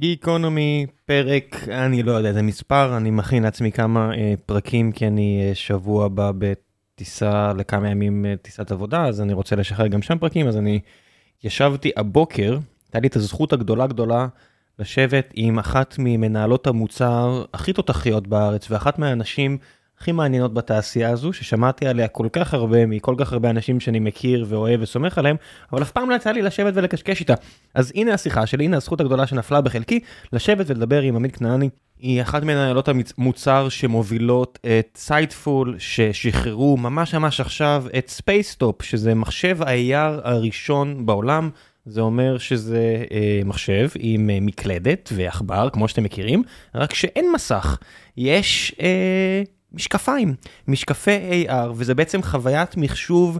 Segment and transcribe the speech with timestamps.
[0.00, 5.48] גיקונומי, פרק, אני לא יודע איזה מספר, אני מכין לעצמי כמה אה, פרקים כי אני
[5.48, 10.18] אה, שבוע הבא בטיסה לכמה ימים אה, טיסת עבודה, אז אני רוצה לשחרר גם שם
[10.18, 10.80] פרקים, אז אני
[11.44, 14.26] ישבתי הבוקר, הייתה לי את הזכות הגדולה גדולה
[14.78, 19.58] לשבת עם אחת ממנהלות המוצר הכי תותחיות בארץ ואחת מהאנשים
[20.00, 24.46] הכי מעניינות בתעשייה הזו ששמעתי עליה כל כך הרבה מכל כך הרבה אנשים שאני מכיר
[24.48, 25.36] ואוהב וסומך עליהם
[25.72, 27.34] אבל אף פעם לא יצא לי לשבת ולקשקש איתה
[27.74, 30.00] אז הנה השיחה שלי הנה הזכות הגדולה שנפלה בחלקי
[30.32, 31.68] לשבת ולדבר עם עמית כנעני.
[31.98, 39.62] היא אחת מנהלות המוצר שמובילות את Sightful ששחררו ממש ממש עכשיו את Spacetop שזה מחשב
[39.62, 41.50] ה-AR הראשון בעולם.
[41.86, 46.42] זה אומר שזה אה, מחשב עם אה, מקלדת ועכבר כמו שאתם מכירים
[46.74, 47.78] רק שאין מסך
[48.16, 49.42] יש אה,
[49.72, 50.34] משקפיים,
[50.68, 53.38] משקפי AR, וזה בעצם חוויית מחשוב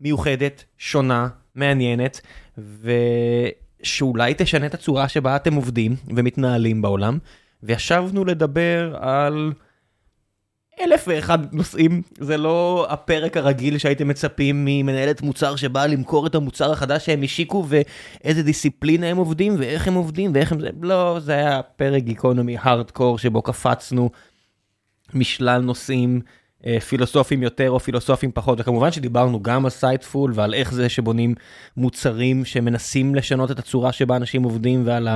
[0.00, 2.20] מיוחדת, שונה, מעניינת,
[3.82, 7.18] ושאולי תשנה את הצורה שבה אתם עובדים ומתנהלים בעולם,
[7.62, 9.52] וישבנו לדבר על
[10.80, 16.72] אלף ואחד נושאים, זה לא הפרק הרגיל שהייתם מצפים ממנהלת מוצר שבאה למכור את המוצר
[16.72, 20.58] החדש שהם השיקו ואיזה דיסציפלינה הם עובדים ואיך הם עובדים ואיך הם...
[20.82, 24.10] לא, זה היה פרק גיקונומי הארדקור שבו קפצנו
[25.14, 26.20] משלל נושאים
[26.66, 31.34] אה, פילוסופיים יותר או פילוסופיים פחות וכמובן שדיברנו גם על Sightful ועל איך זה שבונים
[31.76, 35.08] מוצרים שמנסים לשנות את הצורה שבה אנשים עובדים ועל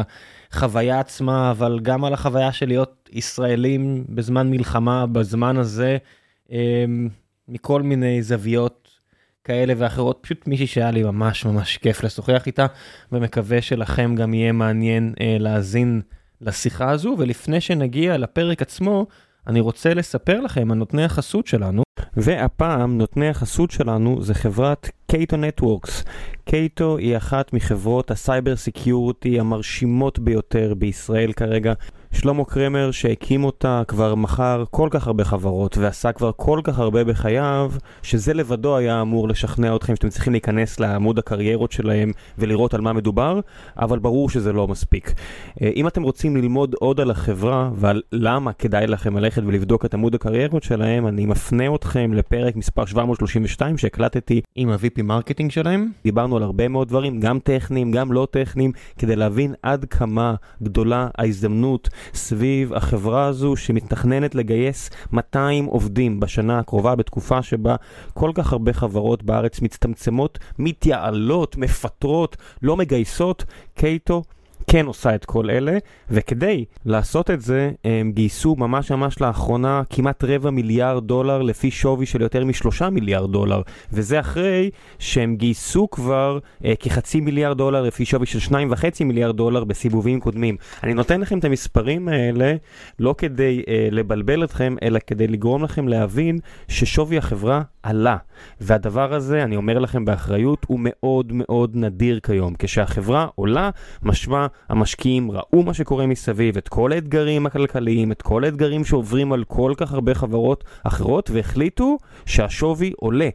[0.51, 5.99] החוויה עצמה אבל גם על החוויה של להיות ישראלים בזמן מלחמה בזמן הזה
[6.53, 6.85] אה,
[7.49, 8.89] מכל מיני זוויות
[9.45, 12.67] כאלה ואחרות פשוט מישהי שהיה לי ממש ממש כיף לשוחח איתה
[13.13, 16.01] ומקווה שלכם גם יהיה מעניין אה, להאזין
[16.41, 19.07] לשיחה הזו ולפני שנגיע לפרק עצמו.
[19.47, 21.83] אני רוצה לספר לכם על נותני החסות שלנו,
[22.17, 26.05] והפעם נותני החסות שלנו זה חברת Cato Networks.
[26.45, 31.73] Cato היא אחת מחברות ה cyber security המרשימות ביותר בישראל כרגע.
[32.13, 37.05] שלמה קרמר שהקים אותה כבר מכר כל כך הרבה חברות ועשה כבר כל כך הרבה
[37.05, 42.81] בחייו, שזה לבדו היה אמור לשכנע אתכם שאתם צריכים להיכנס לעמוד הקריירות שלהם ולראות על
[42.81, 43.41] מה מדובר,
[43.77, 45.13] אבל ברור שזה לא מספיק.
[45.63, 49.95] אה, אם אתם רוצים ללמוד עוד על החברה ועל למה כדאי לכם ללכת ולבדוק את
[49.95, 55.91] עמוד הקריירות שלהם, אני מפנה אתכם לפרק מספר 732 שהקלטתי עם ה- VP marketing שלהם.
[56.05, 61.09] דיברנו על הרבה מאוד דברים, גם טכניים, גם לא טכניים, כדי להבין עד כמה גדולה
[61.19, 67.77] ההזדמנות סביב החברה הזו שמתכננת לגייס 200 עובדים בשנה הקרובה בתקופה שבה
[68.15, 73.45] כל כך הרבה חברות בארץ מצטמצמות, מתייעלות, מפטרות, לא מגייסות.
[73.75, 74.23] קייטו
[74.73, 75.79] כן עושה את כל אלה,
[76.11, 82.07] וכדי לעשות את זה הם גייסו ממש ממש לאחרונה כמעט רבע מיליארד דולר לפי שווי
[82.07, 83.63] של יותר משלושה מיליארד דולר,
[83.93, 89.37] וזה אחרי שהם גייסו כבר אה, כחצי מיליארד דולר לפי שווי של שניים וחצי מיליארד
[89.37, 90.57] דולר בסיבובים קודמים.
[90.83, 92.55] אני נותן לכם את המספרים האלה
[92.99, 96.39] לא כדי אה, לבלבל אתכם, אלא כדי לגרום לכם להבין
[96.69, 98.17] ששווי החברה עלה.
[98.61, 102.55] והדבר הזה, אני אומר לכם באחריות, הוא מאוד מאוד נדיר כיום.
[102.59, 103.71] כשהחברה עולה,
[104.03, 109.45] משמע המשקיעים ראו מה שקורה מסביב, את כל האתגרים הכלכליים, את כל האתגרים שעוברים על
[109.45, 113.29] כל כך הרבה חברות אחרות, והחליטו שהשווי עולה.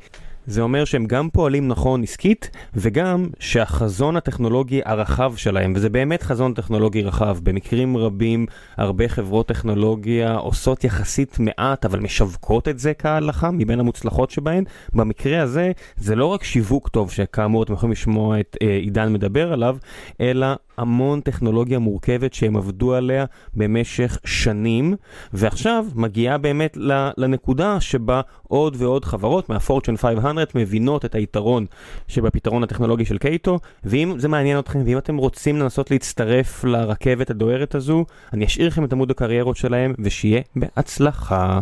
[0.47, 6.53] זה אומר שהם גם פועלים נכון עסקית, וגם שהחזון הטכנולוגי הרחב שלהם, וזה באמת חזון
[6.53, 8.45] טכנולוגי רחב, במקרים רבים
[8.77, 14.63] הרבה חברות טכנולוגיה עושות יחסית מעט, אבל משווקות את זה כהלכה, מבין המוצלחות שבהן.
[14.93, 19.53] במקרה הזה, זה לא רק שיווק טוב, שכאמור אתם יכולים לשמוע את אה, עידן מדבר
[19.53, 19.77] עליו,
[20.21, 20.47] אלא
[20.77, 24.95] המון טכנולוגיה מורכבת שהם עבדו עליה במשך שנים,
[25.33, 26.77] ועכשיו מגיעה באמת
[27.17, 31.65] לנקודה שבה עוד ועוד חברות מהפורצ'ן 500 מבינות את היתרון
[32.07, 37.75] שבפתרון הטכנולוגי של קייטו, ואם זה מעניין אתכם ואם אתם רוצים לנסות להצטרף לרכבת הדוהרת
[37.75, 41.59] הזו, אני אשאיר לכם את עמוד הקריירות שלהם, ושיהיה בהצלחה.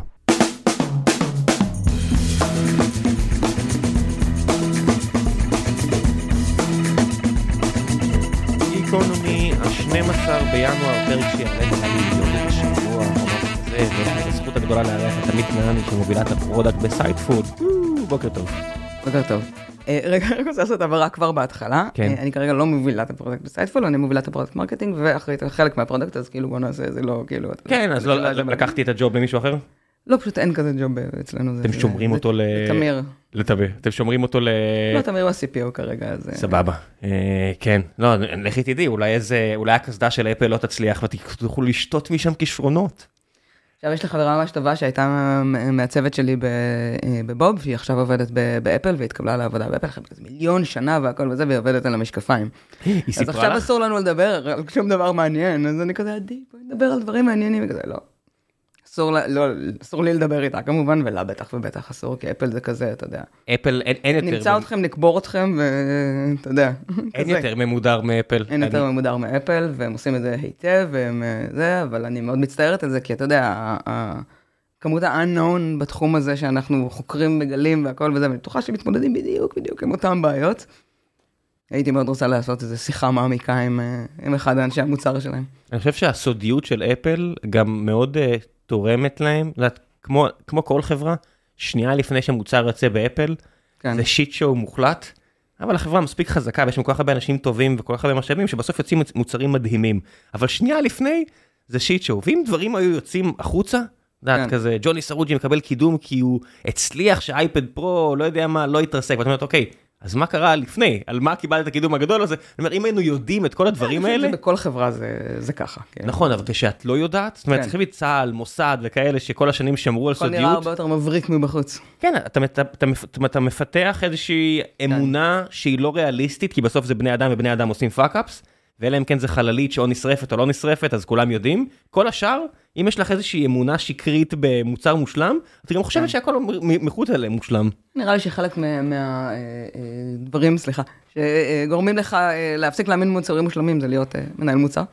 [8.73, 12.64] גיקונומי, ה-12 בינואר, פרק שיעלה לך
[14.55, 17.45] הזכות הגדולה לארח את עמית כנעני שמובילה את ה product ב Sightful.
[18.09, 18.51] בוקר טוב.
[19.05, 19.51] בוקר טוב.
[19.87, 21.87] אה, רגע, אני רוצה לעשות הבהרה כבר בהתחלה.
[21.93, 22.13] כן.
[22.17, 24.55] אה, אני כרגע לא מובילה את ה product ב Sightful, אני מובילה את ה product
[24.55, 27.49] marketing ואחראית על חלק מה product, אז כאילו בוא נעשה, זה לא כאילו...
[27.67, 29.55] כן, אז לא זה- לקחתי את הג'וב למישהו אחר?
[30.07, 31.55] לא, פשוט אין כזה ג'וב אצלנו.
[31.55, 32.37] זה- אתם שומרים אותו ל...
[32.37, 33.01] זה תמיר.
[33.33, 33.69] לתמיר.
[33.81, 34.49] אתם שומרים אותו ל...
[34.95, 36.29] לא, תמיר הוא ה-CPO כרגע, אז...
[36.29, 36.73] אה, סבבה,
[37.03, 42.11] אה, כן, לא, לכי תדעי, אולי איזה, אולי הקסדה של אפל לא תצליח ותוכלו לשתות
[42.11, 43.07] משם כישרונות.
[43.75, 45.41] עכשיו יש לי חברה ממש טובה שהייתה
[45.71, 48.31] מהצוות שלי אה, בבוב, והיא עכשיו עובדת
[48.63, 52.49] באפל והתקבלה לעבודה באפל, אחרי מיליון שנה והכל וזה, והיא עובדת על המשקפיים.
[52.85, 53.57] היא אז סיפרה עכשיו לך?
[53.57, 57.25] אסור לנו לדבר על שום דבר מעניין, אז אני כזה, עדי, בואי נדבר על דברים
[57.25, 57.97] מעניינים, וכזה, לא.
[58.95, 59.45] אסור, לה- לא,
[59.81, 63.21] אסור לי לדבר איתה כמובן, ולה בטח ובטח אסור, כי אפל זה כזה, אתה יודע.
[63.53, 66.71] אפל, אין- אין יותר נמצא אתכם, נקבור אתכם, ואתה יודע.
[67.15, 67.29] אין.
[67.29, 68.45] יותר ממודר מאפל.
[68.49, 72.21] אין יותר אני- ממודר מאפל, והם עושים את זה היטב, והם אה, זה, אבל אני
[72.21, 73.75] מאוד מצטערת על זה, כי אתה יודע,
[74.81, 79.91] כמות ה-unknown בתחום הזה שאנחנו חוקרים, מגלים והכל וזה, ואני בטוחה שמתמודדים בדיוק, בדיוק עם
[79.91, 80.65] אותם בעיות.
[81.71, 85.43] הייתי מאוד רוצה לעשות איזו שיחה מעמיקה עם, אה, עם אחד האנשי המוצר שלהם.
[85.71, 91.15] אני חושב שהסודיות של אפל גם מאוד uh, תורמת להם, יודעת, כמו, כמו כל חברה,
[91.57, 93.35] שנייה לפני שהמוצר יוצא באפל,
[93.79, 95.05] כן, זה שיט שואו מוחלט,
[95.61, 98.47] אבל החברה מספיק חזקה ויש שם כל כך הרבה אנשים טובים וכל כך הרבה משאבים
[98.47, 99.99] שבסוף יוצאים מוצ- מוצרים מדהימים.
[100.33, 101.25] אבל שנייה לפני
[101.67, 103.81] זה שיט שואו, ואם דברים היו יוצאים החוצה,
[104.23, 104.49] יודעת, כן.
[104.55, 109.15] כזה ג'וני סרוג'י מקבל קידום כי הוא הצליח שאייפד פרו, לא יודע מה, לא התרסק,
[109.17, 109.65] ואת אומרת, אוקיי,
[110.05, 111.01] אז מה קרה לפני?
[111.07, 112.35] על מה קיבלת את הקידום הגדול הזה?
[112.35, 115.81] אני אומר, אם היינו יודעים את כל הדברים האלה, שבכל חברה זה, זה ככה.
[115.91, 116.05] כן.
[116.05, 117.63] נכון, אבל כשאת לא יודעת, זאת אומרת, כן.
[117.63, 120.55] צריכים להיות צה"ל, מוסד וכאלה שכל השנים שמרו על הכל נראה סודיות.
[120.55, 121.79] הרבה יותר מבריק מבחוץ.
[121.99, 126.95] כן, אתה, אתה, אתה, אתה, אתה מפתח איזושהי אמונה שהיא לא ריאליסטית, כי בסוף זה
[126.95, 128.43] בני אדם ובני אדם עושים fuck-ups,
[128.79, 131.67] ואלא אם כן זה חללית שאו נשרפת או לא נשרפת, אז כולם יודעים.
[131.89, 132.41] כל השאר,
[132.77, 136.07] אם יש לך איזושהי אמונה שקרית במוצר מושלם, את גם חושבת כן.
[136.07, 137.69] שהכל מחוץ אליהם מושלם.
[137.95, 138.57] נראה לי שחלק
[140.17, 140.81] מהדברים, סליחה,
[141.13, 144.83] שגורמים לך אה, להפסיק להאמין במוצרים מושלמים זה להיות אה, מנהל מוצר.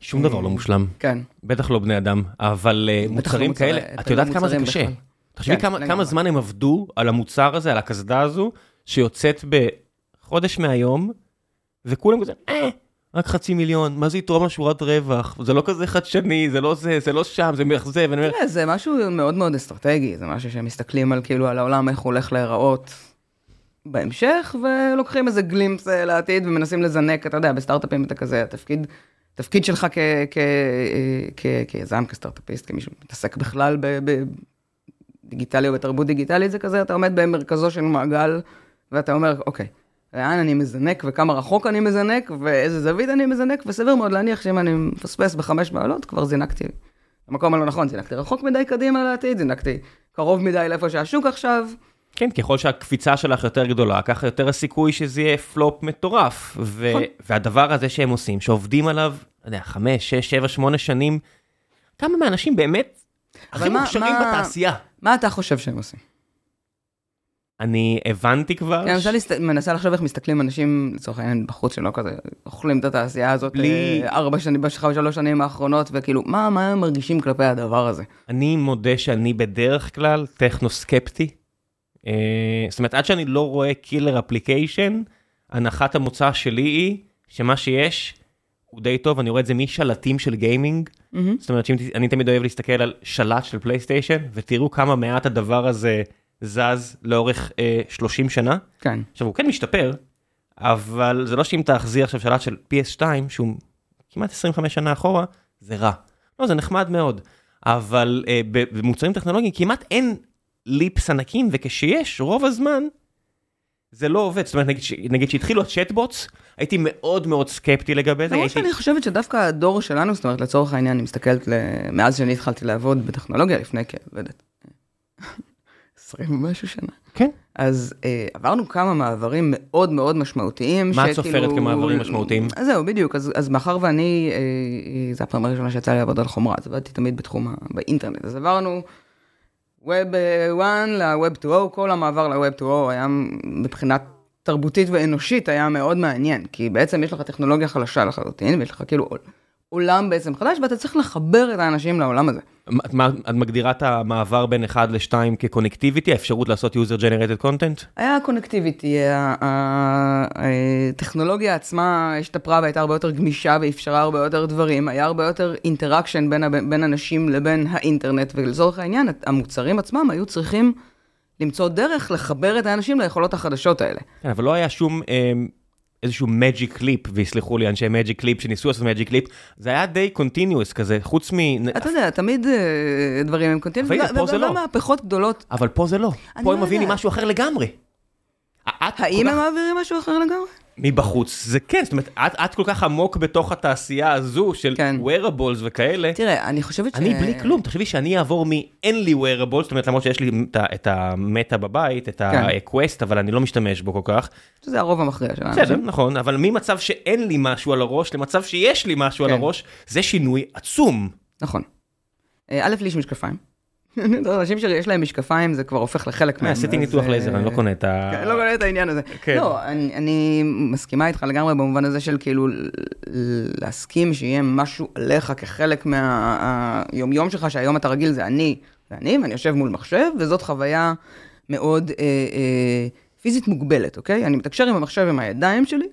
[0.00, 1.18] שום דבר לא מושלם, כן.
[1.44, 4.84] בטח לא בני אדם, אבל אה, לא מוצרים מוצרי- כאלה, את יודעת כמה זה קשה.
[5.34, 5.86] תחשבי כן.
[5.86, 8.52] כמה זמן הם עבדו על המוצר הזה, על הקסדה הזו,
[8.86, 11.12] שיוצאת בחודש מהיום,
[11.84, 12.68] וכולם כזה, אה,
[13.14, 15.38] רק חצי מיליון, מה זה יתרום לשורת רווח?
[15.42, 19.10] זה לא כזה חדשני, זה לא זה, זה לא שם, זה מאכזב, תראה, זה משהו
[19.10, 22.90] מאוד מאוד אסטרטגי, זה משהו שהם מסתכלים על כאילו על העולם, איך הוא הולך להיראות
[23.86, 28.86] בהמשך, ולוקחים איזה גלימפס אה, לעתיד ומנסים לזנק, אתה יודע, בסטארט-אפים אתה כזה, התפקיד,
[29.34, 30.24] תפקיד שלך אה,
[31.68, 33.78] כיזם, כסטארט-אפיסט, כמישהו שמתעסק בכלל
[35.24, 38.40] בדיגיטלי או בתרבות דיגיטלית, זה כזה, אתה עומד במרכזו של מעגל,
[38.92, 39.66] ואתה אומר, אוקיי,
[40.14, 44.58] לאן אני מזנק וכמה רחוק אני מזנק ואיזה זווית אני מזנק, וסביר מאוד להניח שאם
[44.58, 46.64] אני מפספס בחמש מעלות, כבר זינקתי
[47.28, 49.78] במקום הלא נכון, זינקתי רחוק מדי קדימה לעתיד, זינקתי
[50.12, 51.68] קרוב מדי לאיפה שהשוק עכשיו.
[52.16, 56.56] כן, ככל שהקפיצה שלך יותר גדולה, ככה יותר הסיכוי שזה יהיה פלופ מטורף.
[56.60, 57.02] ו- נכון.
[57.28, 59.14] והדבר הזה שהם עושים, שעובדים עליו,
[59.44, 61.18] לא יודע, חמש, שש, שבע, שמונה שנים,
[61.98, 63.00] כמה מהאנשים באמת
[63.52, 64.74] הכי מוכשרים בתעשייה?
[65.02, 66.09] מה אתה חושב שהם עושים?
[67.60, 71.74] אני הבנתי כבר, כי אני מנסה להסת- מנסה לחשוב איך מסתכלים אנשים, לצורך העניין, בחוץ
[71.74, 72.10] שלא כזה,
[72.46, 76.80] אוכלים את התעשייה הזאת בלי- אה, ארבע שנים, בשלוש שנים האחרונות, וכאילו, מה מה הם
[76.80, 78.02] מרגישים כלפי הדבר הזה?
[78.28, 81.28] אני מודה שאני בדרך כלל טכנו-סקפטי.
[82.06, 82.12] אה,
[82.70, 85.02] זאת אומרת, עד שאני לא רואה killer application,
[85.50, 86.96] הנחת המוצא שלי היא
[87.28, 88.14] שמה שיש
[88.66, 90.88] הוא די טוב, אני רואה את זה משלטים של גיימינג.
[91.12, 91.36] מהמם.
[91.38, 96.02] זאת אומרת שאני תמיד אוהב להסתכל על שלט של פלייסטיישן, ותראו כמה מעט הדבר הזה
[96.40, 98.56] זז לאורך אה, 30 שנה.
[98.80, 99.00] כן.
[99.12, 99.92] עכשיו הוא כן משתפר,
[100.58, 103.54] אבל זה לא שאם תחזיר עכשיו שלט של PS2, שהוא
[104.10, 105.24] כמעט 25 שנה אחורה,
[105.60, 105.92] זה רע.
[106.38, 107.20] לא, זה נחמד מאוד.
[107.66, 110.16] אבל אה, במוצרים טכנולוגיים כמעט אין
[110.66, 112.82] ליפס ענקים, וכשיש, רוב הזמן,
[113.92, 114.46] זה לא עובד.
[114.46, 118.34] זאת אומרת, נגיד, נגיד שהתחילו הצ'טבוטס, הייתי מאוד מאוד סקפטי לגבי זה.
[118.34, 118.60] למרות הייתי...
[118.60, 121.48] שאני חושבת שדווקא הדור שלנו, זאת אומרת, לצורך העניין, אני מסתכלת,
[121.92, 123.94] מאז שאני התחלתי לעבוד בטכנולוגיה לפני כ...
[124.12, 124.42] לא יודעת,
[126.14, 126.88] 20 ומשהו שנה.
[127.14, 127.30] כן.
[127.56, 130.92] אז אה, עברנו כמה מעברים מאוד מאוד משמעותיים.
[130.96, 132.48] מה את סופרת כמעברים משמעותיים?
[132.56, 133.14] אז זהו, בדיוק.
[133.16, 136.66] אז, אז מאחר ואני, אה, אה, זו הפעם הראשונה שיצא לי לעבוד על חומרה, אז
[136.66, 138.24] עבדתי תמיד בתחום, ה- באינטרנט.
[138.24, 138.82] אז עברנו
[139.84, 143.06] Web 1 ל-Web 2.0, כל המעבר ל-Web 2.0 היה
[143.44, 144.02] מבחינת
[144.42, 149.08] תרבותית ואנושית היה מאוד מעניין, כי בעצם יש לך טכנולוגיה חלשה לחלוטין, ויש לך כאילו
[149.74, 152.40] עולם בעצם חדש, ואתה צריך לחבר את האנשים לעולם הזה.
[152.92, 157.84] מה- את מגדירה את המעבר בין 1 ל-2 כ connectivity, האפשרות לעשות user generated content?
[157.96, 158.96] היה connectivity,
[160.88, 166.30] הטכנולוגיה עצמה השתפרה והייתה הרבה יותר גמישה ואפשרה הרבה יותר דברים, היה הרבה יותר interaction
[166.30, 170.72] בין, בין אנשים לבין האינטרנט, ולצורך העניין, המוצרים עצמם היו צריכים
[171.40, 174.00] למצוא דרך לחבר את האנשים ליכולות החדשות האלה.
[174.22, 175.32] כן, אבל לא היה שום אה,
[176.02, 180.10] איזשהו Magic Leap, ויסלחו לי אנשי Magic Leap שניסו לעשות Magic Leap, זה היה די
[180.18, 181.68] continuous כזה, חוץ מ...
[181.68, 184.54] אתה יודע, תמיד אה, דברים הם continuous, אבל הנה, פה זה לא.
[184.54, 185.44] מהפכות גדולות.
[185.50, 186.10] אבל פה זה לא,
[186.42, 186.94] פה לא הם מבינים יודעת.
[186.94, 187.70] משהו אחר לגמרי.
[188.80, 190.48] האם הם מעבירים משהו אחר לגמרי?
[190.82, 194.96] מבחוץ זה כן זאת אומרת את, את כל כך עמוק בתוך התעשייה הזו של כן.
[195.04, 196.12] wearables וכאלה.
[196.14, 196.98] תראה, אני חושבת ש...
[196.98, 200.86] אני בלי כלום תחשבי שאני אעבור מאין לי wearables זאת אומרת למרות שיש לי את
[200.86, 202.24] המטה בבית את כן.
[202.24, 204.28] ה-Quest אבל אני לא משתמש בו כל כך.
[204.64, 205.86] שזה הרוב המכריע של בסדר האנשים.
[205.86, 209.36] נכון אבל ממצב שאין לי משהו על הראש למצב שיש לי משהו על כן.
[209.36, 211.08] הראש זה שינוי עצום.
[211.42, 211.62] נכון.
[212.50, 213.49] אה, א', לי יש משקפיים.
[214.40, 216.52] אנשים שיש להם משקפיים זה כבר הופך לחלק מהם.
[216.52, 218.10] עשיתי ניתוח אה, לייזר אני לא קונה את ה...
[218.12, 219.00] כן, לא קונה את העניין הזה.
[219.22, 219.36] כן.
[219.36, 222.46] לא, אני, אני מסכימה איתך לגמרי במובן הזה של כאילו
[223.60, 228.56] להסכים שיהיה משהו עליך כחלק מהיומיום שלך, שהיום אתה רגיל זה אני
[228.90, 230.94] ואני, ואני יושב מול מחשב, וזאת חוויה
[231.48, 232.88] מאוד אה, אה,
[233.22, 234.26] פיזית מוגבלת, אוקיי?
[234.26, 235.86] אני מתקשר עם המחשב עם הידיים שלי,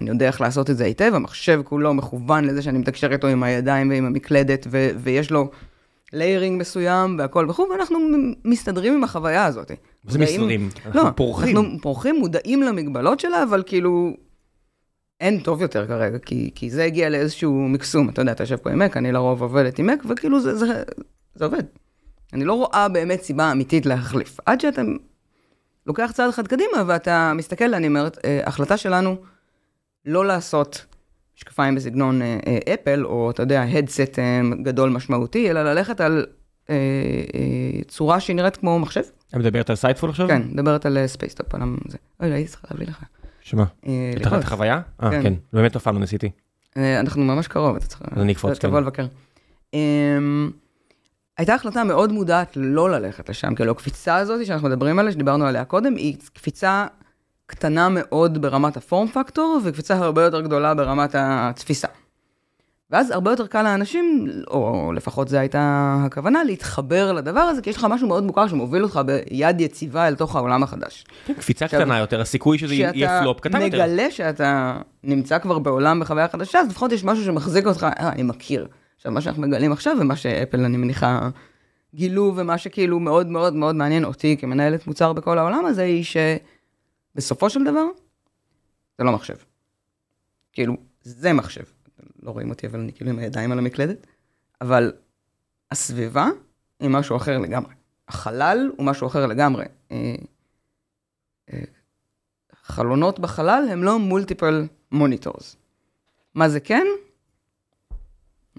[0.00, 3.42] אני יודע איך לעשות את זה היטב, המחשב כולו מכוון לזה שאני מתקשר איתו עם
[3.42, 5.50] הידיים ועם המקלדת, ו- ויש לו
[6.12, 7.98] ליירינג מסוים והכל וכו', ואנחנו
[8.44, 9.68] מסתדרים עם החוויה הזאת.
[9.68, 10.68] זה מודעים- מסתדרים?
[10.86, 11.56] אנחנו לא, פורחים.
[11.56, 14.10] אנחנו פורחים, מודעים למגבלות שלה, אבל כאילו,
[15.20, 18.08] אין טוב יותר כרגע, כי, כי זה הגיע לאיזשהו מקסום.
[18.08, 20.82] אתה יודע, אתה יושב פה עם מק, אני לרוב עובדת עם מק, וכאילו זה, זה,
[21.34, 21.62] זה עובד.
[22.32, 24.36] אני לא רואה באמת סיבה אמיתית להחליף.
[24.46, 24.82] עד שאתה
[25.86, 29.16] לוקח צעד אחד קדימה ואתה מסתכל, אני אומרת, אה, החלטה שלנו
[30.04, 30.86] לא לעשות
[31.38, 36.26] משקפיים בסגנון אה, אה, אפל, או אתה יודע, headset אה, גדול משמעותי, אלא ללכת על
[37.88, 39.00] צורה שהיא נראית כמו מחשב.
[39.30, 40.28] את מדברת על Spacetop עכשיו?
[40.28, 41.98] כן, מדברת על Spacetop, על זה.
[42.20, 43.02] אוי, הייתי צריכה להביא לך.
[43.40, 43.64] שמה?
[44.16, 44.26] את.
[44.26, 44.80] החוויה?
[45.02, 45.22] אה כן.
[45.22, 45.34] כן.
[45.52, 46.30] באמת אף פעם לא ניסיתי.
[46.76, 48.02] אנחנו ממש קרוב, אתה צריך...
[48.12, 48.84] אז אני אקפוץ, תבוא כן.
[48.84, 49.06] לבקר.
[49.74, 50.50] אמ,
[51.38, 55.64] הייתה החלטה מאוד מודעת לא ללכת לשם, כאילו הקפיצה הזאת שאנחנו מדברים עליה, שדיברנו עליה
[55.64, 56.86] קודם, היא קפיצה
[57.50, 61.88] קטנה מאוד ברמת הפורם פקטור, וקפיצה הרבה יותר גדולה ברמת התפיסה.
[62.90, 67.76] ואז הרבה יותר קל לאנשים, או לפחות זו הייתה הכוונה, להתחבר לדבר הזה, כי יש
[67.76, 71.04] לך משהו מאוד מוכר שמוביל אותך ביד יציבה אל תוך העולם החדש.
[71.26, 73.76] כן, קפיצה עכשיו, קטנה יותר, הסיכוי שזה יהיה כשאתה פלופ קטן יותר.
[73.76, 78.22] מגלה שאתה נמצא כבר בעולם בחוויה חדשה, אז לפחות יש משהו שמחזיק אותך, אה, אני
[78.22, 78.66] מכיר.
[78.96, 81.28] עכשיו, מה שאנחנו מגלים עכשיו, ומה שאפל, אני מניחה,
[81.94, 86.04] גילו, ומה שכאילו מאוד מאוד מאוד מעניין אותי כמנהלת מוצר בכל העולם הזה, היא
[87.18, 87.84] שבסופו של דבר,
[88.98, 89.34] זה לא מחשב.
[90.52, 91.62] כאילו, זה מחשב.
[92.22, 94.06] לא רואים אותי, אבל אני כאילו עם הידיים על המקלדת,
[94.60, 94.92] אבל
[95.70, 96.28] הסביבה
[96.80, 97.74] היא משהו אחר לגמרי.
[98.08, 99.64] החלל הוא משהו אחר לגמרי.
[99.92, 100.14] אה,
[101.52, 101.60] אה,
[102.62, 105.56] חלונות בחלל הם לא מולטיפל מוניטורס.
[106.34, 106.86] מה זה כן?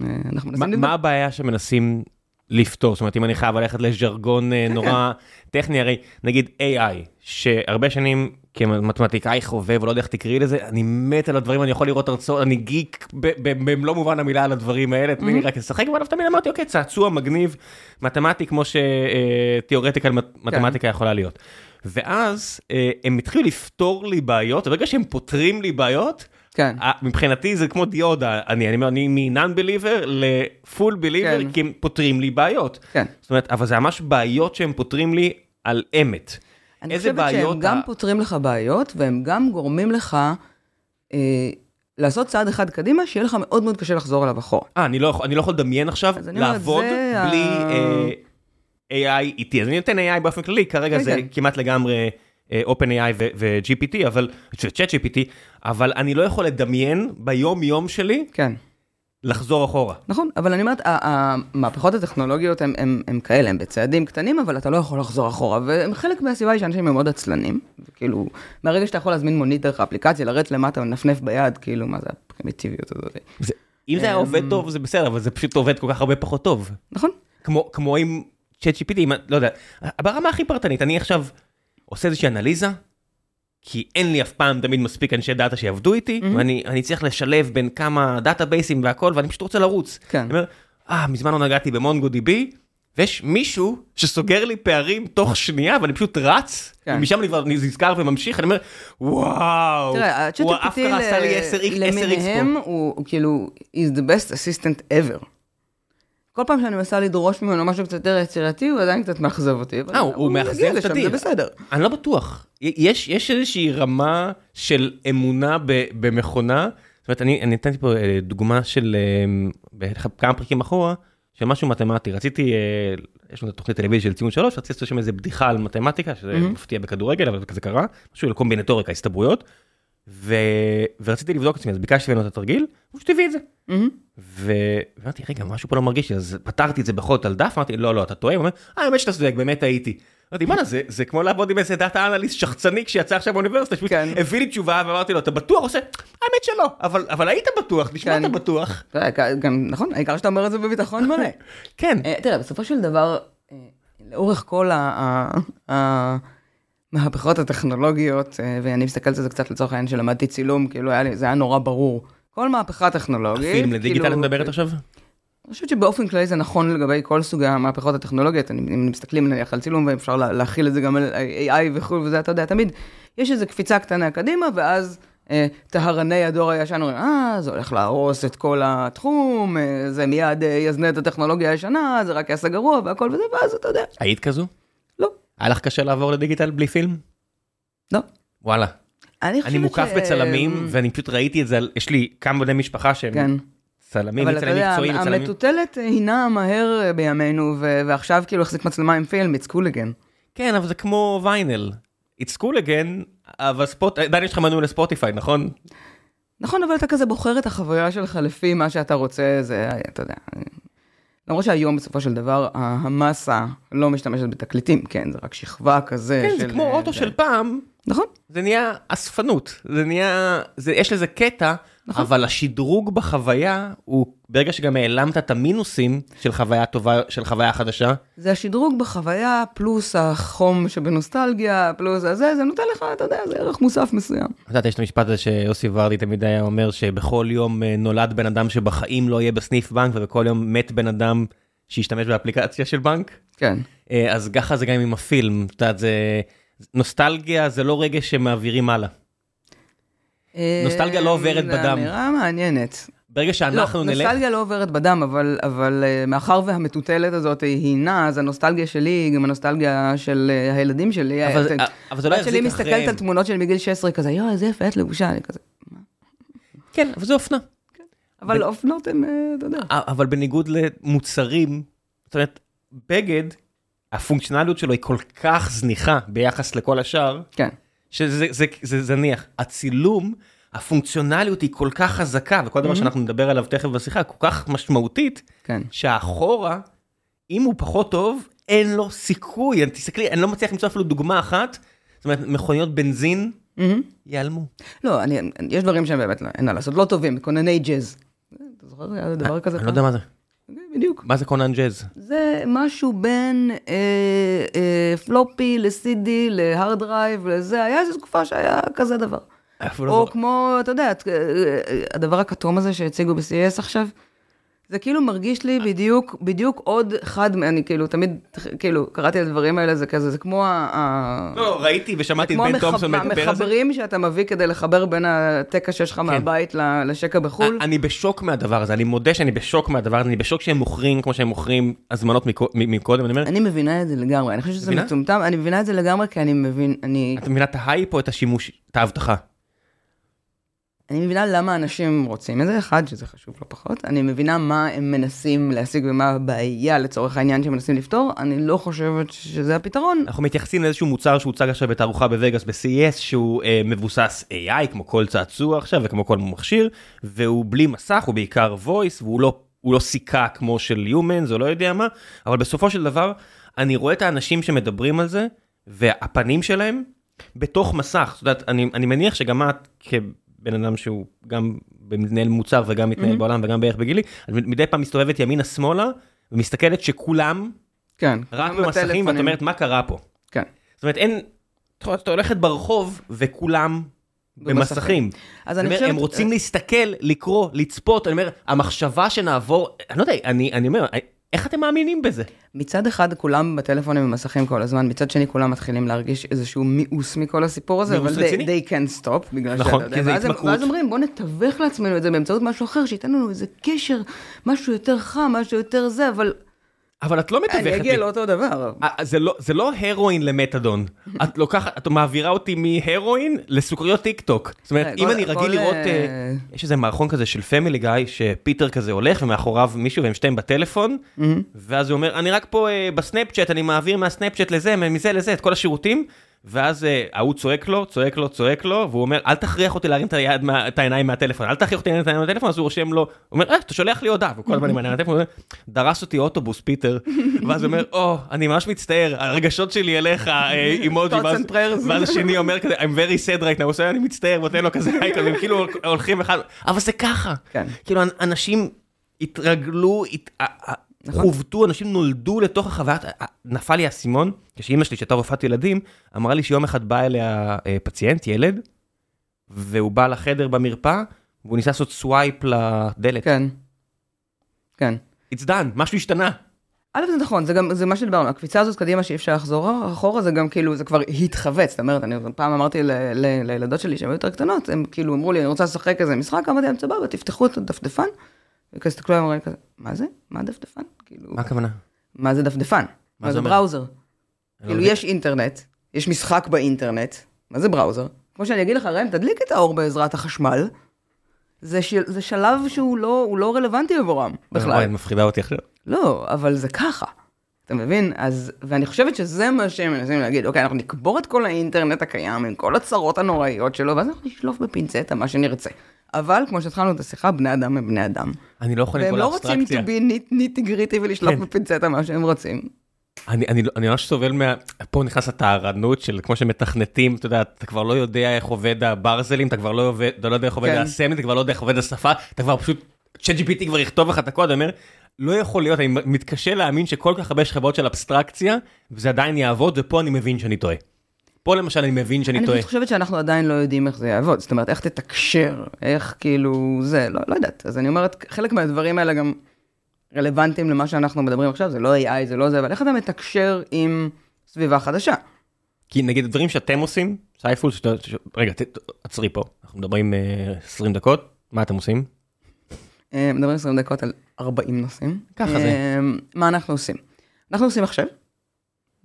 [0.01, 0.81] אה, אנחנו מנסים לבדוק.
[0.81, 2.03] מה הבעיה שמנסים
[2.49, 2.95] לפתור?
[2.95, 5.11] זאת אומרת, אם אני חייב ללכת לז'רגון אה, נורא
[5.51, 11.29] טכני, הרי נגיד AI, שהרבה שנים כמתמטיקאי חובב, לא יודע איך תקראי לזה, אני מת
[11.29, 15.35] על הדברים, אני יכול לראות הרצאות, אני גיק במלוא מובן המילה על הדברים האלה, תמיד
[15.35, 17.55] לי רק לשחק, אבל תמיד אמרתי, אוקיי, צעצוע מגניב,
[18.01, 20.09] מתמטי כמו שתיאורטיקה
[20.43, 21.39] מתמטיקה יכולה להיות.
[21.85, 26.75] ואז אה, הם התחילו לפתור לי בעיות, וברגע שהם פותרים לי בעיות, כן.
[26.81, 31.51] אה, מבחינתי זה כמו דיודה, אני, אני אני מ-non-believer ל-full believer, כן.
[31.51, 32.79] כי הם פותרים לי בעיות.
[32.91, 33.05] כן.
[33.21, 36.37] זאת אומרת, אבל זה ממש בעיות שהם פותרים לי על אמת.
[36.83, 40.17] אני איזה חושבת בעיות שהם גם ה- פותרים לך בעיות, והם גם גורמים לך
[41.13, 41.49] אה,
[41.97, 44.61] לעשות צעד אחד קדימה, שיהיה לך מאוד מאוד קשה לחזור אליו אחורה.
[44.77, 46.83] אה, אני לא אני לא יכול לדמיין עכשיו אני לעבוד
[47.29, 47.69] בלי ה-
[48.91, 51.27] אה, AI איטי, אז אני נותן AI באופן כללי, כרגע כן, זה כן.
[51.31, 52.09] כמעט לגמרי
[52.51, 54.29] אה, OpenAI ו- ו-GPT, אבל,
[54.63, 55.19] ו-Chat GPT,
[55.65, 58.51] אבל אני לא יכול לדמיין ביום יום שלי כן.
[59.23, 59.95] לחזור אחורה.
[60.07, 64.69] נכון, אבל אני אומרת, המהפכות הטכנולוגיות הם, הם, הם כאלה, הם בצעדים קטנים, אבל אתה
[64.69, 68.25] לא יכול לחזור אחורה, והם חלק מהסיבה היא שאנשים הם מאוד עצלנים, וכאילו,
[68.63, 72.91] מהרגע שאתה יכול להזמין מונית דרך האפליקציה, לרדת למטה ולנפנף ביד, כאילו, מה זה הפרימיטיביות
[72.91, 73.17] הזאת?
[73.39, 73.53] זה,
[73.89, 76.15] אם זה היה עובד אמ, טוב זה בסדר, אבל זה פשוט עובד כל כך הרבה
[76.15, 76.71] פחות טוב.
[76.91, 77.09] נכון?
[77.43, 78.23] כמו, כמו עם
[78.61, 79.49] ChatGPT, אם, לא יודע,
[80.01, 81.25] ברמה הכי פרטנית, אני עכשיו
[81.85, 82.67] עושה איזושהי אנליזה,
[83.61, 86.37] כי אין לי אף פעם תמיד מספיק אנשי דאטה שיעבדו איתי, Mhm.
[86.37, 89.99] ואני אני צריך לשלב בין כמה דאטאבייסים והכל, ואני פשוט רוצה לרוץ.
[90.09, 90.19] כן.
[90.19, 90.43] אני אומר,
[90.89, 92.49] אה, מזמן לא נגעתי ב MongoDB,
[92.97, 96.95] ויש מישהו שסוגר לי פערים תוך שנייה, ואני פשוט רץ, כן.
[96.97, 98.57] ומשם אני כבר נזכר וממשיך, אני אומר,
[99.01, 102.59] וואו, תראה, וואו, אף אחד עשה לי 10 x למיניהם פה.
[102.65, 105.23] הוא הוא כאילו, is the best assistant ever.
[106.39, 109.81] כל פעם שאני מנסה לדרוש ממנו משהו קצת יותר יצירתי, הוא עדיין קצת מאכזב אותי.
[109.93, 111.03] אה, הוא- מאכזב לשם, תדיר.
[111.03, 111.47] זה בסדר.
[111.71, 112.45] אני לא בטוח.
[112.61, 116.69] יש, יש איזושהי רמה של אמונה ב, במכונה.
[117.01, 118.95] זאת אומרת, אני, אני נתתי פה אה, דוגמה של
[119.73, 120.93] בערך כמה פרקים אחורה,
[121.33, 122.11] של משהו מתמטי.
[122.11, 122.57] רציתי, אה,
[123.33, 126.33] יש לנו תוכנית טלוויזיה של ציון שלוש, רציתי לעשות שם איזה בדיחה על מתמטיקה, שזה
[126.33, 126.51] מהמם.
[126.51, 129.43] מפתיע בכדורגל, אבל זה קרה, משהו על קומבינטוריקה, הסתברויות.
[130.07, 130.35] ו...
[131.03, 133.37] ורציתי לבדוק את עצמי, אז ביקשתי ממנו את התרגיל, הוא שתביא את זה.
[133.67, 133.89] מהמם.
[134.35, 137.53] ואמרתי, רגע, משהו פה לא מרגיש לי, אז פתרתי את זה בכל זאת על דף,
[137.57, 139.97] אמרתי, לא, לא, אתה טועה, הוא אומר, אה, האמת שאתה צודק, באמת הייתי.
[140.33, 143.89] אמרתי, בואנה, זה- זה כמו לעבוד עם איזה דאטה אנליסט שחצני כשיצא עכשיו באוניברסיטה, שפשוט
[143.89, 144.09] כן.
[144.17, 145.63] הביא לי תשובה ואמרתי לו, אתה בטוח?
[145.63, 145.79] עושה,
[146.21, 148.31] האמת שלא, אבל אבל היית בטוח, נשמע כן.
[148.31, 148.83] בטוח.
[149.39, 151.27] גם, נכון, העיקר שאתה אומר את זה בביטחון מלא.
[151.77, 153.17] כן, אה, תראה, בסופו של דבר,
[153.51, 153.57] אה,
[154.11, 154.69] לאורך כל
[156.93, 161.35] המהפכות הטכנולוגיות, אה, ואני מסתכלת על זה קצת לצורך העניין שלמדתי צילום, כאילו זה היה
[161.35, 162.03] נורא ברור.
[162.39, 164.69] כל מהפכה טכנולוגית, פילם לדיגיטל את כאילו, מדברת עכשיו?
[165.45, 169.59] אני חושבת שבאופן כללי זה נכון לגבי כל סוגי המהפכות הטכנולוגיות, אם מסתכלים נניח על
[169.59, 171.11] צילום ואפשר לה- להכיל את זה גם על
[171.47, 172.71] AI וכו' וזה, אתה יודע, תמיד
[173.17, 174.99] יש איזו קפיצה קטנה קדימה, ואז
[175.31, 180.43] אה, טהרני הדור הישן אומרים, אה, זה הולך להרוס את כל התחום, אה, זה מיד
[180.43, 184.19] אה, יזנה את הטכנולוגיה הישנה, זה רק יעשה גרוע והכל וזה, ואז אתה יודע, היית
[184.19, 184.47] כזו?
[184.99, 186.95] לא, היה לך קשה לעבור לדיגיטל בלי פילם?
[187.93, 187.99] לא.
[188.41, 188.65] וואלה.
[189.23, 192.95] אני אני מוקף ש- בצלמים, ואני פשוט ראיתי את זה, יש לי כמה בני משפחה
[192.95, 193.31] שהם כן.
[193.79, 194.75] צלמים, אבל אתה יודע.
[194.75, 199.93] המטוטלת הינה מהר בימינו, ו- ועכשיו כאילו החזיק מצלמה עם פילם, it's cool again.
[200.35, 201.71] כן, אבל זה כמו ויינל.
[202.21, 203.03] It's cool again,
[203.39, 203.99] אבל ספוט...
[203.99, 205.49] עדיין יש לך מנוי לספוטיפיי, נכון?
[206.41, 210.13] נכון, אבל אתה כזה בוחר את החוויה שלך לפי מה שאתה רוצה, זה, אתה יודע.
[211.27, 216.35] למרות שהיום בסופו של דבר, המסה לא משתמשת בתקליטים, כן, זה רק שכבה כזה כן,
[216.37, 216.47] של...
[216.47, 217.59] זה כמו אה, אוטו זה- של פעם,
[217.89, 219.61] נכון, זה נהיה אספנות.
[219.65, 220.41] זה נהיה...
[220.57, 220.73] זה...
[220.73, 221.53] יש לזה קטע,
[221.87, 222.01] נכון.
[222.01, 227.93] אבל השדרוג בחוויה הוא ברגע שגם העלמת את המינוסים של חוויה טובה, של חוויה חדשה.
[228.17, 233.61] זה השדרוג בחוויה, פלוס החום שבנוסטלגיה, פלוס הזה, זה נותן לך, אתה יודע, זה ערך
[233.61, 234.27] מוסף מסוים.
[234.43, 238.13] את יודעת, יש את המשפט הזה שיוסי ורדי תמיד היה אומר שבכל יום אה, נולד
[238.13, 241.25] בן אדם שבחיים לא יהיה בסניף בנק ובכל יום מת בן אדם
[241.67, 243.11] שישתמש באפליקציה של בנק.
[243.37, 243.57] כן.
[243.91, 245.91] אה, אז ככה זה גם עם הפילם, את יודעת, זה...
[246.73, 248.89] נוסטלגיה זה לא רגש שמעבירים הלאה.
[250.65, 251.77] נוסטלגיה לא עוברת בדם.
[251.77, 252.89] אמירה מעניינת.
[253.09, 253.97] ברגע שאנחנו לא, נלך...
[254.01, 258.89] נוסטלגיה לא עוברת בדם, אבל, אבל אה, מאחר והמטוטלת הזאת היא נעה, אז הנוסטלגיה שלי
[258.89, 261.27] היא גם הנוסטלגיה של אה, הילדים שלי.
[261.27, 261.47] אבל-
[261.91, 262.89] אבל זה לא הבת שלי יחזיק מסתכלת אחריהם.
[262.89, 265.39] על תמונות שלי מגיל 16, כזה, יואי, איזה יפה את לבושה, אני כזה.
[266.73, 267.37] כן, אבל זה אופנה.
[268.21, 269.59] אבל אופנות הן, אה, אתה יודע.
[269.69, 271.63] אבל בניגוד למוצרים,
[272.05, 272.39] זאת אומרת,
[272.89, 273.23] בגד,
[273.93, 277.49] הפונקציונליות שלו היא כל כך זניחה ביחס לכל השאר, כן.
[277.89, 279.25] שזה זה, זה זניח.
[279.39, 280.13] הצילום,
[280.53, 285.21] הפונקציונליות היא כל כך חזקה, וכל דבר שאנחנו נדבר עליו תכף בשיחה, כל כך משמעותית,
[285.43, 285.61] כן.
[285.71, 286.59] שהאחורה,
[287.31, 289.63] אם הוא פחות טוב, אין לו סיכוי.
[289.63, 291.57] אני- תסתכלי, אני לא מצליח למצוא אפילו דוגמה אחת,
[291.97, 293.81] זאת אומרת, מכוניות בנזין מהמם.
[294.05, 294.45] ייעלמו.
[294.83, 297.97] לא, אני, יש דברים שהם באמת, לא- אין מה לעשות, לא טובים, כונני Jaz.
[298.33, 299.57] אתה זוכר, היה דבר כזה?
[299.57, 299.97] אני לא יודע מה זה.
[300.75, 301.03] בדיוק.
[301.05, 301.83] מה זה כונן Jaz?
[301.95, 303.75] זה משהו בין אה,
[304.55, 309.17] אה, floppy ל-CD, ל hard drive, לזה, היה איזו תקופה שהיה כזה דבר.
[309.61, 310.11] לא או זוכר.
[310.11, 313.87] כמו, אתה יודע, אה, אה, הדבר הכתום הזה שהציגו ב-CES עכשיו,
[314.69, 318.09] זה כאילו מרגיש לי בדיוק, בדיוק עוד אחד, מ- אני כאילו תמיד,
[318.59, 321.33] כאילו, קראתי על הדברים האלה, זה כזה, זה כמו ה...
[321.35, 323.21] לא, ראיתי ושמעתי את כמו בן תומפסון מדבר על זה.
[323.29, 327.57] המחברים שאתה מביא כדי לחבר בין התקע שיש לך מהבית ל- לשקע בחו"ל.
[327.61, 331.13] אני בשוק מהדבר הזה, אני מודה שאני בשוק מהדבר הזה, אני בשוק שהם מוכרים כמו
[331.13, 334.75] שהם מוכרים הזמנות מקודם, אני אומר, אני מבינה את זה לגמרי, אני חושבת שזה?
[334.75, 337.15] מטומטם, אני מבינה את זה לגמרי כי אני מבין, אני...
[337.19, 339.15] את מבינה את ההייפ או את השימוש, את ההבטחה?
[340.91, 344.67] אני מבינה למה אנשים רוצים את זה, אחד, שזה חשוב לא פחות, אני מבינה מה
[344.67, 350.03] הם מנסים להשיג ומה הבעיה לצורך העניין שהם מנסים לפתור, אני לא חושבת שזה הפתרון.
[350.07, 355.05] אנחנו מתייחסים לאיזשהו מוצר שהוצג עכשיו בתערוכה בווגאס ב-CES, שהוא אה, מבוסס AI, כמו כל
[355.05, 356.69] צעצוע עכשיו וכמו כל מכשיר,
[357.03, 361.37] והוא בלי מסך, הוא בעיקר voice, והוא לא, הוא לא סיכה כמו של Humans, או
[361.37, 361.87] לא יודע מה,
[362.25, 363.11] אבל בסופו של דבר,
[363.57, 365.27] אני רואה את האנשים שמדברים על זה,
[365.67, 366.83] והפנים שלהם
[367.35, 368.11] בתוך מסך.
[368.15, 369.67] זאת אומרת, אני, אני מניח שגם את,
[370.41, 371.57] כבן אדם שהוא גם
[371.91, 373.17] מנהל מוצר וגם מתנהל Mhm.
[373.17, 375.85] בעולם וגם בערך בגילי, את מדי פעם מסתובבת ימינה-שמאלה,
[376.31, 377.51] ומסתכלת שכולם
[377.97, 378.19] כן.
[378.33, 379.17] רק במסכים, ואת.
[379.17, 379.97] אומרת, מה קרה פה?
[380.31, 380.43] כן.
[380.75, 381.19] זאת אומרת, אין,
[381.77, 383.81] אתה הולכת ברחוב וכולם
[384.37, 385.09] במסכים.
[385.45, 385.89] אז אני חושבת...
[385.89, 390.85] הם רוצים להסתכל, לקרוא, לצפות, אני אומר, המחשבה שנעבור, אני לא יודע, אני אני אומר,
[391.33, 392.23] איך אתם מאמינים בזה?
[392.55, 397.43] מצד אחד כולם בטלפונים ומסכים כל הזמן, מצד שני כולם מתחילים להרגיש איזשהו מיאוס מכל
[397.43, 400.25] הסיפור הזה, אבל they, they can't stop, בגלל נכון, שאתה יודע, ואז.
[400.43, 404.01] ואז אומרים בוא נתווך לעצמנו את זה באמצעות משהו אחר, שייתן לנו איזה קשר,
[404.45, 406.33] משהו יותר חם, משהו יותר זה, אבל
[407.01, 407.75] אבל את לא מתווכת אני.
[407.75, 408.73] אגיע לאותו דבר.
[408.83, 410.85] אה, זה לא, זה לא הרואין למתדון,
[411.23, 414.53] את לוקחת, את מעבירה אותי מהרואין לסוכריות טיק טק.
[414.63, 417.77] זאת אומרת, אה, אם אני רגיל לראות, אה, אה, יש איזה מערכון כזה של Family
[417.77, 420.97] Guy, שפיטר כזה הולך ומאחוריו מישהו והם שתיהם בטלפון,
[421.55, 425.41] ואז הוא אומר, אני רק פה אה, בסנאפצ'אט, אני מעביר מהסנאפצ'אט לזה, מזה לזה, את
[425.41, 426.05] כל השירותים,
[426.45, 430.07] ואז אה, ההוא צועק לו, צועק לו, צועק לו, והוא אומר, אל תכריח אותי להרים
[430.07, 432.93] את היד, את העיניים מהטלפון, אל תכריח אותי להרים את העיניים מהטלפון, אז הוא רושם
[432.93, 435.31] לו, הוא אומר, אה, אתה שולח לי הודעה, וכל הזמן עם העיניים מהטלפון, הוא אומר,
[435.69, 436.97] דרס אותי אוטובוס, פיטר,
[437.47, 440.51] ואז הוא אומר, או, אני ממש מצטער, הרגשות שלי אליך, אה,
[440.83, 441.23] אימוג'י, ואז-
[442.03, 444.91] השני אומר כזה, I'm very sad right now, הוא עושה, אני מצטער, ונותן לו כזה,
[445.15, 447.67] והם כאילו הולכים אחד, אבל זה ככה, כן.
[447.85, 448.69] כאילו אנשים
[449.21, 450.03] התרגלו,
[451.05, 451.21] נכון.
[451.21, 455.79] חוובטו, אנשים נולדו לתוך החוויה, ה- נפל לי האסימון, כשאימא שלי שהייתה רופאת ילדים,
[456.15, 458.59] אמרה לי שיום אחד בא אליה אה, פציינט, ילד,
[459.49, 461.03] והוא בא לחדר במרפאה,
[461.45, 463.23] והוא ניסה לעשות swipe לדלת.
[463.23, 463.43] כן.
[464.77, 464.93] כן.
[465.35, 466.31] It's done, משהו השתנה.
[466.93, 470.21] א' זה נכון, זה גם, זה מה שדיברנו, הקפיצה הזאת קדימה שאי אפשר לחזור אחורה,
[470.21, 473.97] זה גם כאילו, זה כבר התחווץ, זאת אומרת, אני פעם אמרתי ל, ל, לילדות שלי
[473.97, 476.77] שהן היו יותר קטנות, הם כאילו אמרו לי, אני רוצה לשחק איזה משחק, אמרתי להם,
[476.79, 478.03] סבבה, תפתחו את הדפדפן,
[478.73, 480.05] וכזה הסתכלו עליהם, לי כזה, מה זה?
[480.29, 480.81] מה דפדפן?
[481.05, 481.67] כאילו, מה הכוונה?
[482.15, 482.85] מה זה דפדפן?
[483.19, 483.41] מה זה?
[483.41, 483.85] בראוזר?
[484.65, 484.81] כאילו.
[484.81, 485.59] יש אינטרנט,
[485.93, 487.15] יש משחק באינטרנט,
[487.51, 488.07] מה זה בראוזר?
[488.35, 490.69] כמו שאני אגיד לך, ראם, תדליק את האור בעזרת החשמל,
[491.61, 494.71] זה, של, זה שלב שהוא לא, לא רלוונטי עבורם בכלל.
[494.71, 495.57] וואי, מפחידה אותי עכשיו.
[495.85, 497.05] לא, אבל זה ככה.
[497.65, 498.13] אתה מבין?
[498.15, 502.45] אז, ואני חושבת שזה מה שהם מנסים להגיד, אוקיי, אנחנו נקבור את כל האינטרנט הקיים
[502.45, 505.69] עם כל הצרות הנוראיות שלו, ואז אנחנו נשלוף בפינצטה מה שנרצה.
[506.13, 508.31] אבל, כמו שהתחלנו את השיחה, בני אדם הם בני אדם.
[508.61, 511.39] אני לא יכול עם והם כל לא רוצים to be ניטי גריטי ולשלוף כן.
[511.39, 512.61] בפינצטה מה שהם רוצים.
[513.27, 514.53] אני, אני, אני ממש סובל מה...
[514.91, 519.47] פה נכנס הטהרנות של כמו שמתכנתים, אתה יודע, אתה כבר לא יודע איך עובד הברזלים,
[519.47, 520.81] אתה כבר לא, עובד, אתה לא יודע איך עובד כן.
[520.81, 522.85] הסמל, אתה כבר לא יודע איך עובד השפה, אתה כבר פשוט,
[523.21, 524.69] צ'אט GPT כבר יכתוב לך את הקוד, אומר,
[525.19, 528.57] לא יכול להיות, אני מתקשה להאמין שכל כך הרבה שכבות של אבסטרקציה,
[528.91, 530.75] וזה עדיין יעבוד, ופה אני מבין שאני טועה.
[531.49, 532.57] פה למשל אני מבין שאני אני טועה.
[532.57, 536.79] פשוט חושבת שאנחנו עדיין לא יודעים איך זה יעבוד, זאת אומרת, איך תתקשר, איך כאילו,
[536.81, 537.65] זה, לא, לא יודעת.
[537.65, 539.33] אז אני אומרת, חלק מהדברים האלה גם
[540.15, 543.63] רלוונטיים למה שאנחנו מדברים עכשיו, זה לא AI, זה לא זה, אבל איך אתה מתקשר
[543.71, 544.09] עם
[544.47, 545.13] סביבה חדשה?
[545.89, 548.15] כי נגיד הדברים שאתם עושים, סייפול, שאתה, ש...
[548.37, 552.03] רגע, ת, עצרי פה, אנחנו מדברים אה, 20 דקות, מה אתם עושים?
[553.13, 555.19] אה, מדברים 20 דקות על 40 נושאים.
[555.35, 555.57] ככה זה.
[555.57, 555.99] אה,
[556.35, 556.95] מה אנחנו עושים?
[557.51, 558.05] אנחנו עושים מחשב,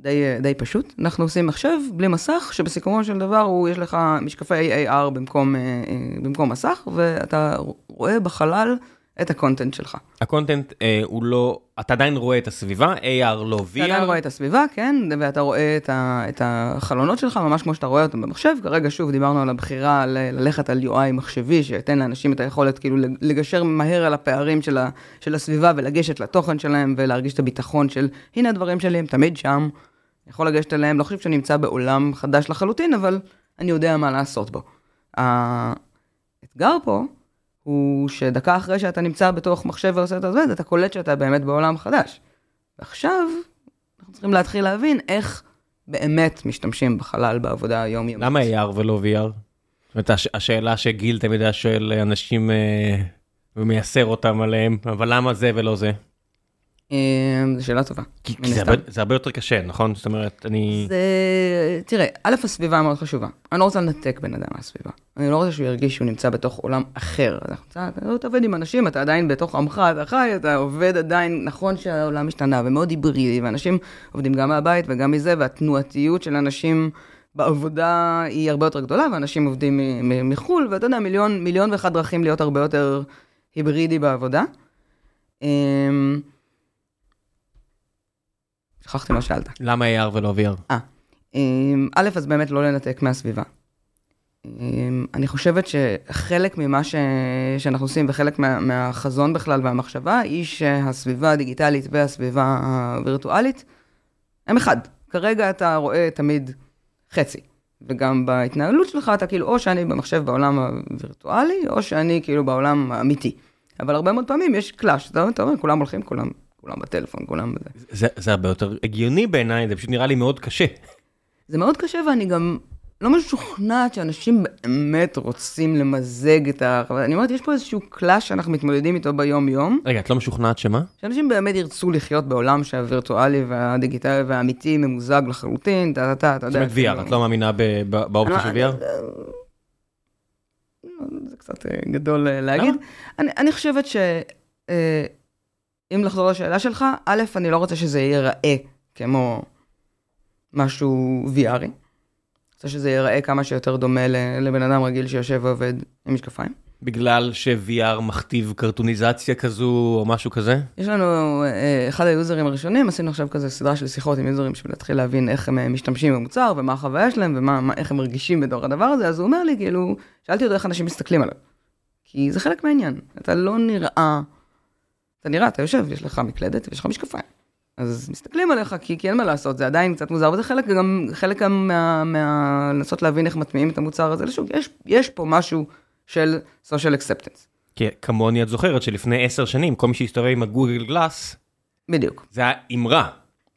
[0.00, 0.94] די, די פשוט.
[0.98, 5.60] אנחנו עושים מחשב בלי מסך, שבסיכומו של דבר הוא, יש לך משקפי AR במקום, אה,
[5.60, 7.56] אה, במקום מסך, ואתה
[7.88, 8.76] רואה בחלל
[9.20, 9.96] את ה content שלך.
[10.20, 13.76] ה content אה, הוא לא, אתה עדיין רואה את הסביבה, AR לא VR.
[13.76, 17.74] אתה עדיין רואה את הסביבה, כן, ואתה רואה את, ה, את החלונות שלך, ממש כמו
[17.74, 18.54] שאתה רואה אותם במחשב.
[18.62, 22.96] כרגע, שוב, דיברנו על הבחירה ל- ללכת על UI מחשבי, שייתן לאנשים את היכולת כאילו
[23.20, 24.88] לגשר מהר על הפערים של, ה,
[25.20, 29.68] של הסביבה ולגשת לתוכן שלהם ולהרגיש את הביטחון של, הנה הדברים שלי, הם תמיד שם,
[30.26, 33.20] אני יכול לגשת אליהם, לא חושב שאני נמצא בעולם חדש לחלוטין, אבל
[33.58, 34.62] אני יודע מה לעשות בו.
[35.16, 37.04] האתגר פה,
[37.64, 41.78] הוא שדקה אחרי שאתה נמצא בתוך מחשב ועושה את זה, אתה קולט שאתה באמת בעולם
[41.78, 42.20] חדש.
[42.78, 43.28] ועכשיו,
[43.98, 45.42] אנחנו צריכים להתחיל להבין איך
[45.88, 48.26] באמת משתמשים בחלל בעבודה היומיומית.
[48.26, 49.18] למה AR ולא VR?
[49.18, 52.96] זאת אומרת, הש, השאלה שגיל תמיד היה שואל אנשים אה,
[53.56, 55.92] ומייסר אותם עליהם, אבל למה זה ולא זה?
[56.92, 56.96] אה,
[57.58, 58.02] זו שאלה טובה.
[58.24, 58.60] כי, זה.
[58.60, 59.94] הרבה, זה הרבה יותר קשה, נכון?
[59.94, 60.86] זאת אומרת, אני...
[60.88, 60.96] זה...
[61.86, 63.28] תראה, א', הסביבה מאוד חשובה.
[63.52, 64.90] אני לא רוצה לנתק בן אדם מהסביבה.
[65.16, 67.38] אני לא רוצה שהוא ירגיש שהוא נמצא בתוך עולם אחר.
[67.66, 71.44] רוצה- אתה לא עובד עם אנשים, אתה עדיין בתוך עמך, אתה חי, אתה עובד עדיין,
[71.44, 73.78] נכון שהעולם השתנה ומאוד היברידי, ואנשים
[74.12, 76.90] עובדים גם מהבית וגם מזה, והתנועתיות של אנשים
[77.34, 79.80] בעבודה היא הרבה יותר גדולה, ואנשים עובדים
[80.30, 83.02] מחו"ל, ואתה יודע, מיליון, מיליון ואחת דרכים להיות הרבה יותר
[83.54, 84.44] היברידי בעבודה.
[88.84, 89.48] שכחתי מה שאלת.
[89.60, 90.74] למה AR ולא VR?
[91.34, 93.42] אמ, א', אז באמת לא לנתק מהסביבה.
[94.44, 96.94] אמ, אני חושבת שחלק ממה ש...
[97.58, 98.60] שאנחנו עושים וחלק מה...
[98.60, 102.60] מהחזון בכלל והמחשבה היא שהסביבה הדיגיטלית והסביבה
[102.96, 103.64] הווירטואלית
[104.46, 104.76] הם אחד.
[105.10, 106.50] כרגע אתה רואה תמיד
[107.12, 107.40] חצי.
[107.88, 113.36] וגם בהתנהלות שלך אתה כאילו, או שאני במחשב בעולם הווירטואלי, או שאני כאילו בעולם האמיתי.
[113.80, 116.28] אבל הרבה מאוד פעמים יש קלאש, אתה אתה אומר, כולם הולכים, כולם,
[116.64, 117.70] כולם בטלפון, כולם בזה.
[117.90, 120.64] זה, זה הרבה יותר הגיוני בעיניי, זה פשוט נראה לי מאוד קשה.
[121.48, 122.58] זה מאוד קשה ואני גם
[123.00, 126.82] לא משוכנעת שאנשים באמת רוצים למזג את ה...
[127.04, 130.82] אני אומרת, יש פה איזשהו קלאש שאנחנו מתמודדים איתו ביום-יום, רגע, את לא משוכנעת שמה?
[131.00, 136.58] שאנשים באמת ירצו לחיות בעולם שהווירטואלי והדיגיטלי והאמיתי ממוזג לחלוטין, אתה, אתה זאת יודע.
[136.58, 137.50] אומרת VR, כאילו- את לא מאמינה
[137.88, 138.72] באופציה של אני- VR?
[141.30, 142.74] זה קצת אה, גדול אה, להגיד.
[143.18, 143.96] אני, אני חושבת ש...
[145.94, 148.56] אם לחזור לשאלה שלך, א', אני לא רוצה שזה ייראה
[148.94, 149.42] כמו
[150.52, 151.68] משהו VRי.
[152.54, 154.08] רוצה שזה ייראה כמה שיותר דומה
[154.40, 155.74] לבן אדם רגיל שיושב ועובד
[156.06, 156.52] עם משקפיים.
[156.82, 160.60] בגלל ש-VR מכתיב קרטוניזציה כזו או משהו כזה?
[160.78, 161.04] יש לנו,
[161.44, 165.28] אה, אחד היוזרים הראשונים, עשינו עכשיו כזה סדרה של שיחות עם יוזרים בשביל להתחיל להבין
[165.28, 169.18] איך הם אה, משתמשים במוצר ומה החוויה שלהם ואיך הם מרגישים בתור הדבר הזה, אז
[169.18, 171.36] הוא אומר לי, כאילו, שאלתי אותו איך אנשים מסתכלים עליו.
[172.04, 174.20] כי זה חלק מהעניין, אתה לא נראה,
[175.24, 177.24] אתה נראה, אתה יושב, יש לך מקלדת ויש לך משקפיים.
[177.76, 181.06] אז מסתכלים עליך, כי, כי אין מה לעשות, זה עדיין קצת מוזר, וזה חלק גם,
[181.12, 182.70] חלק גם מה, מה...
[182.74, 184.48] לנסות להבין איך מטמיעים את המוצר הזה לשוק.
[184.54, 185.66] יש, יש פה משהו
[186.06, 187.46] של social acceptance.
[187.76, 191.36] כי כמוני את זוכרת שלפני עשר שנים, כל מי שהסתובב עם הגוגל גלאס,
[191.90, 192.26] בדיוק.
[192.30, 193.08] זה היה אמרה.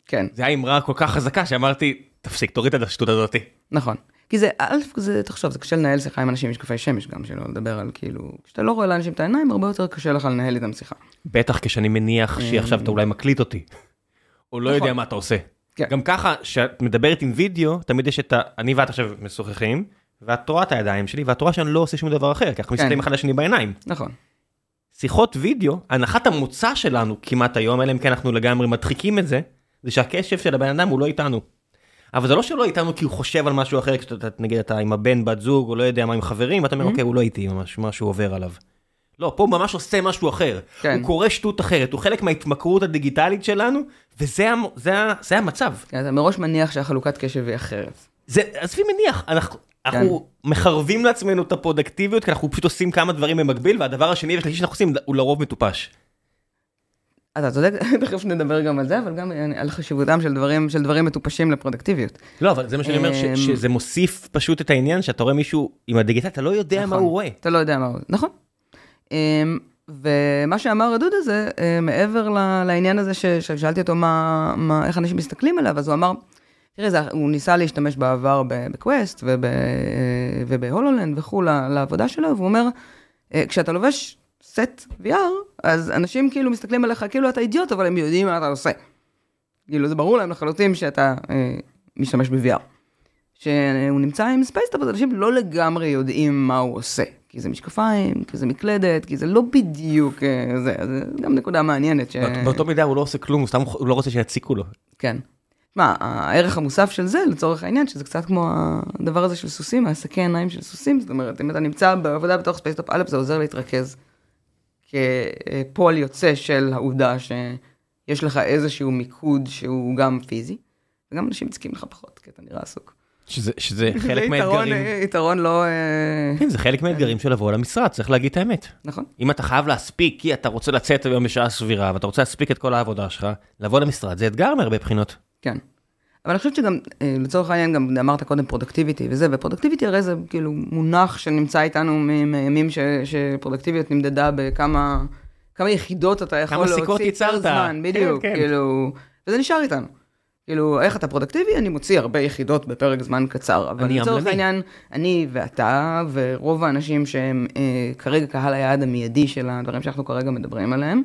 [0.06, 0.26] כן.
[0.34, 3.40] זה היה אמרה כל כך חזקה שאמרתי, תפסיק, תוריד את השטות הזאתי.
[3.72, 3.96] נכון.
[4.30, 7.26] כי זה, א', זה, תחשוב, זה קשה לנהל שיחה עם אנשים עם משקפי שמש גם,
[7.26, 10.56] שלא לדבר על כאילו, כשאתה לא רואה לאנשים את העיניים, הרבה יותר קשה לך לנהל
[10.56, 10.96] איתם שיחה.
[11.26, 13.64] בטח כשאני מניח שעכשיו אתה אולי מקליט אותי.
[14.54, 14.98] או לא יודע נכון.
[14.98, 15.38] מה אתה עושה.
[15.76, 15.86] כן.
[15.90, 18.42] גם ככה, כשאת מדברת עם וידאו, תמיד יש את ה...
[18.58, 19.86] אני ואת עכשיו משוחחים,
[20.22, 22.76] ואת רואה את הידיים שלי, ואת רואה שאני לא עושה שום דבר אחר, כי אנחנו
[22.76, 23.74] מסתכלים אחד לשני בעיניים.
[23.88, 24.12] נכון.
[24.94, 29.42] שיחות וידאו, הנחת המוצא שלנו כמעט היום, אלא אם כן אנחנו לגמרי מדחיקים את זה,
[29.84, 31.42] זה שהקשב של הבן אדם הוא לא איתנו.
[32.14, 34.94] אבל זה לא שלא איתנו כי הוא חושב על משהו אחר, כשאתה, נגיד, אתה עם
[34.94, 37.48] הבן, בת זוג, או לא יודע מה, עם חברים, ואתה אומר, אוקיי, הוא לא איתי,
[37.48, 38.52] ממש, משהו עובר עליו.
[39.20, 40.60] לא, פה הוא ממש עושה משהו אחר.
[40.82, 40.98] כן.
[41.00, 43.80] הוא קורא שטות אחרת, הוא חלק מההתמכרות הדיגיטלית שלנו,
[44.20, 45.74] וזה המ- זה ה- זה המצב.
[45.90, 47.94] כן, אתה מראש מניח שהחלוקת קשב היא אחרת.
[48.28, 53.38] זה, עזבי מניח, אנחנו, אנחנו מחרבים לעצמנו את הפרודקטיביות, כי אנחנו פשוט עושים כמה דברים
[53.38, 55.90] במקביל, והדבר השני והשלישי שאנחנו עושים הוא לרוב מטופש.
[57.40, 61.06] אתה צודק, תכף נדבר גם על זה, אבל גם על חשיבותם של דברים, של דברים
[61.06, 62.18] מטופשים לפרודקטיביות.
[62.42, 65.34] לא, אבל זה מה שאני אומר, אמ, ש- שזה מוסיף פשוט את העניין שאתה רואה
[65.34, 67.00] מישהו עם הדיגיטל, אתה לא יודע מה נכון.
[67.00, 67.28] הוא רואה.
[67.40, 68.30] אתה לא יודע מה הוא, נכון.
[69.12, 69.58] אמ,
[69.90, 72.30] ומה שאמר הדוד הזה, אה, מעבר
[72.66, 76.12] לעניין הזה ש- ששאלתי אותו מה, מה, איך אנשים מסתכלים עליו, אז הוא אמר,
[76.76, 79.30] תראה, זה, הוא ניסה להשתמש בעבר בקווסט אה,
[80.48, 82.68] ובהולולנד וכו' ל- לעבודה שלו, והוא אומר,
[83.34, 84.18] אה, כשאתה לובש
[84.54, 85.14] סט VR,
[85.64, 88.70] אז אנשים כאילו מסתכלים עליך כאילו אתה אידיוט, אבל הם יודעים מה אתה עושה.
[89.68, 91.56] כאילו, זה ברור להם לחלוטין שאתה אה,
[91.98, 92.60] משתמש ב-VR.
[93.34, 97.04] שהוא נמצא עם Spacetop, אז אנשים לא לגמרי יודעים מה הוא עושה.
[97.30, 101.36] כי זה משקפיים, כי זה מקלדת, כי זה לא בדיוק אה, זה, אז זה גם
[101.36, 102.12] נקודה מעניינת.
[102.12, 102.16] ש...
[102.18, 104.64] באות- באותו מידה הוא לא עושה כלום, הוא סתם הוא לא רוצה שיציקו לו.
[105.00, 105.18] כן.
[105.76, 108.50] מה, הערך המוסף של זה, לצורך העניין, שזה קצת כמו
[109.00, 112.58] הדבר הזה של סוסים, העסקי עיניים של סוסים, זאת אומרת, אם אתה נמצא בעבודה בתוך
[112.58, 113.96] Spacetop א', זה עוזר להתרכז
[114.88, 120.58] כפועל יוצא של העובדה שיש לך איזשהו מיקוד שהוא גם פיזי,
[121.12, 122.98] וגם אנשים מציקים לך פחות, כי אתה נראה עסוק.
[123.28, 124.74] שזה, שזה זה חלק מהאתגרים.
[124.74, 125.64] אה, יתרון לא...
[125.64, 128.68] אה, כן, זה חלק מהאתגרים של לבוא למשרד, צריך להגיד את האמת.
[128.86, 129.04] נכון.
[129.20, 132.58] אם אתה חייב להספיק, כי אתה רוצה לצאת היום בשעה סבירה, ואתה רוצה להספיק את
[132.58, 133.28] כל העבודה שלך,
[133.60, 135.16] לבוא למשרד זה אתגר מהרבה בחינות.
[135.42, 135.58] כן.
[136.28, 140.02] אבל אני חושבת שגם, אה, לצורך העניין, גם אמרת קודם productivity וזה, ו productivity הרי
[140.02, 145.06] זה כאילו מונח שנמצא איתנו מימים ש- שפרודקטיביות נמדדה בכמה
[145.56, 147.42] כמה יחידות אתה יכול כמה להוציא סיכות פר ייצרת.
[147.42, 148.36] זמן, בדיוק, כן, כן.
[148.36, 148.92] כאילו,
[149.28, 149.88] וזה נשאר איתנו.
[150.46, 151.56] כאילו, איך אתה פרודקטיבי?
[151.58, 153.72] אני מוציא הרבה יחידות בפרק זמן קצר.
[153.72, 154.26] אבל לצורך.
[154.28, 154.62] העניין,
[154.94, 160.74] אני ואתה ורוב האנשים שהם אה, כרגע קהל היעד המיידי של הדברים שאנחנו כרגע מדברים
[160.74, 161.02] עליהם,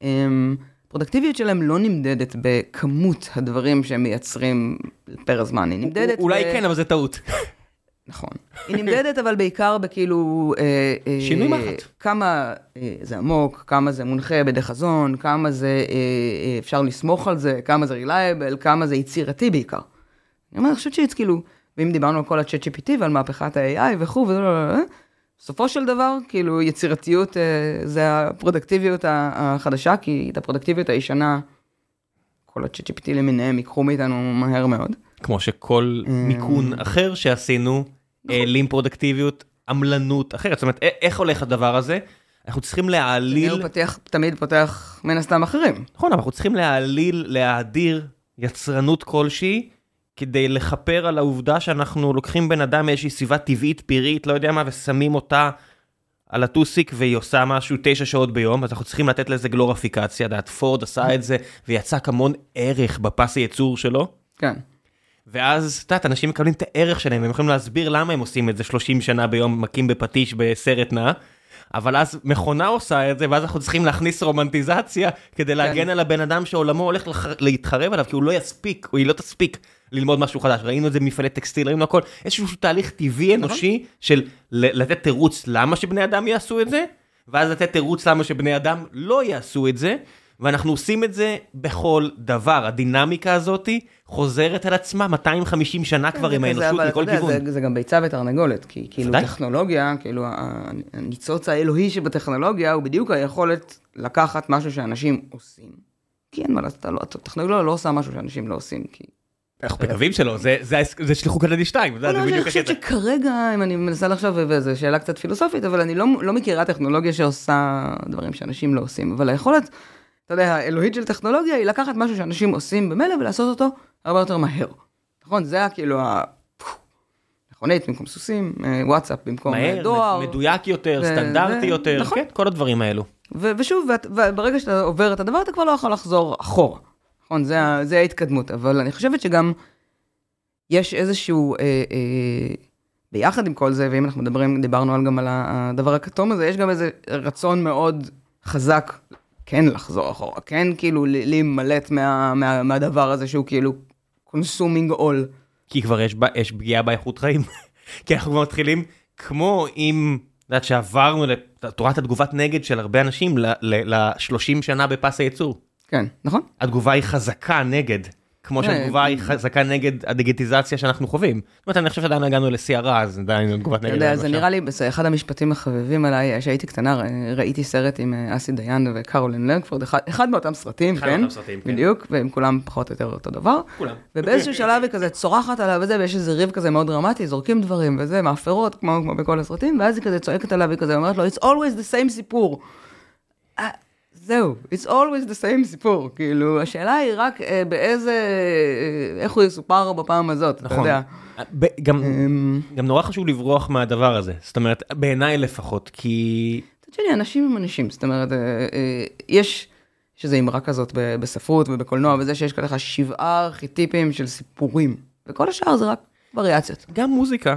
[0.00, 0.56] הם,
[0.94, 4.78] פרודקטיביות שלהם לא נמדדת בכמות הדברים שהם מייצרים
[5.24, 6.18] פר הזמן, היא נמדדת...
[6.18, 7.20] אולי ב- כן, אבל זה טעות.
[8.08, 8.30] נכון.
[8.68, 10.52] היא נמדדת אבל בעיקר בכאילו...
[10.58, 11.82] אה, אה, שינוי מחט.
[12.00, 15.84] כמה אה, זה עמוק, כמה זה מונחה בידי חזון, כמה זה
[16.58, 19.80] אפשר לסמוך על זה, כמה זה רילייבל, כמה זה יצירתי בעיקר.
[20.56, 21.42] אני חושבת שזה כאילו,
[21.78, 24.40] ואם דיברנו על כל ה-chat GPT ועל מהפכת ה-AI וכו', וזה,
[25.38, 27.42] בסופו של דבר, כאילו, יצירתיות אה,
[27.84, 31.40] זה הפרודקטיביות החדשה, כי את הפרודקטיביות הישנה,
[32.46, 34.96] כל ה-chat GPT למיניהם ייקחו מאיתנו מהר מאוד.
[35.22, 37.84] כמו שכל מיכון אחר שעשינו,
[38.28, 40.58] העלים פרודקטיביות, עמלנות אחרת.
[40.58, 41.98] זאת אומרת, איך הולך הדבר הזה?
[42.46, 45.84] אנחנו צריכים להעליל, הוא פתח, תמיד פותח מן הסתם אחרים.
[45.94, 48.06] נכון, אבל אנחנו צריכים להעליל, להאדיר
[48.38, 49.68] יצרנות כלשהי,
[50.16, 54.62] כדי לכפר על העובדה שאנחנו לוקחים בן אדם מאיזושהי סביבה טבעית, פירית, לא יודע מה,
[54.66, 55.50] ושמים אותה
[56.28, 60.48] על הטוסיק והיא עושה משהו תשע שעות ביום, אז אנחנו צריכים לתת לזה גלוריפיקציה, דעת
[60.48, 61.36] פורד עשה את זה,
[61.68, 64.12] ויצק המון ערך בפס הייצור שלו.
[64.38, 64.54] כן.
[65.26, 68.56] ואז, את יודעת, אנשים מקבלים את הערך שלהם, והם יכולים להסביר למה הם עושים את
[68.56, 71.12] זה 30 שנה ביום, מכים בפטיש בסרט נע,
[71.74, 76.20] אבל אז מכונה עושה את זה, ואז אנחנו צריכים להכניס רומנטיזציה כדי להגן על הבן
[76.20, 77.26] אדם שעולמו הולך לח...
[77.40, 79.58] להתחרב עליו, כי הוא לא יספיק, או היא לא תספיק
[79.92, 80.60] ללמוד משהו חדש.
[80.64, 85.76] ראינו את זה במפעלי טקסטיל, ראינו הכל, איזשהו תהליך טבעי אנושי של לתת תירוץ למה
[85.76, 86.84] שבני אדם יעשו את זה,
[87.28, 89.96] ואז לתת תירוץ למה שבני אדם לא יעשו את זה,
[90.40, 96.42] ואנחנו עושים את זה בכל דבר, הדינמיקה הזאתי חוזרת על עצמה 250 שנה כבר עם
[96.42, 97.44] כן, זה כזה, האנושות מכל כיוון.
[97.44, 99.22] זה, זה גם ביצה ותרנגולת, כי כאילו ודאי.
[99.22, 100.24] טכנולוגיה, כאילו
[100.92, 105.70] הניצוץ האלוהי שבטכנולוגיה הוא בדיוק היכולת לקחת משהו שאנשים עושים.
[106.32, 109.04] כי אין מה לעשות, לא- הטכנולוגיה לא עושה משהו שאנשים לא עושים, כי...
[109.62, 112.68] אנחנו מקווים שלא, זה- זה ההס- זה שליחות קנדי 2, זה לא, אני בדיוק חושבת
[112.68, 112.86] הקטע.
[112.86, 117.12] שכרגע, אם אני מנסה לחשוב, וזו שאלה קצת פילוסופית, אבל אני לא, לא מכירה טכנולוגיה
[117.12, 119.12] שעושה דברים שאנשים לא עושים.
[119.12, 119.68] אבל היכולת,
[120.26, 123.68] אתה יודע, האלוהית של טכנולוגיה היא לקחת משהו שאנשים עושים במילא ולעשות אותו
[124.04, 124.66] הרבה יותר מהר.
[125.26, 125.44] נכון?
[125.44, 126.22] זה היה כאילו ה...
[127.52, 130.20] מכונית במקום סוסים, אה, וואטסאפ במקום אה, מהר, דואר.
[130.20, 132.18] מדויק יותר, ו- סטנדרטי ו- יותר, נכון.
[132.18, 133.04] כן, כל הדברים האלו.
[133.34, 136.78] ו- ושוב, ואת- וברגע שאתה עובר את הדבר, אתה כבר לא יכול לחזור אחורה.
[137.24, 137.44] נכון?
[137.44, 138.50] זה, זה ההתקדמות.
[138.50, 139.52] אבל אני חושבת שגם
[140.70, 142.54] יש איזשהו, אה, אה,
[143.12, 146.56] ביחד עם כל זה, ואם אנחנו מדברים, דיברנו על גם על הדבר הכתום הזה, יש
[146.56, 148.10] גם איזה רצון מאוד
[148.44, 148.98] חזק
[149.46, 153.72] כן לחזור אחורה, כן כאילו להימלט מה, מה, מהדבר הזה שהוא כאילו
[154.28, 155.26] consuming all.
[155.68, 157.42] כי כבר יש, יש פגיעה באיכות חיים.
[158.06, 158.84] כי אנחנו כבר מתחילים,
[159.16, 161.26] כמו אם, את יודעת, שעברנו
[161.62, 165.60] לתורת התגובת נגד של הרבה אנשים ל-30 שנה בפס הייצור.
[165.94, 166.40] כן, נכון?
[166.60, 167.98] התגובה היא חזקה נגד,
[168.42, 168.66] כמו כן.
[168.66, 171.40] שהתגובה היא חזקה נגד הדיגיטיזציה שאנחנו חווים.
[171.56, 173.94] זאת אומרת, אני חושב שעדיין הגענו לשיא הרע, אז עדיין תגובת אתה נגד.
[173.94, 177.02] יודע, אבל זה נראה לי, זה אחד המשפטים החביבים עליי, כשהייתי קטנה,
[177.36, 181.20] ראיתי סרט עם אה, אסי דיין וקרולין לנגפורד, אחד, אחד מאותם סרטים, אחד כן?
[181.20, 181.72] מאותם סרטים, כן.
[181.72, 183.60] בדיוק, והם כולם פחות או יותר אותו דבר.
[183.78, 183.94] כולם.
[184.16, 187.96] ובאיזשהו שלב היא כזה צורחת עליו וזה, ויש איזה ריב כזה מאוד דרמטי, זורקים דברים
[188.00, 191.26] וזה, מאפרות, כמו, כמו בכל הסרטים, ואז היא כזה צועקת עליו, היא כזה אומרת לו,
[191.26, 192.60] it's always the same סיפור.
[194.24, 199.42] זהו, it's always the same סיפור, כאילו, השאלה היא רק אה, באיזה, אה, איך הוא
[199.42, 200.78] יסופר בפעם הזאת, אתה נכון.
[200.78, 201.00] יודע.
[201.58, 206.60] ב- גם, אמ, גם נורא חשוב לברוח מהדבר הזה, זאת אומרת, בעיניי לפחות, כי...
[206.80, 208.36] מצד שני, אנשים הם אנשים, זאת אומרת, אה,
[208.72, 209.68] אה, יש,
[210.18, 215.48] יש איזו אמרה כזאת ב- בספרות ובקולנוע, וזה שיש ככה שבעה ארכיטיפים של סיפורים, וכל
[215.48, 216.00] השאר זה רק
[216.34, 216.86] וריאציות.
[216.92, 217.56] גם מוזיקה.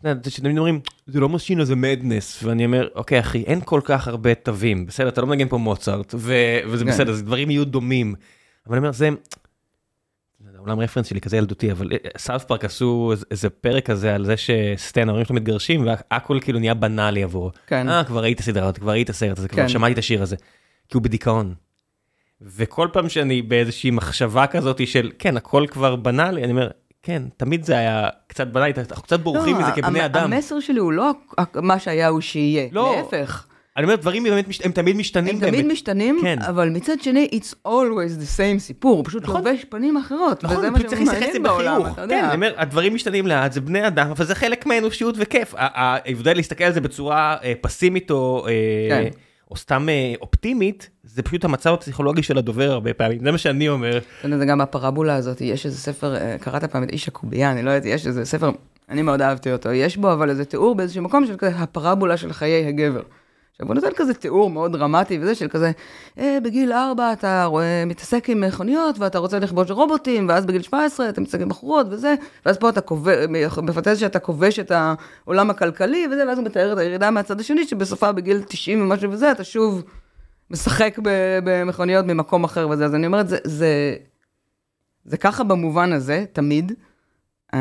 [0.00, 0.80] אתה שתמיד אומרים,
[1.12, 5.08] זה לא משינה, זה Madness, ואני אומר, אוקיי אחי, אין כל כך הרבה תווים, בסדר,
[5.08, 6.34] אתה לא מנגן פה מוצרט, ו-
[6.68, 6.90] וזה כן.
[6.90, 8.14] בסדר, זה דברים יהיו דומים.
[8.66, 9.08] אבל אני אומר, זה...
[10.58, 11.88] אולי הרפרנס שלי כזה ילדותי, אבל
[12.18, 16.58] South Park עשו איזה- איזה פרק כזה על זה שסטן, ההורים שלו מתגרשים, והכל כאילו
[16.58, 17.50] נהיה בנאלי עבורו.
[17.66, 17.88] כן.
[17.88, 19.68] אה, כבר ראית סדרה, הזאת, כבר ראית סרט הזה, כבר כן.
[19.68, 20.36] שמעתי את השיר הזה.
[20.88, 21.54] כי הוא בדיכאון.
[22.40, 26.68] וכל פעם שאני באיזושהי מחשבה כזאת של, כן, הכל כבר בנאלי, אני אומר,
[27.02, 30.32] כן, תמיד זה היה קצת בנאלי, אנחנו קצת בורחים לא, מזה כבני אדם.
[30.32, 31.10] המסר שלי הוא לא
[31.54, 32.96] מה שהיה הוא שיהיה, לא.
[32.96, 33.46] להפך.
[33.76, 35.50] אני אומר, דברים באמת, הם תמיד משתנים הם.
[35.50, 36.38] תמיד משתנים, כן.
[36.42, 39.36] אבל מצד שני, it's always the same סיפור, הוא פשוט נכון.
[39.36, 41.98] לובש פנים אחרות, נכון, וזה מה פשוט צריך להתייחס שמעניין בעולם, בחיוך.
[41.98, 42.26] אתה כן, יודע.
[42.26, 45.54] אני אומר, הדברים משתנים לאט, זה בני אדם, אבל זה חלק מהאנושיות וכיף.
[45.56, 48.52] ההבדל להסתכל על זה בצורה אה, פסימית או אה,
[48.88, 49.10] כן.
[49.50, 53.68] או סתם אה, אופטימית, זה פשוט המצב הפסיכולוגי של הדובר הרבה פעמים, זה מה שאני
[53.68, 53.98] אומר.
[53.98, 57.52] אתה יודע, זה גם הפרבולה הזאת, יש איזה ספר, אה, קראת פעם את איש הקובייה,
[57.52, 58.50] אני לא יודעת, יש איזה ספר,
[58.88, 62.32] אני מאוד אהבתי אותו, יש בו אבל איזה תיאור באיזשהו מקום של כזה הפרבולה של
[62.32, 63.02] חיי הגבר.
[63.60, 65.72] עכשיו הוא נותן כזה תיאור מאוד דרמטי וזה של כזה,
[66.18, 71.08] אה, בגיל 4 אתה רואה, מתעסק עם מכוניות ואתה רוצה לכבוש רובוטים, ואז בגיל 17
[71.08, 72.14] אתה מתעסק עם בחורות וזה,
[72.46, 72.80] ואז פה אתה
[73.64, 78.12] בפנטזיה שאתה כובש את העולם הכלכלי וזה, ואז הוא מתאר את הירידה מהצד השני, שבסופה
[78.12, 79.82] בגיל 90 ומשהו וזה, אתה שוב
[80.50, 80.98] משחק
[81.44, 83.94] במכוניות ממקום אחר וזה, אז אני אומרת, זה, זה,
[85.04, 86.72] זה ככה במובן הזה, תמיד.
[87.54, 87.56] Uh,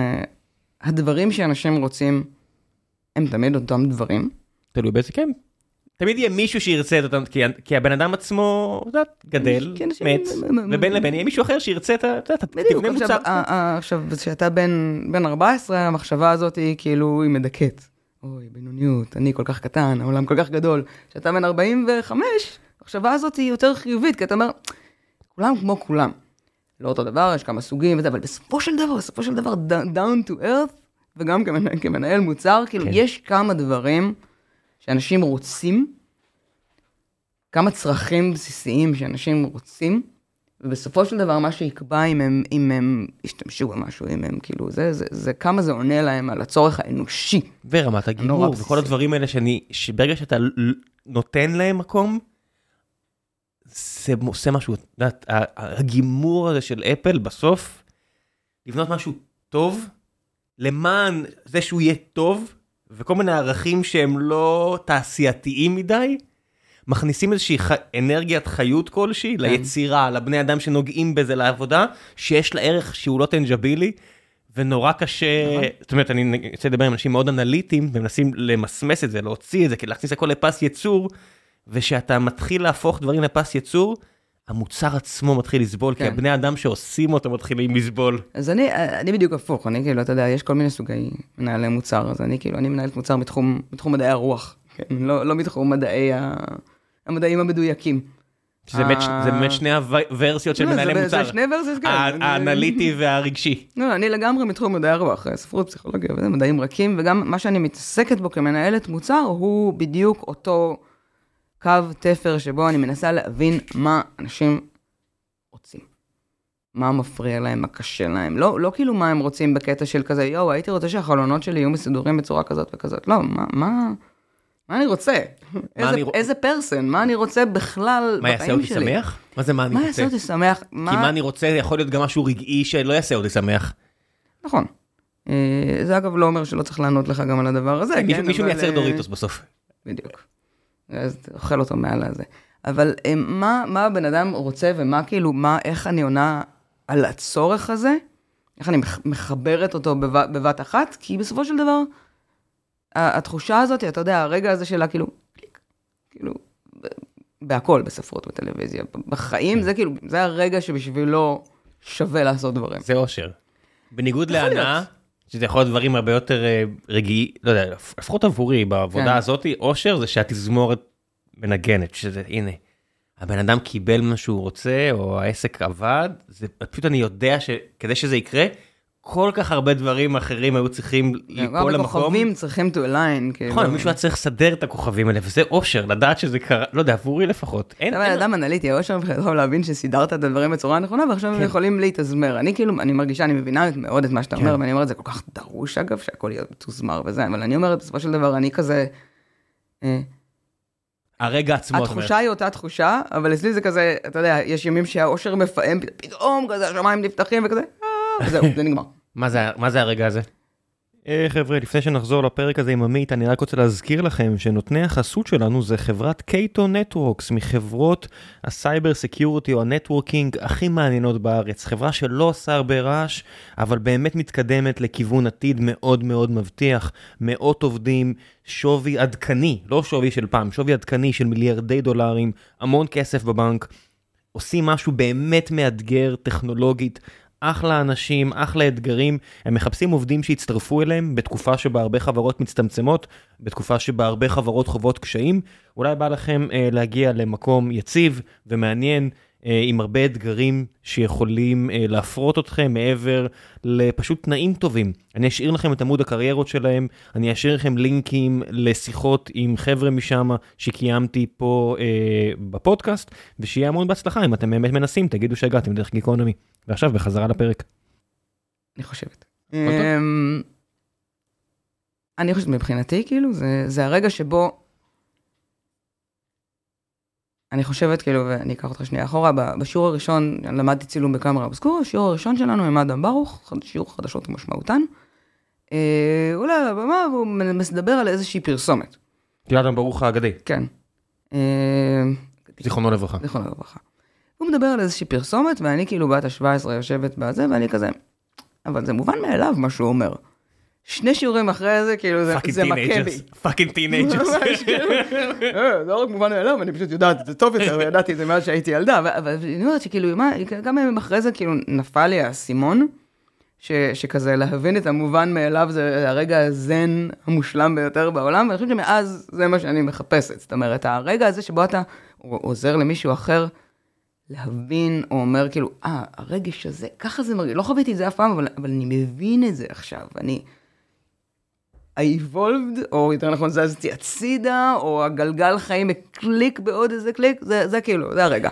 [0.82, 2.24] הדברים שאנשים רוצים,
[3.16, 4.30] הם תמיד אותם דברים.
[4.72, 5.30] תלוי באיזה כן.
[6.00, 7.24] תמיד יהיה מישהו שירצה את אותם,
[7.66, 10.22] כי, הבן אדם עצמו, את יודעת, גדל, כן, מת,
[10.72, 12.18] ובין לבין יהיה מישהו אחר שירצה את ה...
[12.18, 13.32] את יודעת, בדיוק, תבנה עכשיו, מוצר.
[13.78, 17.82] עכשיו, כשאתה בן, בן 14, המחשבה הזאת היא כאילו, היא מדכאת.
[18.24, 20.84] אוי, בינוניות, אני כל כך קטן, העולם כל כך גדול.
[21.10, 22.26] כשאתה בן 45,
[22.82, 24.50] המחשבה הזאת היא יותר חיובית, כי אתה אומר,
[25.36, 26.12] כולם כמו כולם.
[26.80, 30.30] לא אותו דבר, יש כמה סוגים וזה, אבל בסופו של דבר, בסופו של דבר, down-
[30.30, 30.74] to earth,
[31.18, 32.92] וגם כמנהל, כמנהל מוצר, כאילו, כן.
[32.94, 34.14] יש כמה דברים
[34.80, 35.94] שאנשים רוצים,
[37.52, 40.04] כמה צרכים בסיסיים שאנשים רוצים,
[40.62, 44.94] ובסופו של דבר מה שיקבע אם הם, אם הם ישתמשו במשהו, אם הם כאילו, זה,
[44.94, 47.42] זה, זה כמה זה עונה להם על הצורך האנושי.
[47.70, 48.08] ורמת
[48.52, 48.64] בסיסי.
[48.64, 50.38] וכל הדברים האלה שאני, שברגע שאתה
[51.06, 52.20] נותן להם מקום,
[53.66, 55.26] זה עושה משהו, את יודעת,
[55.58, 57.84] הגימור הזה של אפל בסוף,
[58.66, 59.14] לבנות משהו
[59.50, 59.86] טוב,
[60.58, 62.54] למען זה שהוא יהיה טוב,
[62.92, 66.18] וכל מיני ערכים שהם לא תעשייתיים מדי,
[66.88, 67.72] מכניסים איזושהי ח...
[67.98, 69.44] אנרגיית חיות כלשהי כן.
[69.44, 73.92] ליצירה, לבני אדם שנוגעים בזה לעבודה, שיש לה ערך שהוא לא טנג'בילי,
[74.56, 75.64] ונורא קשה, נכון.
[75.82, 79.70] זאת אומרת, אני רוצה לדבר עם אנשים מאוד אנליטיים, ומנסים למסמס את זה, להוציא את
[79.70, 81.10] זה, להכניס הכל לפס ייצור,
[81.68, 83.96] ושאתה מתחיל להפוך דברים לפס ייצור,
[84.50, 86.12] המוצר עצמו מתחיל לסבול, כי כן.
[86.12, 88.20] הבני אדם שעושים אותו מתחילים לסבול.
[88.34, 92.12] אז אני, אני בדיוק הפוך, אני כאילו, אתה יודע, יש כל מיני סוגי מנהלי מוצר,
[92.12, 96.14] אז אני כאילו, אני מנהלת מוצר מתחום, מתחום מדעי הרוח, כן, לא, לא מתחום מדעי
[96.14, 96.34] ה...
[97.08, 98.02] המדעים המדויקים.
[98.66, 99.02] שזה באמת-.
[99.24, 101.24] זה באמת שני הוורסיות של לא, מנהלי מוצר.
[101.24, 101.88] זה שני ורסיות, כן.
[102.22, 103.68] האנליטי והרגשי.
[103.78, 108.30] לא, אני לגמרי מתחום מדעי הרוח, ספרות, פסיכולוגיה מדעים רכים, וגם מה שאני מתעסקת בו
[108.30, 110.78] כמנהלת מוצר, הוא בדיוק אותו
[111.62, 114.60] קו תפר שבו אני מנסה להבין מה אנשים
[115.52, 115.82] רוצים.
[116.74, 118.38] מה מפריע להם, מה קשה להם.
[118.38, 121.70] לא, לא כאילו מה הם רוצים בקטע של כזה, יואו, הייתי רוצה שהחלונות שלי יהיו
[121.70, 123.08] מסודרים בצורה כזאת וכזאת.
[123.08, 123.90] לא, מה, מה,
[124.70, 125.14] מה אני רוצה?
[125.76, 128.86] איזה, אני איזה פרסן, מה אני רוצה בכלל מה יעשה בחיים אותי שלי?
[128.86, 129.18] שמח?
[129.38, 129.90] מה זה מה אני מה רוצה?
[129.90, 130.60] יעשה אותי שמח?
[130.70, 133.74] כי מה אני רוצה יכול להיות גם משהו רגעי שלא יעשה אותי שמח.
[134.46, 134.66] נכון.
[135.30, 138.28] אה, זה אגב לא אומר שלא צריך לענות לך גם על הדבר הזה, מישהו- כן,
[138.28, 139.42] מישהו אבל, מייצר אה, דוריטוס בסוף.
[139.86, 140.22] בדיוק.
[140.90, 142.24] אז אוכל אותו מעל הזה.
[142.66, 146.42] אבל אה, מה, מה הבן אדם רוצה ומה כאילו, מה, איך אני עונה
[146.88, 147.96] על הצורך הזה?
[148.60, 150.98] איך אני מח- מחברת אותו בבת, בבת אחת?
[151.00, 151.82] כי בסופו של דבר,
[152.96, 155.60] התחושה הזאת, אתה יודע, הרגע הזה שלה כאילו, קליק,
[156.12, 156.34] כאילו,
[157.42, 161.44] בהכל, בספרות, בטלוויזיה, בחיים, זה כאילו, זה הרגע שבשבילו
[161.82, 162.82] שווה לעשות דברים.
[162.82, 163.30] זה אושר.
[163.92, 164.84] בניגוד להנאה.
[165.30, 169.18] שזה יכול להיות דברים הרבה יותר אה, רגעי, לא יודע, לפחות עבורי בעבודה כן.
[169.18, 170.82] הזאת, אושר זה שהתזמורת
[171.38, 172.52] מנגנת, שזה הנה,
[173.18, 178.18] הבן אדם קיבל מה שהוא רוצה, או העסק עבד, זה פשוט אני יודע שכדי שזה
[178.18, 178.46] יקרה,
[179.12, 182.02] כל כך הרבה דברים אחרים היו צריכים גם ליפול למקום.
[182.02, 183.52] הכוכבים צריכים to align, כאילו.
[183.52, 186.94] נכון, מישהו היה צריך לסדר את הכוכבים האלה, וזה אושר, לדעת שזה קרה, לא יודע,
[186.94, 187.76] עבורי לפחות.
[187.80, 191.42] אין, אתה אין- אדם אנליטי, האושר מבחינתך להבין שסידרת את הדברים בצורה הנכונה, ועכשיו הם
[191.42, 192.40] יכולים להתאזמר.
[192.40, 195.04] אני כאילו, אני מרגישה, אני מבינה מאוד את מה שאתה אומר, ואני אומרת, זה כל
[195.12, 198.86] כך דרוש אגב, שהכל יהיה מתוזמר וזה, אבל אני אומרת, בסופו של דבר, אני כזה...
[199.84, 200.00] אה,
[201.20, 201.84] הרגע עצמו, את.
[201.84, 206.48] התחושה היא אותה תחושה, אבל אצלי זה כזה, אתה יודע, יש ימים שהאושר מפעם, פתאום
[206.50, 208.84] כזה השמיים נפתחים וכזה, אה, וזהו, זה נגמר.
[209.16, 209.30] מה
[209.70, 210.22] זה, הרגע הזה?
[211.08, 215.28] אה, חבר'ה, לפני שנחזור לפרק הזה עם עמית, אני רק רוצה להזכיר לכם שנותני החסות
[215.28, 218.08] שלנו זה חברת Cato Networks, מחברות
[218.44, 221.66] ה cyber security או ה networking הכי מעניינות בארץ.
[221.66, 223.24] חברה שלא עושה הרבה רעש,
[223.58, 226.92] אבל באמת מתקדמת לכיוון עתיד מאוד מאוד מבטיח.
[227.22, 232.32] מאות עובדים, שווי עדכני, לא שווי של פעם, שווי עדכני של מיליארדי דולרים,
[232.62, 233.68] המון כסף בבנק.
[234.32, 237.00] עושים משהו באמת מאתגר טכנולוגית,
[237.42, 243.08] אחלה אנשים, אחלה אתגרים, הם מחפשים עובדים שיצטרפו אליהם בתקופה שבה הרבה חברות מצטמצמות,
[243.40, 245.42] בתקופה שבה הרבה חברות חוות קשיים,
[245.78, 249.10] אולי בא לכם אה, להגיע למקום יציב ומעניין,
[249.44, 253.28] עם הרבה אתגרים שיכולים אה, להפרות אתכם מעבר
[253.64, 254.94] לפשוט תנאים טובים.
[255.16, 260.30] אני אשאיר לכם את עמוד הקריירות שלהם, אני אשאיר לכם לינקים לשיחות עם חבר'ה משם
[260.58, 266.34] שקיימתי פה אה, בפודקאסט, ושיהיה המון בהצלחה אם אתם באמת מנסים, תגידו שהגעתם דרך גיקונומי.
[266.68, 267.64] ועכשיו בחזרה לפרק.
[268.78, 269.26] אני חושבת.
[269.54, 270.42] אמ,
[272.20, 274.59] אני חושבת, מבחינתי, כאילו, זה, זה הרגע שבו...
[277.52, 282.08] אני חושבת, כאילו, ואני אקח אותך שנייה אחורה, בשיעור הראשון למדתי צילום בקאמרה אובסקורה, השיעור
[282.08, 284.82] הראשון שלנו עם אדם ברוך, שיעור חדשות ומשמעותן.
[285.74, 287.28] אה, הוא עולה על הבמה והוא
[287.72, 288.96] מדבר על איזושהי פרסומת.
[289.50, 290.64] גלעד ברוך האגדי, כן.
[291.34, 292.04] אה,
[292.64, 293.18] זיכרונו לברכה.
[293.22, 293.80] זיכרונו לברכה.
[294.38, 297.90] הוא מדבר על איזושהי פרסומת, ואני כאילו בת ה-17 יושבת בזה, ואני כזה,
[298.66, 300.14] אבל זה מובן מאליו מה שהוא אומר.
[300.90, 302.88] שני שיעורים אחרי זה, כאילו, זה, מכה בי.
[302.88, 304.30] teenagers, fucking teenagers.
[304.66, 304.92] כאילו,
[305.56, 308.18] אה, זה לא רק מובן מאליו, אני פשוט יודעת את זה טוב יותר, וידעתי את
[308.18, 310.18] זה מאז שהייתי ילדה, אבל- אני אומרת שכאילו,
[310.64, 312.88] כמה ימים אחרי זה, כאילו, נפל לי האסימון,
[313.94, 319.48] שכזה להבין את המובן מאליו זה הרגע הזן המושלם ביותר בעולם, ואני חושבת שמאז זה
[319.48, 320.40] מה שאני מחפשת.
[320.40, 321.82] זאת אומרת, הרגע הזה שבו אתה
[322.18, 323.48] עוזר למישהו אחר
[324.30, 328.16] להבין, או אומר כאילו, אה, הרגש הזה, ככה זה מרגיש, לא חוויתי את זה אף
[328.16, 330.42] פעם, אבל, אבל אני מבין את זה עכשיו, אני...
[332.00, 337.68] I evolved, או יותר נכון זזתי הצידה, או הגלגל חיים בקליק בעוד איזה קליק, זה,
[337.68, 338.50] זה כאילו, זה הרגע.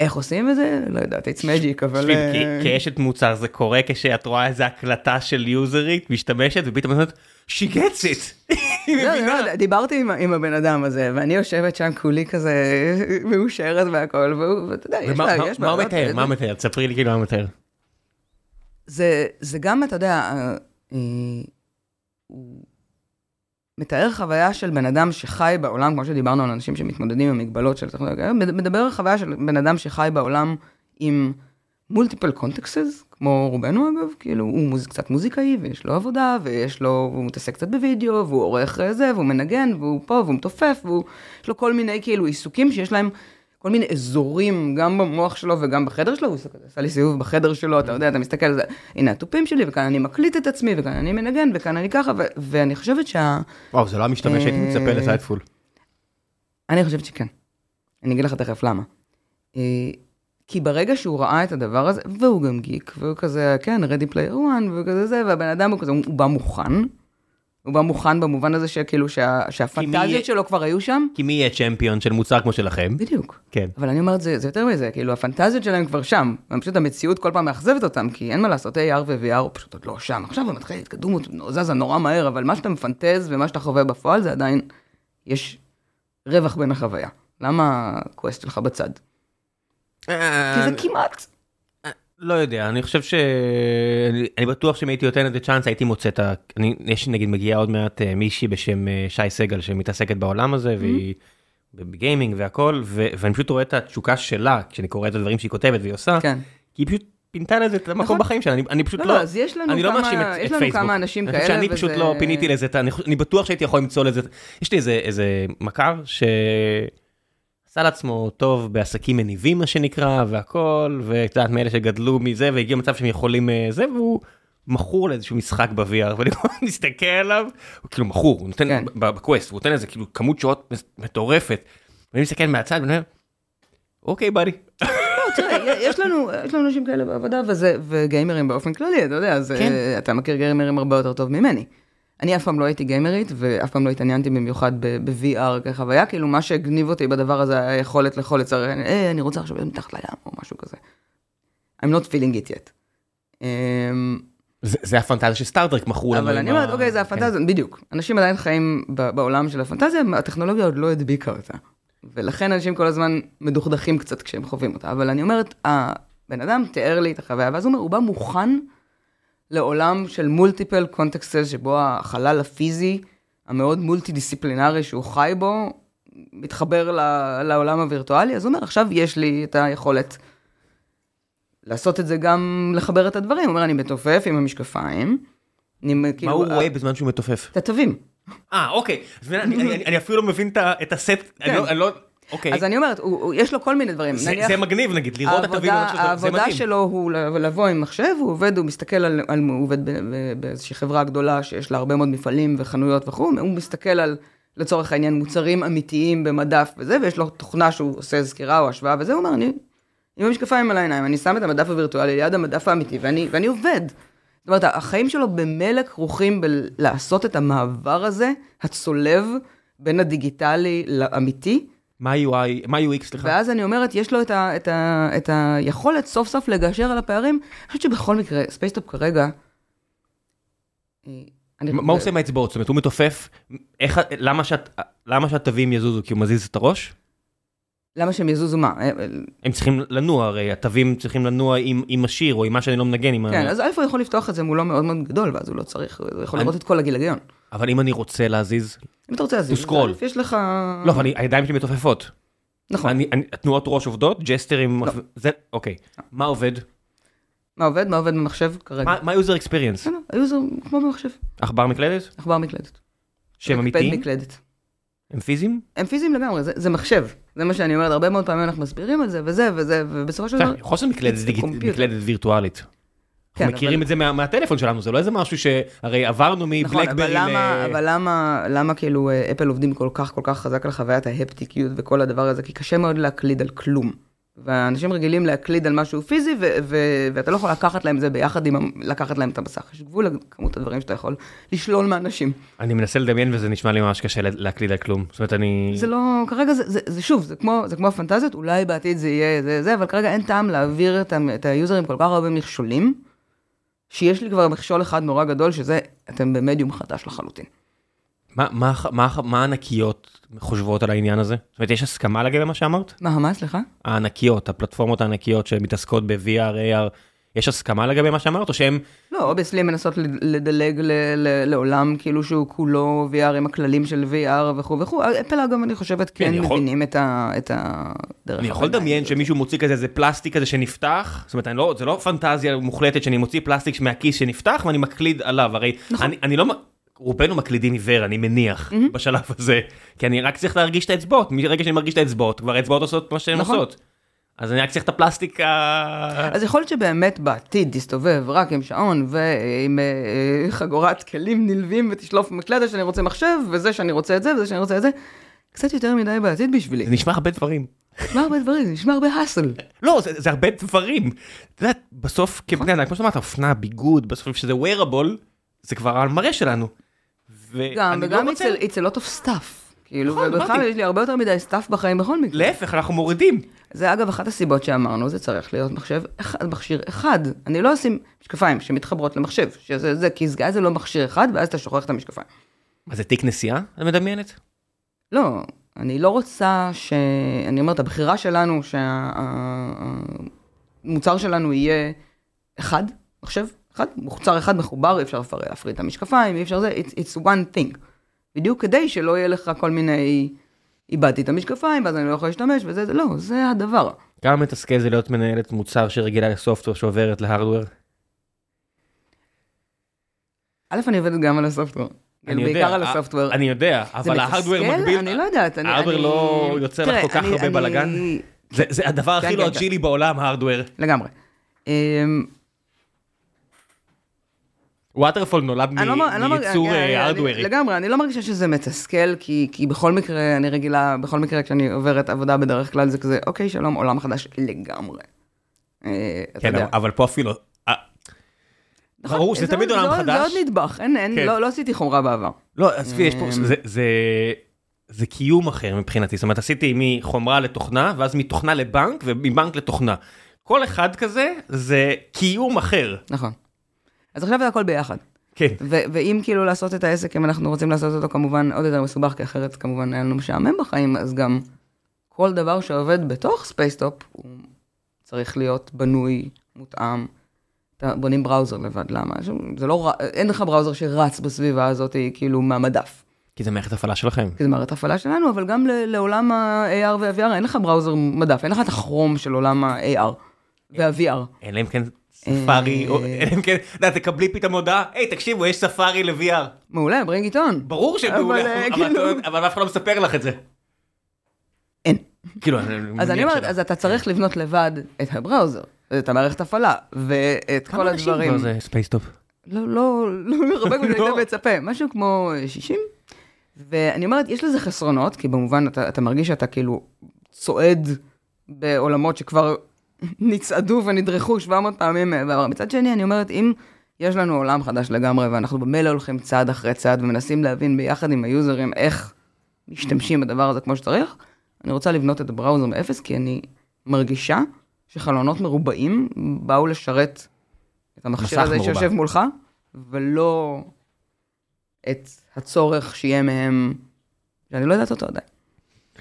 [0.00, 0.80] איך עושים את זה?
[0.88, 2.00] לא יודעת, it's magic, אבל...
[2.00, 6.92] תשמעי, אה, כי- כאשת מוצר זה קורה כשאת רואה איזה הקלטה של יוזרית משתמשת ופתאום
[6.92, 7.12] את אומרת,
[7.48, 8.54] she gets it.
[8.88, 9.40] לא, מבינה.
[9.42, 12.54] לא, דיברתי עם, עם הבן אדם הזה, ואני יושבת שם כולי כזה
[13.30, 16.10] מאושרת והכל, והוא, ואתה יודע, יש לה, מה- יש מה הוא מתאר?
[16.14, 16.54] מה הוא מתאר?
[16.54, 17.46] תספרי לי כאילו מה הוא מתאר.
[18.86, 20.32] זה, זה גם, אתה יודע,
[20.92, 20.98] אה,
[22.34, 22.62] הוא
[23.78, 27.90] מתאר חוויה של בן אדם שחי בעולם, כמו שדיברנו על אנשים שמתמודדים עם מגבלות של
[27.90, 30.56] טכנולוגיה, מד- מדבר על חוויה של בן אדם שחי בעולם
[31.00, 31.32] עם
[31.90, 37.10] מולטיפל קונטקסס, כמו רובנו אגב, כאילו הוא מוז, קצת מוזיקאי ויש לו עבודה ויש לו,
[37.14, 41.04] הוא מתעסק קצת בווידאו והוא עורך אה, זה והוא מנגן והוא פה והוא מתופף והוא,
[41.42, 43.10] יש לו כל מיני כאילו עיסוקים שיש להם
[43.64, 47.54] כל מיני אזורים, גם במוח שלו וגם בחדר שלו, הוא כזה, עשה לי סיבוב בחדר
[47.54, 48.62] שלו, אתה יודע, אתה מסתכל על זה,
[48.96, 52.76] הנה התופים שלי, וכאן אני מקליט את עצמי, וכאן אני מנגן, וכאן אני ככה, ואני
[52.76, 53.38] חושבת שה...
[53.72, 55.38] וואו, זה לא המשתמש שהייתי אה, מצפה לסיידפול.
[56.70, 57.26] אני חושבת שכן.
[58.02, 58.82] אני אגיד לך תכף למה.
[59.56, 59.90] אה,
[60.48, 64.32] כי ברגע שהוא ראה את הדבר הזה, והוא גם גיק, והוא כזה, כן, ready player
[64.32, 66.82] one, וכזה זה, והבן אדם הוא כזה, הוא בא מוכן.
[67.64, 71.06] הוא בא מוכן במובן הזה שכאילו שה, שהפנטזיות שלו כבר היו שם.
[71.14, 72.96] כי מי יהיה צ'מפיון של מוצר כמו שלכם?
[72.96, 73.40] בדיוק.
[73.50, 73.68] כן.
[73.78, 77.30] אבל אני אומרת, זה, זה יותר מזה, כאילו הפנטזיות שלהם כבר שם, פשוט המציאות כל
[77.32, 80.22] פעם מאכזבת אותם, כי אין מה לעשות, AR ו-VR הוא פשוט עוד לא שם.
[80.24, 84.22] עכשיו הוא מתחיל להתקדמות, זזה נורא מהר, אבל מה שאתה מפנטז ומה שאתה חווה בפועל
[84.22, 84.60] זה עדיין,
[85.26, 85.58] יש
[86.28, 87.08] רווח בין החוויה.
[87.40, 88.90] למה הקווסט שלך בצד?
[90.06, 90.12] כי
[90.64, 91.26] זה כמעט.
[92.18, 93.14] לא יודע, אני חושב ש...
[94.10, 96.34] אני, אני בטוח שאם הייתי נותן לזה צ'אנס הייתי מוצא את ה...
[96.56, 100.76] אני, יש נגיד מגיעה עוד מעט אה, מישהי בשם אה, שי סגל שמתעסקת בעולם הזה
[100.78, 101.14] והיא
[101.74, 103.06] בגיימינג והכל ו...
[103.18, 106.38] ואני פשוט רואה את התשוקה שלה כשאני קורא את הדברים שהיא כותבת והיא עושה, כן.
[106.74, 108.18] כי היא פשוט פינתה לזה את המקום נכון.
[108.18, 109.14] בחיים שלה, אני, אני פשוט לא, לא...
[109.14, 110.82] לא, אז יש לנו אני לא כמה- מאשים את, יש את לנו פייסבוק.
[110.82, 113.46] כמה אנשים אני חושב כאלה, שאני פשוט וזה- לא פיניתי לזה, את אני, אני בטוח
[113.46, 114.20] שהייתי יכול למצוא לזה,
[114.62, 115.24] יש לי איזה, איזה
[115.60, 115.94] מכר
[117.74, 122.94] שעשה לעצמו טוב בעסקים מניבים מה שנקרא והכל, ואת יודעת מאלה שגדלו מזה והגיע מצב
[122.94, 124.20] שהם יכולים אה, זה, והוא
[124.66, 126.30] מכור לאיזשהו משחק ב-VR, ואני
[126.62, 127.46] מסתכל עליו,
[127.82, 128.84] הוא כאילו מכור, הוא נותן כן.
[128.94, 131.60] בקווסט, הוא נותן איזה כאילו כמות שעות מטורפת,
[132.12, 133.02] ואני מסתכל מהצד ואני אומר,
[134.02, 134.50] אוקיי בדי.
[134.82, 134.88] לא,
[135.80, 139.72] יש לנו, יש לנו אנשים כאלה בעבודה, וזה, וגיימרים באופן כללי, אתה יודע, אז כן.
[139.72, 141.64] אה, אתה מכיר גיימרים הרבה יותר טוב ממני.
[142.24, 146.42] אני אף פעם לא הייתי גיימרית, ואף פעם לא התעניינתי במיוחד ב-VR כחוויה, כאילו מה
[146.42, 150.02] שהגניב אותי בדבר הזה היה היכולת לאכול לצורך, אה, אני רוצה עכשיו להיות מתחת לים,
[150.26, 150.76] או משהו כזה.
[151.84, 152.70] I'm not feeling it yet.
[153.42, 154.18] אמ,
[154.62, 156.24] זה זה הפנטזיה שסטארטרק מכרו לנו.
[156.24, 157.02] אבל אני אומרת, אוקיי, זה כן.
[157.02, 157.80] הפנטזיה, בדיוק.
[157.92, 161.54] אנשים עדיין חיים בעולם של הפנטזיה, הטכנולוגיה עוד לא הדביקה אותה.
[162.14, 164.92] ולכן אנשים כל הזמן מדוכדכים קצת כשהם חווים אותה.
[164.92, 168.58] אבל אני אומרת, הבן אדם תיאר לי את החוויה, ואז הוא אומר, הוא בא מוכן
[169.54, 173.00] לעולם של מולטיפל קונטקסטס, שבו החלל הפיזי,
[173.46, 175.80] המאוד מולטי דיסציפלינרי שהוא חי בו,
[176.32, 176.90] מתחבר
[177.42, 180.16] לעולם הווירטואלי, אז הוא אומר, עכשיו יש לי את היכולת
[181.64, 183.44] לעשות את זה גם, לחבר את הדברים.
[183.44, 185.18] הוא אומר, אני מתופף עם המשקפיים.
[185.82, 187.48] אני, מה כאילו, הוא רואה בזמן שהוא מתופף?
[187.52, 187.96] את התווים.
[188.52, 191.10] אה אוקיי, אז אני- אני אני אפילו לא מבין את ה- את הסט,
[191.42, 191.90] אני לא- אני לא,
[192.32, 194.16] אוקיי, אז אני אומרת, הוא, הוא, יש לו כל מיני דברים.
[194.16, 196.56] זה- נניח, זה מגניב נגיד, לראות את העבודה, אני חושב שזה- זה העבודה מדהים.
[196.56, 199.78] שלו הוא לבוא עם מחשב, הוא עובד, הוא מסתכל על, על הוא עובד
[200.40, 204.16] באיזושהי חברה גדולה שיש לה הרבה מאוד מפעלים וחנויות וכו', הוא מסתכל על,
[204.56, 209.12] לצורך העניין, מוצרים אמיתיים במדף וזה, ויש לו תוכנה שהוא עושה סקירה או השוואה וזה,
[209.12, 209.52] הוא אומר, אני
[210.16, 213.80] עם המשקפיים על העיניים, אני שם את המדף הווירטואלי ליד המדף האמיתי, ואני, ואני עובד.
[213.88, 219.24] זאת אומרת, החיים שלו במילא כרוכים בלעשות את המעבר הזה, הצולב,
[219.78, 221.66] בין הדיגיטלי לאמיתי,
[222.00, 223.28] מה UI, מה UX סליחה?
[223.28, 226.98] ואז אני אומרת, יש לו את, ה, את, ה, את היכולת סוף סוף לגשר על
[226.98, 227.40] הפערים.
[227.62, 229.28] אני חושבת שבכל מקרה, Spacetop כרגע...
[231.06, 231.12] אה,
[231.60, 232.50] אני, מה הוא עושה עם האצבעות?
[232.50, 233.28] זאת אומרת, הוא מתופף,
[233.80, 234.68] איך, למה שאת-
[235.06, 236.00] למה שהתווים יזוזו?
[236.04, 236.92] כי הוא מזיז את הראש?
[237.96, 238.72] למה שהם יזוזו מה?
[238.78, 239.06] אה, אה,
[239.44, 242.84] הם צריכים לנוע, הרי התווים צריכים לנוע עם עם השיר או עם מה שאני לא
[242.84, 243.14] מנגן.
[243.14, 245.48] עם ה- כן, אז א' הוא יכול לפתוח את זה מולו מאוד מאוד גדול, ואז
[245.48, 247.18] הוא לא צריך, הוא יכול אני- לראות את כל הגיליון.
[247.54, 248.78] אבל אם אני רוצה להזיז,
[249.10, 249.58] אם אתה רוצה להזיז,
[250.02, 250.36] יש לך...
[250.86, 252.10] לא, אבל אני- הידיים שלי מתופפות.
[252.70, 252.90] נכון.
[252.90, 254.92] אני- אני- תנועות ראש עובדות, ג'סטרים, לא.
[255.16, 255.76] זה, אוקיי.
[256.12, 256.52] מה עובד?
[257.56, 257.88] מה עובד?
[257.88, 258.84] מה עובד במחשב כרגע?
[258.84, 258.98] מה-
[259.36, 259.72] experience?
[259.74, 260.36] בסדר, ה user
[260.68, 261.08] כמו במחשב,
[261.40, 262.14] עכבר מקלדת?
[262.18, 262.80] עכבר מקלדת.
[263.38, 264.00] שהם אמיתיים?
[264.00, 264.38] מקלדת.
[265.10, 265.60] הם פיזיים?
[265.76, 267.06] הם פיזיים לגמרי, זה, זה מחשב.
[267.36, 270.38] זה מה שאני אומרת, הרבה מאוד פעמים אנחנו מסבירים על זה, וזה וזה, ובסופו של
[270.38, 270.54] דבר...
[271.26, 271.66] דיגיט- computer.
[271.66, 272.64] מקלדת וירטואלית.
[273.34, 276.46] כן, אנחנו מכירים אבל- את זה מה- מהטלפון שלנו, זה לא איזה משהו שהרי עברנו
[276.46, 277.70] נכון, אבל מ BlackBerry למה, ל...
[277.70, 281.72] אבל למה, למה כאילו אה, אפל עובדים כל כך כל כך חזק על חוויית ההפטיקיות
[281.76, 282.42] וכל הדבר הזה?
[282.42, 283.92] כי קשה מאוד להקליד על כלום.
[284.44, 286.76] ואנשים רגילים להקליד על משהו פיזי, ו- ו-
[287.14, 289.62] ואתה לא יכול לקחת להם זה ביחד עם, לקחת להם את המסך.
[289.74, 291.16] יש גבול לכמות הדברים שאתה יכול
[291.52, 292.32] לשלול מאנשים.
[292.60, 295.04] אני מנסה לדמיין וזה נשמע לי ממש קשה לה- להקליד על כלום.
[295.10, 295.72] זאת אומרת, אני...
[295.76, 299.08] זה לא, כרגע זה, זה, זה שוב, זה כמו, זה כמו הפנטזיות, אולי בעתיד זה
[299.08, 302.94] יהיה זה, זה, אבל כרגע אין טעם להעביר את, את היוזרים כל כך הרבה מכשולים,
[303.94, 305.78] שיש לי כבר מכשול אחד נורא גדול, שזה,
[306.10, 307.44] אתם במדיום חדש לחלוטין.
[308.36, 311.36] מה- מה- מה- מה הענקיות חושבות על העניין הזה?
[311.50, 312.94] זאת אומרת, יש הסכמה לגבי מה שאמרת?
[313.00, 313.60] מה, מה, סליחה?
[313.84, 316.88] הענקיות, הפלטפורמות הענקיות שמתעסקות ב-VR, AR,
[317.36, 318.78] יש הסכמה לגבי מה שאמרת, או שהם...
[319.12, 320.80] לא, obviously הן מנסות לד- לדלג
[321.46, 325.02] לעולם כאילו שהוא כולו VR עם הכללים של VR וכו' וכו'.
[325.20, 326.96] אפל אגב, אני חושבת, כן, כן מבינים את
[327.50, 328.38] הדרך.
[328.38, 329.04] אני יכול לדמיין.
[329.04, 333.16] שמישהו מוציא כזה איזה פלסטיק כזה שנפתח, זאת אומרת, לא, זה לא פנטזיה מוחלטת שאני
[333.16, 336.06] מוציא פלסטיק מהכיס שנפתח ואני מקליד עליו, הרי נכון.
[336.06, 336.44] אני, אני לא,
[336.98, 339.60] רובנו מקלידים עיוור, אני מניח, בשלב הזה.
[339.98, 343.12] כי אני רק צריך להרגיש את האצבעות, מרגע שאני מרגיש את האצבעות, כבר האצבעות עושות
[343.12, 343.56] מה שהן נכון.
[343.56, 343.76] עושות.
[344.38, 346.28] אז אני רק צריך את הפלסטיק ה...
[346.36, 351.88] אז יכול להיות שבאמת בעתיד תסתובב רק עם שעון ועם אה, אה, חגורת כלים נלווים
[351.92, 354.90] ותשלוף מקלדת שאני רוצה מחשב, וזה שאני רוצה את זה, וזה שאני רוצה את זה.
[355.52, 356.84] קצת יותר מדי בעתיד בשבילי.
[356.84, 357.66] זה נשמע הרבה דברים.
[358.04, 359.52] נשמע הרבה דברים, זה נשמע הרבה hassle.
[359.82, 361.10] לא, זה, זה הרבה דברים.
[361.54, 365.06] את יודעת, בסוף כבני אדם, כמו שאמרת, אופנה, ביגוד, בסוף שזה wearable,
[365.62, 366.68] זה כבר על מראה שלנו.
[367.76, 369.63] גם, לא וגם רוצה- it's a- it's a lot of stuff.
[369.84, 370.62] כאילו, נכון, ובכלל.
[370.62, 372.38] יש לי הרבה יותר מדי stuff בחיים בכל מקרה.
[372.38, 373.40] להפך, אנחנו מורידים.
[373.72, 377.18] זה אגב אחת הסיבות שאמרנו, זה צריך להיות מחשב אחד, מכשיר אחד.
[377.46, 381.48] אני לא אשים משקפיים שמתחברות למחשב, שזה זה, כי זה, זה לא מכשיר אחד, ואז
[381.48, 382.26] אתה שוכח את המשקפיים.
[382.86, 383.58] מה זה תיק נסיעה?
[383.58, 384.34] את מדמיינת?
[385.12, 385.42] לא,
[385.76, 386.92] אני לא רוצה ש...
[387.48, 388.60] אני אומרת, הבחירה שלנו
[390.84, 391.92] שהמוצר שלנו יהיה
[392.58, 392.84] אחד,
[393.22, 397.20] מחשב אחד, מוצר אחד מחובר, אי אפשר להפריד את המשקפיים, אי אפשר זה, it's, it's
[397.20, 397.76] one thing.
[398.36, 400.28] בדיוק כדי שלא יהיה לך כל מיני,
[400.90, 403.90] איבדתי את המשקפיים, ואז אני לא יכול להשתמש, וזה, זה לא, זה הדבר.
[404.22, 407.62] כמה מתסכל זה להיות מנהלת מוצר שרגילה ל software שעוברת ל hardware?
[410.70, 411.88] א', אני עובדת גם על ה software.
[412.28, 413.32] אני יודע, בעיקר על אה, ה software.
[413.32, 414.78] אני יודע, אבל ה hardware?
[414.78, 415.58] מקביל, אני לא יודעת.
[415.58, 417.94] אני- ה hardware לא יוצר לך כל כך הרבה בלאגן?
[418.50, 419.56] זה הדבר כן, הכי לא כן, כן.
[419.56, 420.60] אג'ילי בעולם, ה hardware.
[420.78, 421.08] לגמרי.
[424.96, 425.84] waterfall נולד לא
[426.18, 427.42] לא מייצור אני- אני- הארדוורי.
[427.42, 429.16] לגמרי, אני לא מרגישה שזה מתסכל,
[429.52, 433.48] כי בכל מקרה, אני רגילה, בכל מקרה כשאני עוברת עבודה בדרך כלל זה כזה, אוקיי,
[433.48, 434.98] שלום, עולם חדש לגמרי.
[435.86, 436.54] אה, כן.
[436.72, 437.32] אבל- פה אפילו...
[437.68, 437.74] אה,
[439.04, 440.20] נכון, ברור שזה זה תמיד עולם עוד- זה חדש.
[440.32, 440.80] עוד נדבך,
[441.16, 441.26] כן.
[441.26, 442.30] לא לא עשיתי חומרה בעבר.
[442.56, 443.26] לא, עזבי, יש פה...
[443.64, 444.32] זה-
[444.88, 446.16] זה קיום אחר מבחינתי.
[446.16, 449.94] זאת אומרת, עשיתי מחומרה לתוכנה, ואז מתוכנה לבנק, ומבנק לתוכנה.
[450.42, 452.96] כל אחד כזה זה קיום אחר.
[453.10, 453.32] נכון.
[454.14, 454.96] אז עכשיו זה הכל ביחד.
[455.34, 455.54] כן.
[455.68, 459.22] ואם כאילו לעשות את העסק, אם אנחנו רוצים לעשות אותו כמובן עוד יותר מסובך, כי
[459.22, 461.40] אחרת כמובן היה לנו משעמם בחיים, אז גם
[462.08, 464.24] כל דבר שעובד בתוך Spacetop, הוא
[465.04, 467.06] צריך להיות בנוי, מותאם.
[467.76, 469.14] אתה- בונים browser לבד, למה?
[469.56, 473.04] זה לא, אין לך browser שרץ בסביבה הזאת, כאילו, מהמדף.
[473.36, 474.28] כי זה מערכת הפעלה שלכם.
[474.36, 478.52] כי זה מערכת הפעלה שלנו, אבל גם לעולם ה-AR וה-VR, אין לך browser מדף, אין
[478.52, 480.12] לך את ה Chrome של עולם ה-AR
[480.78, 481.44] וה-VR.
[481.44, 481.82] אלא אם כן
[482.24, 483.22] ספארי, אה.
[483.22, 486.44] אלא אם כן, אתה יודע, תקבלי פתאום הודעה, היי, תקשיבו, יש ספארי ל-VR.
[486.70, 487.68] מעולה, bring it on.
[487.68, 490.30] ברור שמעולה, אה, אבל כאילו- אבל אף אחד לא מספר לך את זה.
[491.84, 491.96] אין.
[492.40, 492.58] כאילו,
[492.98, 493.44] אז אני אומרת.
[493.44, 494.72] אז אתה צריך לבנות לבד
[495.02, 495.62] את ה browser,
[495.98, 498.38] את המערכת הפעלה, ואת כל כמה אנשים הדברים.
[498.38, 499.02] זה Spacetop?
[499.46, 500.96] לא, לא, לא הרבה כמו לא.
[500.96, 502.76] שהיית מצפה, משהו כמו 60.
[503.56, 506.82] ואני אומרת, יש לזה חסרונות, כי במובן אתה מרגיש שאתה כאילו
[507.30, 507.88] צועד
[508.48, 509.54] בעולמות שכבר
[510.18, 512.46] נצעדו ונדרכו 700 פעמים בעבר.
[512.46, 513.52] מצד שני, אני אומרת, אם
[514.00, 518.24] יש לנו עולם חדש לגמרי, ואנחנו במילא הולכים צעד אחרי צעד ומנסים להבין ביחד עם
[518.24, 519.14] היוזרים איך
[519.68, 521.16] משתמשים בדבר הזה כמו שצריך,
[521.64, 523.40] אני רוצה לבנות את הבראוזר מאפס, כי אני
[523.86, 524.40] מרגישה
[524.88, 526.08] שחלונות מרובעים
[526.42, 527.26] באו לשרת
[527.98, 528.74] את המכשיר הזה מרובע.
[528.74, 529.20] שיושב מולך,
[529.90, 530.64] ולא
[531.90, 533.74] את הצורך שיהיה מהם,
[534.50, 535.33] שאני לא יודעת אותו עדיין.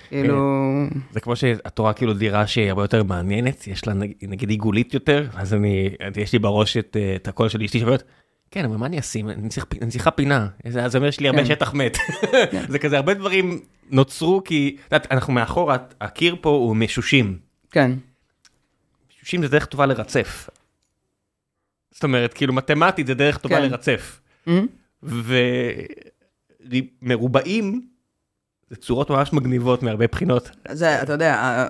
[0.10, 0.64] כאילו,
[1.12, 4.94] זה כמו שאת רואה כאילו דירה שהיא הרבה יותר מעניינת, יש לה נג- נגיד עיגולית
[4.94, 8.04] יותר, אז אני, יש לי בראש את, אה, את הקול של אשתי שאומרת,
[8.52, 9.30] כן, אבל מה אני אשים?
[9.30, 10.48] אני צריך, אני צריכה פינה.
[10.68, 11.46] זה זה אומר יש לי הרבה כן.
[11.46, 11.98] שטח מת.
[12.72, 13.60] זה כזה, הרבה דברים
[13.92, 17.38] נוצרו כי, את יודעת, אנחנו מאחורה, הקיר פה הוא משושים.
[17.72, 17.92] כן.
[19.18, 20.50] משושים זה דרך טובה לרצף.
[21.92, 23.62] זאת אומרת, כאילו מתמטית זה דרך טובה כן.
[23.62, 24.22] לרצף.
[24.48, 24.68] מהמם.
[27.04, 27.88] ומרובעים
[28.74, 30.50] זה צורות ממש מגניבות מהרבה בחינות.
[30.72, 31.68] זה, אתה יודע,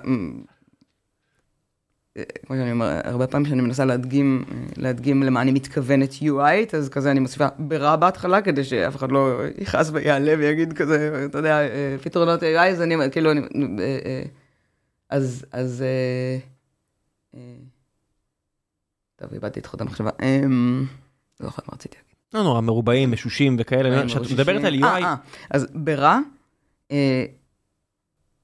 [2.46, 4.44] כמו שאני אומר, הרבה פעמים כשאני מנסה להדגים,
[4.76, 9.40] להדגים למה אני מתכוונת UI, אז כזה אני מוסיפה ברע בהתחלה, כדי שאף אחד לא
[9.58, 14.22] יכעס ויעלה ויגיד כזה, אתה יודע, אה, פתרונות AI, אז אני, כאילו, אני, אה, אה,
[15.10, 15.84] אז, אז,
[19.16, 20.84] טוב, איבדתי את חוט המחשבה, אמ,
[21.40, 22.14] לא זוכר מה רציתי להגיד.
[22.34, 25.04] לא נורא, מרובעים, משושים וכאלה, כשאת מדברת על UI,
[25.50, 26.18] אז ברע,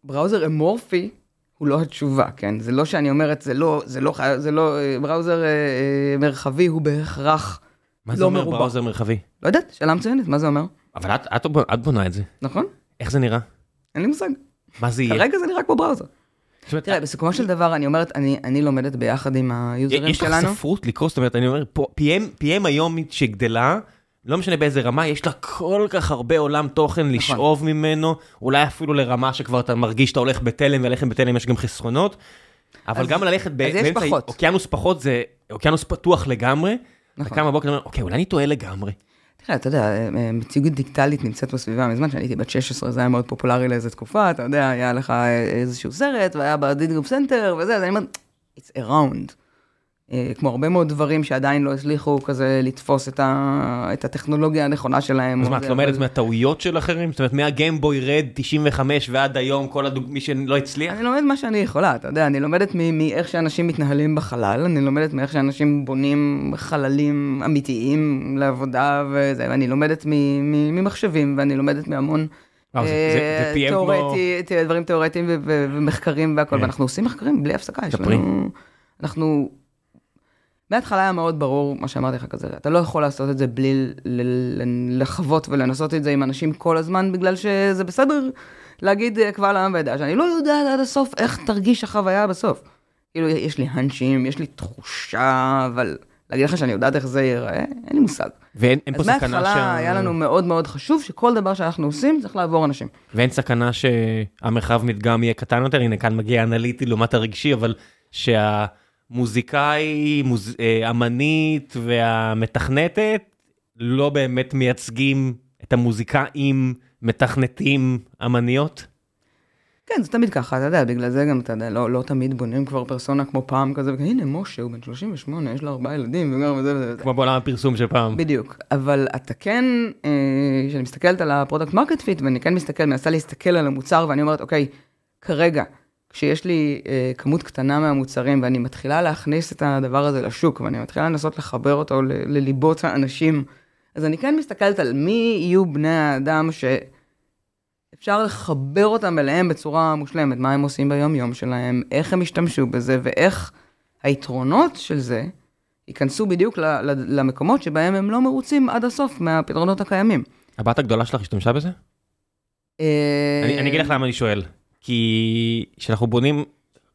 [0.05, 1.11] בראוזר אמורפי
[1.59, 2.61] הוא לא התשובה, כן?
[2.61, 6.67] זה לא שאני אומרת, זה לא, זה לא, זה לא, אה, בראוזר אה, אה, מרחבי
[6.67, 7.61] הוא בהכרח,
[8.07, 8.59] מה זה לא אומר מרובע.
[8.59, 9.19] בראוזר מרחבי?
[9.43, 10.65] לא יודעת, שאלה מצוינת, מה זה אומר?
[10.97, 12.65] אבל את- את את בונה את זה, נכון?
[13.01, 13.39] איך זה נראה?
[13.95, 14.29] אין לי מושג.
[14.81, 15.15] מה זה יהיה?
[15.15, 16.05] כרגע זה נראה כמו בראוזר.
[16.73, 20.29] אומרת, תראה, בסיכומו של דבר, אני אומרת, אני, אני לומדת ביחד עם היוזרים יש לך
[20.29, 20.55] שלנו.
[20.55, 21.65] ספרות לקרוא, זאת אומרת, אני אומר,
[22.41, 23.79] PM היום שגדלה,
[24.25, 27.15] לא משנה באיזה רמה, יש לה כל כך הרבה עולם תוכן נכון.
[27.15, 31.57] לשאוב ממנו, אולי אפילו לרמה שכבר אתה מרגיש שאתה הולך בתלם, וללכת בתלם יש גם
[31.57, 32.17] חסרונות,
[32.89, 34.29] אבל אז- גם ללכת ב- באמצע פחות.
[34.29, 36.77] אוקיינוס פחות זה אוקיינוס פתוח לגמרי,
[37.17, 37.27] נכון.
[37.27, 38.93] אתה קם בבוקר ואומר, אוקיי, אולי אני טועה לגמרי.
[39.47, 39.83] תראה, אתה יודע,
[40.17, 43.91] אה, מציאות דיגיטלית נמצאת בסביבה מזמן, כשאני הייתי בת 16 זה היה מאוד פופולרי לאיזה
[43.91, 45.13] תקופה, אתה יודע, היה לך
[45.53, 48.01] איזשהו סרט, והיה בדיזנגוף סנטר וזה, אז אני אומר,
[48.59, 49.33] it's around.
[50.13, 55.01] אה, כמו הרבה מאוד דברים שעדיין לא הצליחו כזה לתפוס את, ה, את הטכנולוגיה הנכונה
[55.01, 55.43] שלהם.
[55.43, 57.11] אז מה, את לומדת מהטעויות של אחרים?
[57.11, 60.05] זאת אומרת, מהגיימבוי רד 95 ועד היום, כל הדוג...
[60.09, 60.95] מי שלא הצליח?
[60.95, 65.13] אני לומדת מה שאני יכולה, אתה יודע, אני לומדת מאיך שאנשים מתנהלים בחלל, אני לומדת
[65.13, 72.27] מאיך שאנשים בונים חללים אמיתיים לעבודה וזה, ואני לומדת ממחשבים, ואני לומדת מהמון...
[72.77, 76.63] אה, תיאורטי, דברים תיאורטיים ומחקרים והכל, כן.
[76.63, 78.51] ואנחנו עושים מחקרים בלי הפסקה, יש לנו...
[79.03, 79.51] אנחנו
[80.71, 83.87] מההתחלה היה מאוד ברור מה שאמרתי לך כזה, אתה לא יכול לעשות את זה בלי
[84.91, 88.29] לחוות ולנסות את זה עם אנשים כל הזמן, בגלל שזה בסדר
[88.83, 92.63] להגיד אה, קבל עם ועדה, שאני לא יודעת עד הסוף איך תרגיש החוויה בסוף.
[93.13, 95.97] כאילו, יש לי האנצ'ים, יש לי תחושה, אבל
[96.31, 98.29] להגיד לך שאני יודעת איך זה ייראה, אין לי מושג.
[98.55, 99.23] ואין פה סכנה ש...
[99.23, 102.89] אז מההתחלה היה לנו מאוד מאוד חשוב שכל דבר שאנחנו עושים צריך לעבור אנשים.
[103.15, 107.75] ואין סכנה שהמרחב מדגם יהיה קטן יותר, הנה כאן מגיע אנליטי לעומת הרגשי, אבל
[108.11, 108.67] שה...
[109.11, 110.57] מוזיקאי, מוז...
[110.61, 113.23] אה, אמנית והמתכנתת
[113.77, 115.35] לא באמת מייצגים
[115.65, 118.87] את המוזיקאים, מתכנתים, אמניות?
[119.87, 122.65] כן, זה תמיד ככה, אתה יודע, בגלל זה גם, אתה יודע, לא, לא תמיד בונים
[122.65, 126.55] כבר פרסונה כמו פעם כזה, והנה, משה, הוא בן 38, יש לו ארבעה ילדים, וגם
[126.59, 127.03] וזה וזה.
[127.03, 128.17] כמו בעולם הפרסום של פעם.
[128.17, 129.65] בדיוק, אבל אתה כן,
[130.05, 130.11] אה,
[130.69, 134.23] כשאני מסתכלת על ה product market fit, ואני כן מסתכל, מנסה להסתכל על המוצר, ואני
[134.23, 134.67] אומרת, אוקיי,
[135.21, 135.65] כרגע,
[136.11, 141.09] כשיש לי אה, כמות קטנה מהמוצרים ואני מתחילה להכניס את הדבר הזה לשוק ואני מתחילה
[141.09, 143.45] לנסות לחבר אותו ל- לליבות האנשים,
[143.95, 150.39] אז אני כן מסתכלת על מי יהיו בני האדם שאפשר לחבר אותם אליהם בצורה מושלמת,
[150.39, 153.53] מה הם עושים ביום יום שלהם, איך הם ישתמשו בזה ואיך
[154.03, 155.25] היתרונות של זה
[155.89, 160.23] ייכנסו בדיוק ל- ל- למקומות שבהם הם לא מרוצים עד הסוף מהפתרונות הקיימים.
[160.59, 161.69] הבת הגדולה שלך השתמשה בזה?
[162.81, 164.43] אה, אני, אני אגיד לך למה אני שואל.
[164.81, 166.45] כי כשאנחנו בונים,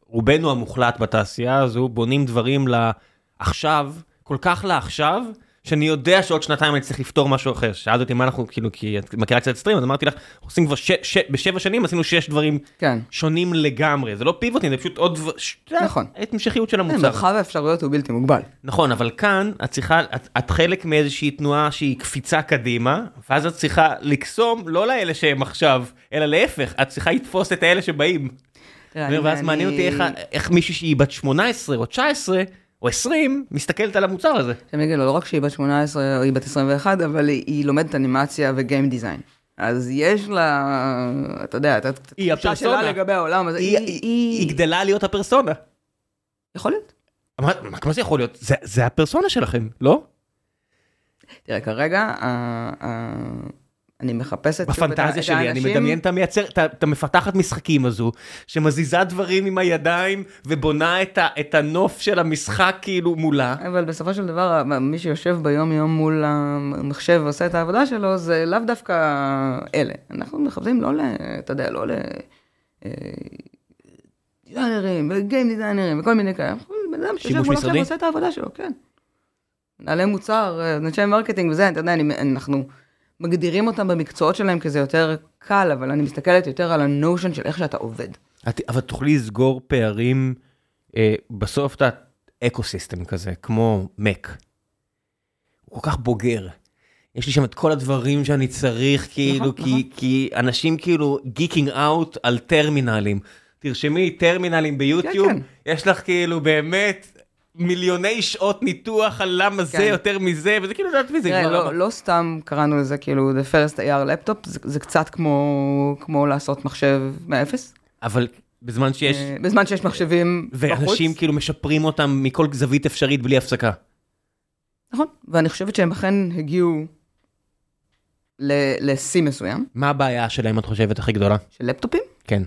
[0.07, 5.23] רובנו המוחלט בתעשייה הזו, בונים דברים לעכשיו, כל כך לעכשיו,
[5.65, 7.73] שאני יודע שעוד שנתיים אני צריך לפתור משהו אחר.
[7.73, 10.75] שאלת אותי מה אנחנו, כאילו, כי את מכירה קצת סטרים, אז אמרתי לך, עושים כבר
[10.75, 12.99] ש, ש, בשבע שנים עשינו שש דברים כן.
[13.11, 14.15] שונים לגמרי.
[14.15, 15.31] זה לא פיבוטים, זה פשוט עוד דבר,
[15.83, 16.05] נכון.
[16.23, 16.97] את המשכיות של המוצר.
[16.97, 18.41] מרחב האפשרויות הוא בלתי מוגבל.
[18.63, 23.53] נכון, אבל כאן את צריכה, את, את חלק מאיזושהי תנועה שהיא קפיצה קדימה, ואז את
[23.53, 28.29] צריכה לקסום לא לאלה שהם עכשיו, אלא להפך, את צריכה לתפוס את האלה שבאים.
[28.95, 29.87] ואז מעניין אותי
[30.31, 32.43] איך, מישהי שהיא בת 18 או 19,
[32.81, 34.53] או 20, מסתכלת על המוצר הזה.
[34.73, 37.95] אני אגיד לו, לא רק שהיא בת 18 או היא בת 21, אבל היא, לומדת
[37.95, 39.21] אנימציה וגיים דיזיין.
[39.57, 41.11] אז יש לה,
[41.43, 43.57] אתה יודע, את התחושה שלה לגבי העולם הזה.
[43.57, 45.51] היא, גדלה להיות הפרסונה.
[46.55, 46.93] יכול להיות.
[47.41, 48.37] מה, זה יכול להיות?
[48.41, 50.03] זה, זה הפרסונה שלכם, לא?
[51.43, 52.13] תראה, כרגע,
[54.01, 55.65] אני מחפשת בפנטזיה שלי, האנשים...
[55.65, 58.11] אני מדמיין את המייצר, את המפתחת משחקים הזו,
[58.47, 63.55] שמזיזה דברים עם הידיים ובונה את, ה, את הנוף של המשחק כאילו מולה.
[63.67, 68.45] אבל בסופו של דבר, מי שיושב ביום יום מול המחשב ועושה את העבודה שלו, זה
[68.45, 68.93] לאו דווקא
[69.75, 69.93] אלה.
[70.11, 70.99] אנחנו מכוונים לא ל...
[71.39, 71.91] אתה יודע, לא ל...
[72.85, 72.91] אה,
[74.47, 76.55] דיזיינרים, ו game דיזיינרים, וכל מיני כאלה.
[76.91, 78.71] בן אדם שיושב מול עכשיו ועושה את העבודה שלו, כן.
[79.79, 82.63] מנהלי מוצר, אה, אנשי marketing וזה, אתה יודע, אנחנו...
[83.19, 87.33] מגדירים אותם במקצועות שלהם כי זה יותר קל, אבל אני מסתכלת יותר על ה notion
[87.33, 88.07] של איך שאתה עובד.
[88.49, 90.33] את, אבל תוכלי לסגור פערים,
[90.97, 91.89] אה, בסוף אתה
[92.43, 94.37] ecosystem כזה, כמו Mac.
[95.65, 96.47] הוא כל כך בוגר.
[97.15, 99.81] יש לי שם את כל הדברים שאני צריך, כאילו, נכון, כי, נכון.
[99.95, 103.19] כי אנשים כאילו geeking out על טרמינלים.
[103.59, 105.71] תרשמי טרמינלים ביוטיוב, כן, כן.
[105.71, 107.14] יש לך כאילו באמת
[107.57, 109.87] מיליוני שעות ניתוח על למה זה כן.
[109.89, 111.29] יותר מזה, וזה כאילו, לדעת מי זה.
[111.29, 115.97] תראה, לא, לא סתם קראנו לזה כאילו the first AR laptop, זה, זה קצת כמו,
[115.99, 117.73] כמו לעשות מחשב מאפס.
[118.03, 118.27] אבל
[118.61, 119.17] בזמן שיש...
[119.17, 120.87] אה, בזמן שיש מחשבים ואנשים בחוץ.
[120.89, 123.71] ואנשים כאילו משפרים אותם מכל זווית אפשרית בלי הפסקה.
[124.93, 126.85] נכון, ואני חושבת שהם אכן הגיעו
[128.79, 129.65] לשיא מסוים.
[129.75, 131.37] מה הבעיה שלהם, את חושבת, הכי גדולה?
[131.49, 132.01] של לפטופים?
[132.23, 132.43] כן.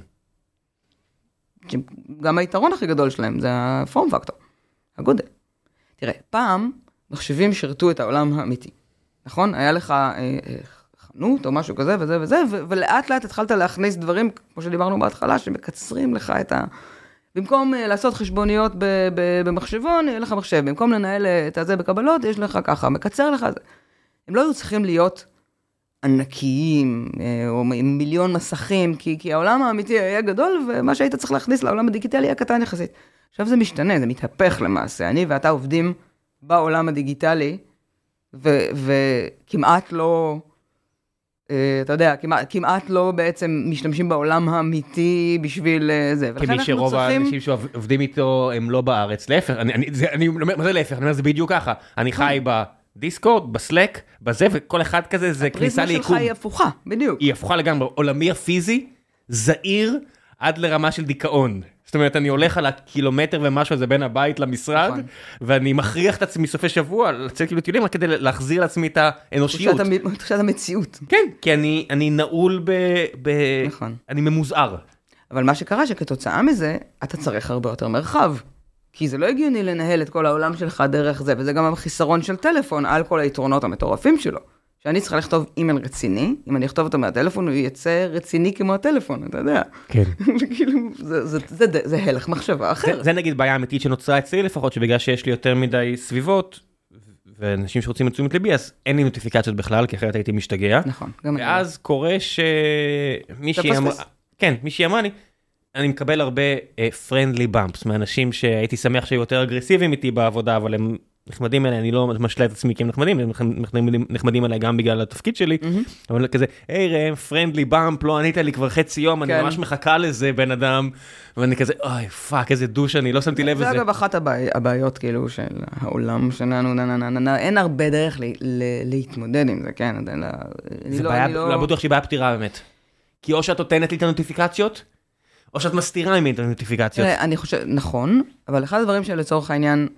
[2.20, 4.36] גם היתרון הכי גדול שלהם זה הפורם פקטור.
[4.99, 5.24] הגודל.
[5.96, 6.70] תראה, פעם
[7.11, 8.70] מחשבים שירתו את העולם האמיתי,
[9.26, 9.55] נכון?
[9.55, 10.57] היה לך אה, אה,
[10.99, 16.14] חנות או משהו כזה וזה וזה, ולאט לאט התחלת להכניס דברים, כמו שדיברנו בהתחלה, שמקצרים
[16.14, 16.64] לך את ה...
[17.34, 18.72] במקום uh, לעשות חשבוניות
[19.44, 20.62] במחשבון, יהיה לך מחשב.
[20.64, 23.46] במקום לנהל אה, את הזה בקבלות, יש לך ככה, מקצר לך.
[24.28, 25.26] הם לא היו צריכים להיות
[26.05, 27.09] ענקיים,
[27.49, 32.26] או מיליון מסכים, כי, כי העולם האמיתי היה גדול, ומה שהיית צריך להכניס לעולם הדיגיטלי
[32.26, 32.90] היה קטן יחסית.
[33.30, 35.10] עכשיו זה משתנה, זה מתהפך למעשה.
[35.10, 35.92] אני ואתה עובדים
[36.42, 37.58] בעולם הדיגיטלי
[38.74, 40.36] וכמעט לא,
[41.50, 46.32] אה, אתה יודע, כמעט, כמעט לא בעצם משתמשים בעולם האמיתי בשביל אה, זה.
[46.36, 50.44] כמי שרוב צריכים- האנשים שעובדים איתו הם לא בארץ, להפך, אני, אני, זה, אני אומר,
[50.56, 50.92] מה זה להפך?
[50.92, 52.40] אני אומר, זה בדיוק ככה, אני חי
[52.96, 56.10] בדיסקורד, בסלק, בזה, וכל אחד כזה זה כניסה הפריזמה שלך.
[56.16, 57.20] היא הפוכה, בדיוק.
[57.20, 58.86] היא הפוכה לגמרי, עולמי הפיזי,
[59.28, 59.98] זעיר
[60.38, 61.60] עד לרמה של דיכאון.
[61.89, 65.03] זאת אומרת, אני הולך על הקילומטר ומשהו הזה בין הבית למשרד, נכון.
[65.41, 69.76] ואני מכריח את עצמי סופי שבוע לצאת כאילו טיולים רק כדי להחזיר לעצמי את האנושיות.
[69.76, 70.99] תחושת המ- תחושת המציאות.
[71.09, 72.72] כן, כי אני, אני נעול ב...
[73.22, 73.30] ב...
[73.66, 73.95] נכון.
[74.09, 74.76] אני ממוזער.
[75.30, 78.36] אבל מה שקרה שכתוצאה מזה, אתה צריך הרבה יותר מרחב.
[78.93, 82.36] כי זה לא הגיוני לנהל את כל העולם שלך דרך זה, וזה גם החיסרון של
[82.36, 84.39] טלפון על כל היתרונות המטורפים שלו.
[84.82, 89.26] שאני צריכה לכתוב אימייל רציני, אם אני אכתוב אותו מהטלפון, הוא יצא רציני כמו הטלפון,
[89.26, 89.62] אתה יודע.
[89.88, 90.02] כן.
[90.40, 93.02] וכאילו, זה, זה, זה, זה, זה הלך מחשבה זה, אחר.
[93.02, 96.60] זה נגיד בעיה אמיתית שנוצרה אצלי לפחות, שבגלל שיש לי יותר מדי סביבות,
[97.38, 100.80] ואנשים שרוצים את תשומת ליבי, אז אין לי נוטיפיקציות בכלל, כי אחרת הייתי משתגע.
[100.86, 101.44] נכון, גם אני.
[101.44, 103.94] ואז קורה שמישהי אמרה.
[104.38, 105.10] כן, מישהי אמרה לי,
[105.74, 106.42] אני מקבל הרבה
[107.09, 110.96] friendly bumps מאנשים שהייתי שמח שהיו יותר אגרסיביים איתי בעבודה, אבל הם
[111.30, 114.76] נחמדים אליי, אני לא משלה את עצמי כי הם נחמדים, הם נחמדים, נחמדים אליי גם
[114.76, 115.82] בגלל התפקיד שלי, מהמם.
[116.10, 119.42] אבל כזה, היי ראם, friendly bump, לא ענית לי כבר חצי יום, אני כן.
[119.44, 120.90] ממש מחכה לזה בן אדם,
[121.36, 123.70] ואני כזה, אוי fuck, איזה douche אני, לא שמתי לב זה לזה.
[123.72, 125.42] אגב אחת הבעי- הבעיות כאילו של
[125.80, 129.72] העולם שלנו, נה נה נה נה נה, אין הרבה דרך ל- ל- להתמודד עם זה,
[129.72, 129.94] כן?
[129.98, 130.12] יודע,
[130.84, 131.48] אני זה לא- בעיה, אני לא...
[131.48, 132.58] לא בטוח שהיא בעיה פתירה באמת.
[133.22, 134.82] כי או שאת נותנת לי את הנוטיפיקציות,
[135.54, 137.06] או שאת מסתירה ממני את הנוטיפיקציות.
[137.08, 139.88] אני חושב, נכון, אבל אחד הדברים שלצורך העניין,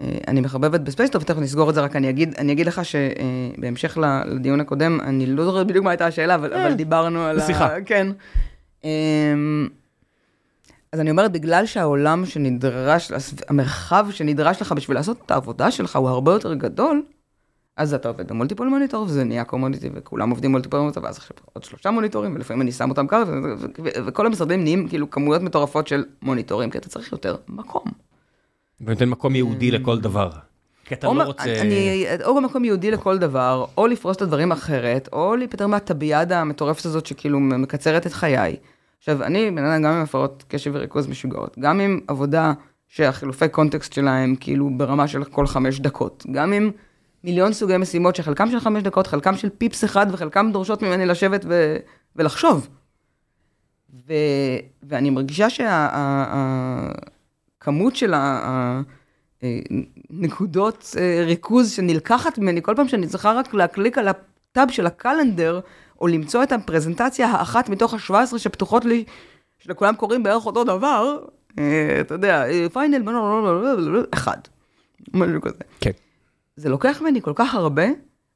[0.00, 3.98] אני מחבבת ב Spacetop, ותכף נסגור את זה, רק אני אגיד, אני אגיד לך שבהמשך
[4.26, 7.68] לדיון הקודם, אני לא זוכרת בדיוק מה הייתה השאלה, אבל, אבל דיברנו על שיחה.
[7.86, 8.06] כן.
[8.84, 9.68] אמ,
[10.92, 13.12] אז אני אומרת, בגלל שהעולם שנדרש,
[13.48, 17.02] המרחב שנדרש לך בשביל לעשות את העבודה שלך הוא הרבה יותר גדול,
[17.76, 21.64] אז אתה עובד במולטיפול מוניטור, וזה נהיה קומודיטי, וכולם עובדים מולטיפול מוניטור, ואז עכשיו עוד
[21.64, 23.22] שלושה מוניטורים, ולפעמים אני שם אותם ככה,
[24.06, 28.05] וכל המשרדים נהיים כאילו כמויות מטורפות של מוניטורים, כי אתה צריך יותר מקום.
[28.80, 30.30] ונותן מקום ייעודי לכל דבר.
[30.84, 31.60] כי אתה לא רוצה...
[31.60, 36.84] אני, או במקום ייעודי לכל דבר, או לפרוס את הדברים אחרת, או להיפטר מהטביאדה המטורפת
[36.84, 38.56] הזאת שכאילו מקצרת את חיי.
[38.98, 42.52] עכשיו, אני בן אדם גם עם הפרעות קשב וריכוז משוגעות, גם עם עבודה
[42.88, 46.70] שהחילופי קונטקסט שלה הם כאילו ברמה של כל חמש דקות, גם עם
[47.24, 51.44] מיליון סוגי משימות שחלקם של חמש דקות, חלקם של פיפס אחד וחלקם דורשות ממני לשבת
[51.48, 51.76] ו-
[52.16, 52.68] ולחשוב.
[54.08, 54.12] ו-
[54.82, 55.50] ואני מרגישה
[57.66, 58.82] שהכמות של ה- ה-
[60.10, 65.60] נקודות אה, ריכוז שנלקחת ממני כל פעם שאני צריכה רק להקליק על הטאב של הקלנדר,
[66.00, 69.04] או למצוא את הפרזנטציה האחת מתוך ה-17 שפתוחות לי,
[69.58, 71.18] שלכולם קוראים בערך אותו דבר,
[71.58, 73.02] אה, אתה יודע, final,
[74.14, 74.38] אחד,
[75.14, 75.64] משהו כזה.
[75.80, 75.90] כן.
[76.56, 77.86] זה לוקח ממני כל כך הרבה,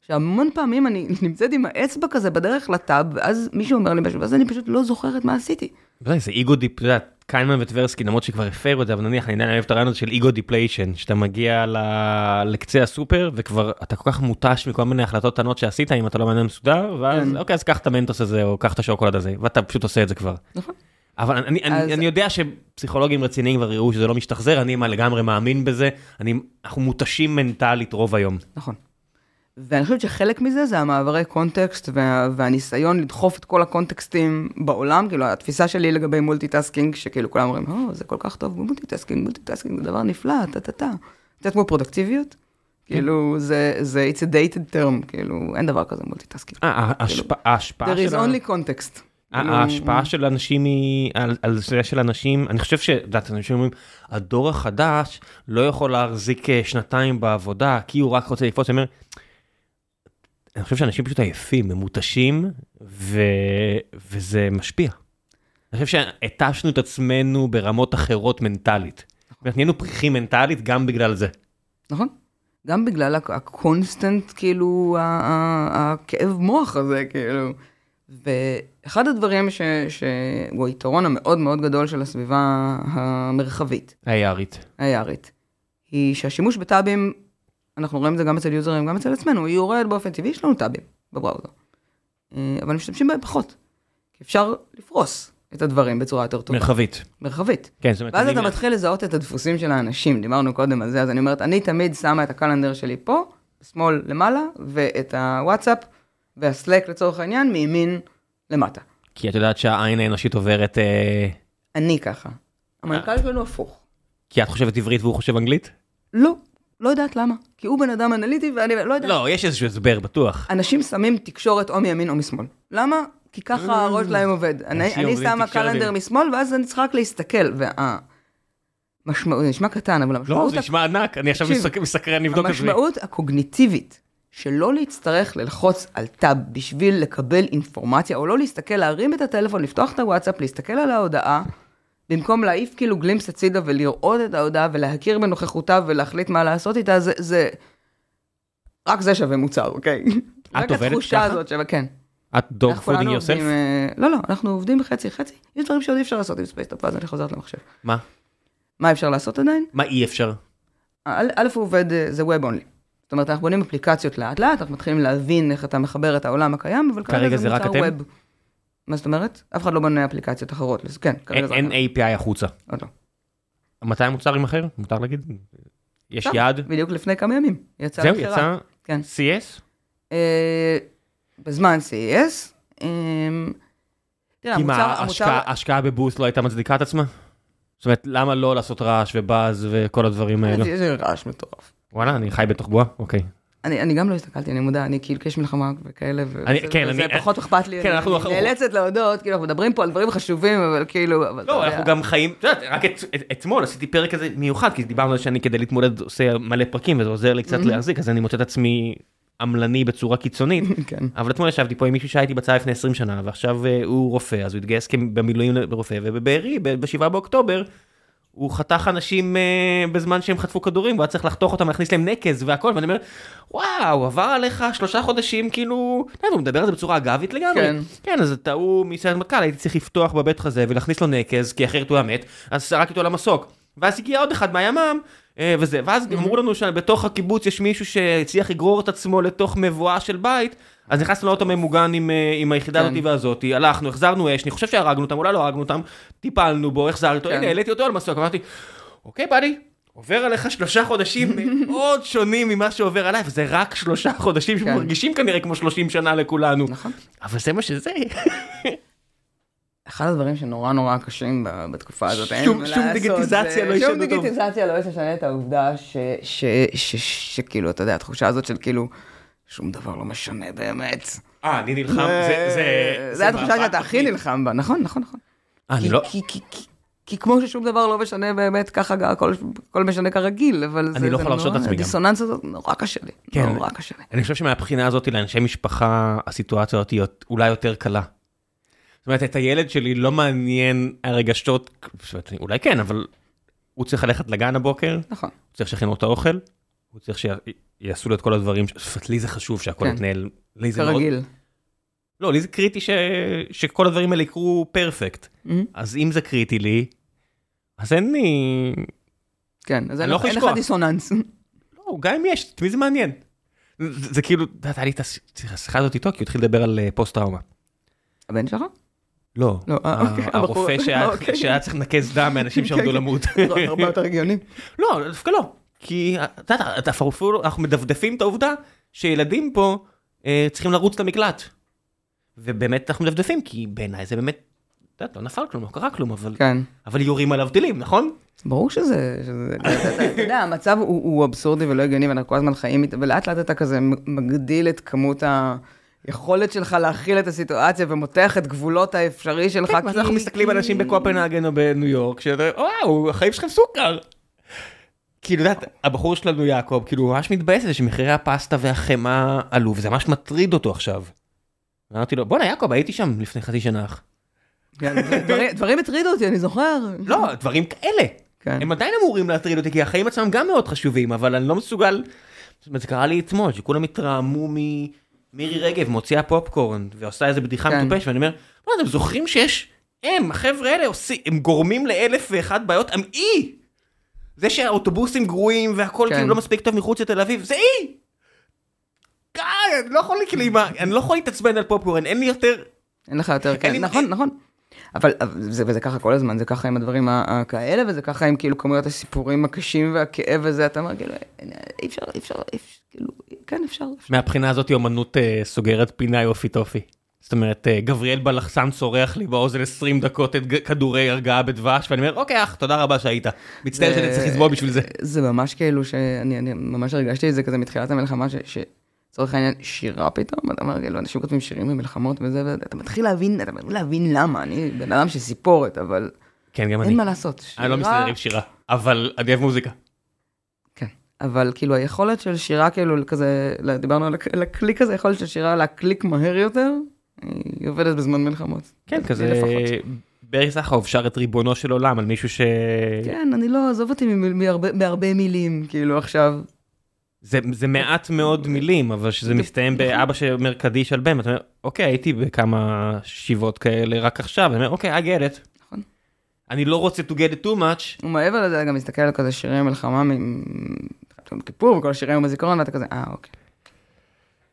[0.07, 4.20] שהמון פעמים אני נמצאת עם האצבע כזה בדרך ל tab, ואז מישהו אומר לי משהו,
[4.20, 5.68] ואז אני פשוט לא זוכרת מה עשיתי.
[6.03, 9.24] ודאי, זה ego dep, אתה יודע, קיינמן וטברסקי, למרות שכבר הפרו את זה, אבל נניח,
[9.28, 11.64] אני עדיין אוהב את הרעיון הזה של ego depletion, שאתה מגיע
[12.46, 16.26] לקצה הסופר, וכבר אתה כל כך מותש מכל מיני החלטות קטנות שעשית, אם אתה לא
[16.26, 17.36] מעניין מסודר, ואז כן.
[17.36, 20.09] אוקיי, אז קח את המנטוס הזה, או קח את השוקולד הזה, ואתה פשוט עושה את
[20.09, 20.34] זה כבר.
[20.55, 20.74] נכון.
[21.18, 25.22] אבל אני, אני, אז- אני יודע שפסיכולוגים רציניים כבר יראו שזה לא משתחזר, אני לגמרי
[25.22, 25.88] מאמין בזה,
[26.20, 26.34] אני,
[26.64, 28.38] אנחנו מותשים מנטלית רוב היום.
[28.57, 28.74] נכון.
[29.69, 35.25] ואני חושבת שחלק מזה זה המעברי context וה, והניסיון לדחוף את כל הקונטקסטים בעולם, כאילו
[35.25, 39.78] התפיסה שלי לגבי multitasking, שכאילו כולם אומרים, או, זה כל כך טוב ב multitasking, multitasking
[39.79, 40.91] זה דבר נפלא, טה-טה-טה.
[41.41, 42.37] קצת כמו פרודקטיביות,
[42.87, 46.59] כאילו זה, זה, it's a dated term, כאילו אין דבר כזה multitasking.
[46.65, 49.01] אה, ההשפ- ההשפעה There is של only context.
[49.35, 53.55] כאילו, ההשפעה של אנשים היא על, על זה של אנשים אני חושב שאת יודעת אנשים
[53.57, 53.71] אומרים
[54.11, 58.71] הדור החדש לא יכול להחזיק אה, שנתיים בעבודה כי הוא רק רוצה לקפוץ.
[58.71, 58.89] אני אומר,
[60.57, 62.51] אני חושב שאנשים פשוט עייפים הם מותשים
[62.82, 63.20] ו...
[64.11, 64.90] וזה משפיע.
[65.72, 69.05] אני חושב שהתשנו את עצמנו ברמות אחרות מנטלית.
[69.42, 71.28] אומרת, נהיינו פריכים מנטלית גם בגלל זה.
[71.90, 72.09] נכון.
[72.66, 77.51] גם בגלל הק- ה constant, כאילו, הכאב מוח הזה, כאילו.
[78.09, 82.36] ואחד הדברים ש- שהוא היתרון המאוד מאוד גדול של הסביבה
[82.84, 84.64] המרחבית, היערית.
[84.78, 85.32] היערית,
[85.90, 87.12] היא שהשימוש בטאבים,
[87.81, 90.45] אנחנו רואים את זה גם אצל יוזרים, גם אצל עצמנו, הוא יורד באופן טבעי, יש
[90.45, 91.49] לנו טאבים בבראוזר.
[92.37, 93.55] אה, אבל משתמשים בהם פחות.
[94.22, 96.59] אפשר לפרוס את הדברים בצורה יותר טובה.
[96.59, 97.05] מרחבית.
[97.20, 97.70] מרחבית.
[97.81, 101.03] כן, זאת אומרת, ואז אתה מתחיל לזהות את הדפוסים של האנשים, דיברנו קודם על זה,
[101.03, 103.24] אז אני אומרת, אני תמיד שמה את הקלנדר שלי פה,
[103.62, 105.78] שמאל למעלה, ואת הוואטסאפ
[106.37, 108.01] והסלק לצורך העניין, מימין
[108.51, 108.81] למטה.
[109.14, 111.28] כי את יודעת שהעין האנושית עוברת אה,
[111.74, 112.28] אני ככה.
[112.83, 113.81] המנכ"ל שלנו הפוך.
[114.31, 115.70] כי את חושבת עברית והוא חושב אנגלית?
[116.14, 116.35] לא,
[116.81, 117.35] לא יודעת למה.
[117.59, 119.11] כי הוא בן אדם אנליטי ואני לא יודעת.
[119.11, 120.47] לא, יש איזשהו הסבר בטוח.
[120.51, 122.47] אנשים שמים תקשורת או מימין או משמאל.
[122.70, 122.97] למה?
[123.33, 124.62] כי ככה הראש שלהם עובד.
[124.62, 127.53] אני, אני שמה קלנדר משמאל, ואז אני צריכה רק להסתכל.
[129.07, 131.49] והמשמעות, זה נשמע קטן, אבל לא, המשמעות, זה נשמע ענק, אני עכשיו
[131.81, 132.62] מסקרן לבדוק את זה.
[132.62, 134.01] המשמעות הקוגניטיבית
[134.31, 139.93] שלא להצטרך ללחוץ על tab בשביל לקבל אינפורמציה, או לא להסתכל, להרים את הטלפון, לפתוח
[139.93, 141.43] את הוואטסאפ, להסתכל על ההודעה,
[142.11, 147.13] במקום להעיף כאילו glimpse הצידה ולראות את ההודעה ולהכיר בנוכחותה ולהחליט מה לעשות איתה, זה,
[147.19, 147.49] זה...
[148.89, 150.05] רק זה שווה מוצר, אוקיי?
[150.55, 151.25] רק עובדת התחושה ככה?
[151.25, 151.85] הזאת שווה, כן.
[152.39, 153.35] את dogfooding yourself?
[153.97, 155.35] לא, לא, אנחנו עובדים בחצי חצי.
[155.57, 157.59] יש דברים שעוד אי אפשר לעשות עם Spacetop, ואז אני חוזרת למחשב.
[157.85, 157.97] מה?
[158.81, 159.65] מה אפשר לעשות עדיין?
[159.73, 160.33] מה אי אפשר?
[161.05, 162.65] א', הוא עובד, אה, זה Web only.
[163.03, 166.55] זאת אומרת, אנחנו בונים אפליקציות לאט לאט, אנחנו מתחילים להבין איך אתה מחבר את העולם
[166.55, 167.81] הקיים, אבל כרגע זה רק אתם?
[168.91, 169.43] מה זאת אומרת?
[169.57, 171.70] אף אחד לא בונה אפליקציות אחרות, אז כן, כרגע זה אין.
[171.72, 172.47] API החוצה.
[172.70, 172.88] עוד לא.
[173.84, 174.66] מתי המוצר יימכר?
[174.78, 175.20] מותר להגיד?
[176.11, 176.61] יש יעד?
[176.68, 177.57] בדיוק לפני כמה ימים.
[177.80, 178.14] יצא זהו.
[178.16, 179.01] יצא כן.
[179.16, 179.61] CS?
[180.12, 180.78] אה,
[181.38, 182.53] בזמן CES.
[182.82, 182.88] אה,
[184.41, 184.76] תראה, כי מה,
[185.20, 187.05] ההשקעה- בבוסט לא הייתה מצדיקה את עצמה?
[187.78, 190.64] זאת אומרת, למה לא לעשות רעש ובאז וכל הדברים האלו?
[190.64, 191.72] זה זה רעש מטורף.
[191.93, 192.84] וואלה, אני חי בתוך בועה?
[192.99, 193.20] אוקיי.
[193.65, 196.67] אני, אני גם לא הסתכלתי, אני מודע, אני כאילו, כי יש מלחמה וכאלה, אני- וזה,
[196.71, 199.73] כן, וזה אני- פחות אכפת לי, כן, אני, אנחנו- אני נאלצת להודות, כאילו, אנחנו מדברים
[199.73, 201.65] פה על דברים חשובים, אבל כאילו, אבל לא.
[201.65, 205.11] אנחנו גם חיים, את יודעת, רק את- את- אתמול עשיתי פרק כזה מיוחד, כי דיברנו
[205.13, 208.21] על זה שאני כדי להתמודד עושה מלא פרקים, וזה עוזר לי קצת להחזיק, אז אני
[208.21, 208.95] מוצא את עצמי
[209.41, 210.65] עמלני בצורה קיצונית.
[210.87, 211.07] כן.
[211.17, 214.37] אבל אתמול ישבתי פה עם מישהו שהייתי בצבא לפני 20 שנה, ועכשיו אה, הוא רופא,
[214.37, 217.63] אז הוא התגייס במילואים לרופא, ובבארי, ב-7 באוקטובר,
[218.41, 222.05] הוא חתך אנשים אה, בזמן שהם חטפו כדורים, והוא היה צריך לחתוך אותם, להכניס להם
[222.05, 222.97] נקז והכל, ואני אומר,
[223.51, 227.55] וואו, עבר עליך שלושה חודשים, כאילו, הוא מדבר על זה בצורה אגבית לגמרי.
[227.55, 227.76] כן.
[228.03, 231.64] כן, אז אתה הוא מסיירת מטכ"ל, הייתי צריך לפתוח בבית חזה ולהכניס לו נקז, כי
[231.64, 233.53] אחרת הוא היה מת, אז זרקתי אותו למסוק.
[233.76, 235.01] ואז הגיע עוד אחד מהימ"מ,
[235.39, 240.16] וזה, ואז אמרו לנו שבתוך הקיבוץ יש מישהו שהצליח לגרור את עצמו לתוך מבואה של
[240.16, 240.57] בית,
[240.89, 242.87] אז נכנסנו לאוטו ממוגן עם, אה, עם היחידה כן.
[242.87, 245.81] הזאתי והזאתי, הלכנו, החזרנו אש, אני חושב שהרגנו אותם, אולי לא הרגנו אותם,
[246.20, 247.35] טיפלנו בו, החזרתי אותו, כן.
[247.35, 248.39] הנה, העליתי אותו על מסוק, אמרתי,
[249.05, 249.57] אוקיי, באדי,
[249.93, 251.37] עובר עליך שלושה חודשים
[251.70, 254.64] מאוד שונים ממה שעובר עליי, וזה רק שלושה חודשים כן.
[254.64, 256.66] שמרגישים כנראה כמו 30 שנה לכולנו.
[256.68, 256.93] נכון.
[257.22, 257.91] אבל זה מה שזה.
[259.91, 263.88] אחד הדברים שנורא נורא קשים בתקופה הזאת, אין שום- מה שום לעשות, דיגיטיזציה לא ישנה
[263.91, 263.99] שום.
[263.99, 268.88] דיגיטיזציה לא תשנה את העובדה ש- ש- ש- שכאילו, אתה יודע, התחושה הזאת של כאילו,
[269.47, 271.09] שום דבר לא משנה באמת.
[271.45, 271.95] אה, אני נלחם,
[272.26, 272.51] זה...
[272.55, 274.03] זה- זה התחושה שאתה הכי.
[274.03, 275.20] נלחם בה, נכון, נכון, נכון.
[275.70, 276.03] אה, אני לא...
[276.05, 276.66] כי- כי- כי-
[277.07, 279.32] כי כמו ששום דבר לא משנה באמת, ככה גם הכל
[279.70, 281.72] הכל משנה כרגיל, אבל זה לא זה נורא- לעצמי גם.
[281.72, 283.47] הדיסוננס הזאת נורא קשה לי, כן.
[283.49, 284.05] נורא קשה לי.
[284.14, 288.03] אני חושב שמהבחינה הזאת לאנשי משפחה הסיטואציה הזאת היא אולי יותר קלה.
[289.01, 291.86] זאת אומרת, את הילד שלי לא מעניין הרגשות,
[292.40, 293.07] אולי כן, אבל
[293.74, 296.38] הוא צריך ללכת לגן הבוקר, הוא נכון, צריך שיכינו את האוכל,
[296.90, 298.64] הוא צריך שיעשו לו את כל הדברים,
[299.09, 299.94] לי זה חשוב שהכל כן.
[299.94, 301.03] יתנהל, לי זה מאוד.
[302.20, 302.90] לא, לי זה קריטי ש-
[303.51, 305.26] שכל הדברים האלה יקרו פרפקט.
[305.44, 305.64] מהמם.
[305.74, 306.86] אז אם זה קריטי לי,
[307.78, 308.24] אז אין לי,
[309.64, 310.44] כן, אז אני לא אין לך.
[310.55, 311.12] דיסוננס.
[311.78, 313.11] לא, גם אם יש, את מי זה מעניין?
[313.78, 315.18] זה, זה כאילו, את יודעת, היה לי את הש-
[315.51, 317.38] השיחה הזאת איתו, כי הוא התחיל לדבר על אה, פוסט טראומה.
[318.28, 318.62] הבן שלך?
[319.37, 321.37] לא, לא, אה, ה- אוקיי, הרופא שהיה- אוקיי.
[321.37, 322.95] שהיה צריך לנקז דם מאנשים שעמדו כן, כן.
[322.97, 323.20] למות.
[323.68, 324.37] הרבה יותר הגיוני.
[324.78, 325.53] לא, דווקא לא.
[325.81, 326.16] כי
[326.78, 328.55] אתה אפילו- אנחנו מדפדפים את העובדה
[328.93, 329.85] שילדים פה
[330.26, 331.43] אה, צריכים לרוץ למקלט.
[332.39, 334.39] ובאמת אנחנו מדפדפים, כי בעיניי זה באמת,
[334.97, 336.57] את יודעת, לא נפל כלום, לא קרה כלום, אבל כן.
[336.87, 338.12] אבל יורים עליו טילים, נכון?
[338.45, 342.37] ברור שזה, שזה- אתה- אתה אתה יודע, המצב הוא הוא אבסורדי ולא הגיוני, ואנחנו כל
[342.37, 345.22] הזמן חיים איתו, ולאט לאט אתה כזה מגדיל את כמות
[346.07, 349.70] היכולת שלך להכיל את הסיטואציה ומותח את גבולות האפשרי שלך.
[349.70, 353.98] כן, ואז אנחנו מסתכלים על אנשים בקופנהגן או בניו יורק, שאתה וואו, החיים שלכם סוכר.
[355.22, 359.74] כאילו, יודעת, הבחור שלנו יעקב, כאילו, הוא ממש מתבאס על זה שמחירי הפסטה והחמאה עלו,
[359.76, 361.05] וזה ממש מטריד אותו עכשיו.
[361.92, 363.86] אמרתי לו, בואנה יעקב, הייתי שם לפני חצי שנה.
[364.78, 364.94] כן,
[365.57, 366.78] דברים- הטרידו אותי, אני זוכר.
[367.07, 368.03] לא, דברים כאלה.
[368.40, 368.59] כן.
[368.62, 372.05] הם עדיין אמורים להטריד אותי, כי החיים עצמם גם מאוד חשובים, אבל אני לא מסוגל...
[372.74, 374.48] זה קרה לי אתמול, שכולם התרעמו
[375.35, 377.87] ממירי רגב, מוציאה פופקורן, ועושה איזה בדיחה כן.
[377.87, 378.31] מטופשת, ואני אומר,
[378.66, 379.68] מה, אתם זוכרים שיש...
[380.03, 383.53] הם, החבר'ה האלה עושים, הם גורמים לאלף ואחת בעיות, הם אי!
[384.37, 386.14] זה שהאוטובוסים גרועים והכל כן.
[386.14, 387.95] כאילו לא מספיק טוב מחוץ לתל אביב, זה אי!
[389.37, 389.43] אני
[389.91, 392.62] לא יכול כאילו, אני לא יכול להתעצבן על פופקורן, אין לי יותר...
[393.09, 394.28] אין לך יותר, כן, לי- נכון, נכון.
[394.95, 398.59] אבל זה, וזה ככה כל הזמן, זה ככה עם הדברים הכאלה, וזה ככה עם כאילו
[398.59, 401.12] כמויות הסיפורים הקשים והכאב הזה, אתה אומר, כאילו,
[401.82, 403.09] אי אפשר, אי אפשר, אי אפשר, כאילו,
[403.47, 403.84] כן, אפשר.
[403.99, 404.14] אפשר.
[404.14, 406.80] מהבחינה הזאת אומנות אה, סוגרת פינה יופי טופי.
[407.20, 412.03] זאת אומרת, אה, גבריאל בלחסן צורח לי באוזן 20 דקות את כדורי הרגעה בדבש, ואני
[412.03, 413.26] אומר, אוקיי אח, תודה רבה שהיית.
[413.64, 414.80] מצטער שאני צריך לסבול בשביל זה.
[415.01, 418.26] זה ממש כאילו שאני אני ממש הרגשתי את זה כזה מתחילת המלחמה,
[419.21, 423.41] שלצורך העניין שירה פתאום, אתה אומר, כאילו, אנשים כותבים שירים במלחמות וזה, ואתה מתחיל להבין,
[423.41, 426.11] אתה מתחיל להבין למה, אני בן אדם של סיפורת, אבל
[426.53, 426.89] כן, גם אני.
[426.89, 427.45] אין מה לעשות.
[427.59, 429.71] אני לא שירה- מסתדר עם שירה, אבל אני אוהב מוזיקה.
[430.75, 430.87] כן,
[431.21, 435.27] אבל כאילו היכולת של שירה כאילו כזה, דיברנו על הק- על הקליק הזה, היכולת של
[435.27, 436.71] שירה להקליק מהר יותר,
[437.61, 438.73] היא עובדת בזמן מלחמות.
[438.87, 439.43] כן, כזה.
[440.23, 442.41] ברי סחרוף שר את ריבונו של עולם על מישהו ש...
[443.05, 444.14] כן, אני לא, עזוב אותי
[444.75, 446.41] מהרבה- מילים, כאילו עכשיו.
[447.23, 449.87] זה, זה מעט מאוד מילים, אבל שזה מסתיים נכון.
[449.87, 454.57] באבא שאומר קדיש על בן, אתה אומר, אוקיי, הייתי בכמה שיבות כאלה רק עכשיו, אני
[454.57, 455.39] אומר, אוקיי, I get it.
[455.66, 455.83] נכון.
[456.51, 458.07] אני לא רוצה to get it too much.
[458.07, 460.45] ומעבר לזה, גם מסתכל על כזה שירי מלחמה מ-
[461.47, 463.33] כיפור וכל השירים עם הזיכרון, ואתה כזה, אה, אוקיי.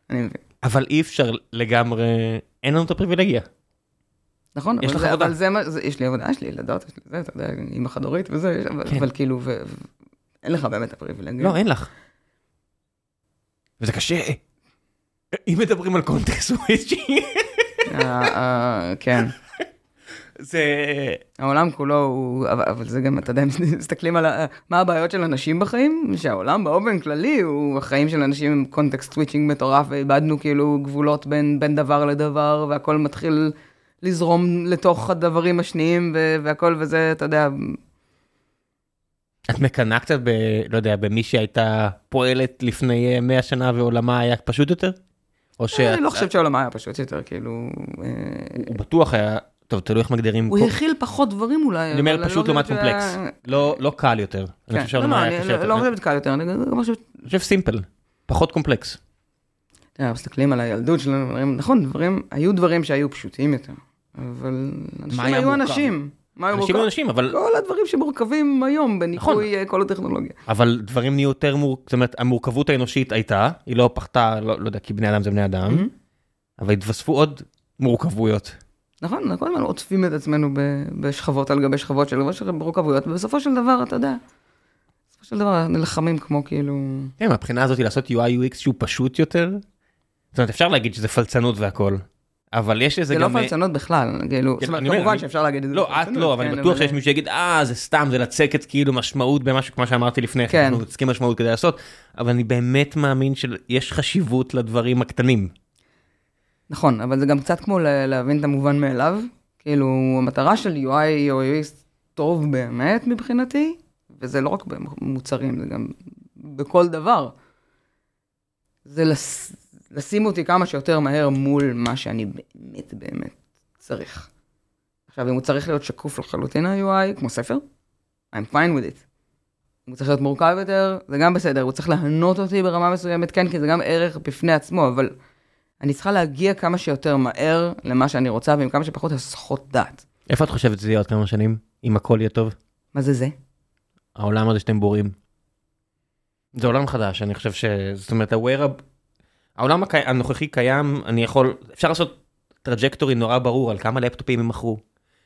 [0.10, 0.32] אני מבין.
[0.64, 2.06] אבל אי אפשר לגמרי,
[2.64, 3.42] אין לנו את הפריבילגיה.
[4.56, 5.26] נכון, יש אבל לך זה- עבודה.
[5.26, 7.50] אבל זה מה, זה- יש לי עבודה, יש לי ילדות, יש לי זה, אתה יודע,
[7.72, 8.96] אימא חד-הורית וזה, אבל- כן.
[8.98, 9.62] אבל כאילו, ו-
[10.44, 11.44] אין לך באמת הפריבילגיה.
[11.44, 11.90] לא, אין לך.
[13.82, 14.20] וזה קשה.
[15.48, 17.06] אם מדברים על קונטקסט וויצ'י,
[17.94, 19.26] אה, אה, כן.
[20.40, 20.64] זה...
[21.40, 23.48] העולם כולו הוא, אבל, זה גם, אתה יודע, אם
[23.78, 28.52] מסתכלים על ה, מה הבעיות של אנשים בחיים, שהעולם באופן כללי הוא, החיים של אנשים
[28.52, 33.52] עם קונטקסט סוויצ'ינג מטורף, ואיבדנו כאילו גבולות בין, בין דבר לדבר, והכל מתחיל
[34.04, 37.50] לזרום לתוך הדברים השניים, והכל וזה, אתה יודע,
[39.52, 40.30] את מקנאה קצת ב...
[40.70, 44.92] לא יודע, במי שהייתה פועלת לפני אה, 100 שנה ועולמה היה פשוט יותר?
[45.60, 45.80] או ש...
[45.80, 47.70] אני לא חושבת שהעולם היה פשוט יותר, כאילו,
[48.04, 48.08] אה,
[48.68, 49.38] הוא בטוח היה...
[49.68, 50.48] טוב, תלוי איך מגדירים...
[50.48, 51.92] הוא הכיל פחות דברים אולי.
[51.92, 53.18] אני אומר אבל פשוט לא לעומת קומפלקס.
[53.48, 54.40] לא לא קל יותר.
[54.40, 54.86] אני כן.
[54.86, 55.68] חושב לא, שהעולמה לא, היה אני קשה יותר.
[55.68, 56.46] לא חושבת קל יותר, אני
[57.24, 57.82] חושב סימפל.
[58.26, 58.98] פחות קומפלקס.
[60.00, 63.74] מסתכלים על הילדות שלנו, דברים, נכון, דברים, היו דברים שהיו פשוטים יותר,
[64.18, 64.72] אבל
[65.04, 65.54] אנשים היו?
[65.54, 66.10] אנשים.
[66.44, 66.76] אנשים?
[66.76, 67.32] היו אנשים, אבל...
[67.32, 70.32] כל הדברים שמורכבים היום בניקוי אה, כל הטכנולוגיה.
[70.48, 74.66] אבל דברים נהיו יותר מורכבים, זאת אומרת, המורכבות האנושית הייתה, היא לא פחתה, לא, לא
[74.66, 75.88] יודע, כי בני אדם זה בני אדם.
[76.60, 77.42] אבל התווספו עוד
[77.80, 78.56] מורכבויות.
[79.02, 80.50] נכון, אנחנו כל הזמן עוטפים את עצמנו
[81.00, 84.14] בשכבות על גבי שכבות של מורכבויות, ובסופו של דבר, אתה יודע,
[85.10, 86.74] בסופו של דבר נלחמים כמו כאילו...
[87.18, 89.52] כן, מהבחינה הזאת לעשות UI UX שהוא פשוט יותר,
[90.32, 91.98] זאת אומרת, אפשר להגיד שזה פלצנות והכל,
[92.54, 93.34] אבל יש לזה זה לא גם...
[93.34, 95.76] פלצנות בכלל, כאילו, זאת אומרת, אני אומר, כמובן אני- שאפשר להגיד את זה.
[95.76, 98.66] לא, את לא, אבל אני כן, בטוח שיש מישהו שיגיד, אה, זה סתם, זה לצקת
[98.66, 100.66] כאילו משמעות במשהו, כמו שאמרתי לפני כן, כן.
[100.74, 101.78] אנחנו צריכים משמעות כדי לעשות,
[102.18, 105.48] אבל אני באמת מאמין שיש חשיבות לדברים הקטנים.
[106.70, 109.20] נכון, אבל זה גם קצת כמו להבין את המובן מאליו.
[109.60, 109.88] כאילו,
[110.18, 111.68] המטרה של UI או UX
[112.14, 113.76] טוב באמת מבחינתי,
[114.22, 115.88] וזה לא רק במוצרים, זה גם
[116.38, 117.30] בכל דבר.
[118.86, 119.56] זה לס...
[119.92, 123.36] לשים אותי כמה שיותר מהר מול מה שאני באמת באמת
[123.78, 124.30] צריך.
[125.08, 127.58] עכשיו, אם הוא צריך להיות שקוף לחלוטין ה-UI, כמו ספר,
[128.36, 129.08] I'm fine with it.
[129.88, 133.32] אם הוא צריך להיות מורכב יותר, זה גם בסדר, הוא צריך להנות אותי ברמה מסוימת,
[133.32, 135.10] כן, כי זה גם ערך בפני עצמו, אבל
[135.82, 140.06] אני צריכה להגיע כמה שיותר מהר למה שאני רוצה, ועם כמה שפחות הסחות דעת.
[140.30, 142.54] איפה את חושבת שזה יהיה עוד כמה שנים, אם הכל יהיה טוב?
[142.94, 143.28] מה זה זה?
[144.16, 145.12] העולם הזה שאתם בוראים.
[146.54, 147.66] זה עולם חדש, אני חושב ש...
[147.94, 148.82] זאת אומרת, ה wearable...
[149.58, 149.98] העולם הקי...
[149.98, 151.54] הנוכחי קיים, אני יכול...
[151.74, 152.24] אפשר לעשות
[152.62, 154.78] trajectory נורא ברור על כמה לפטופים הם מכרו,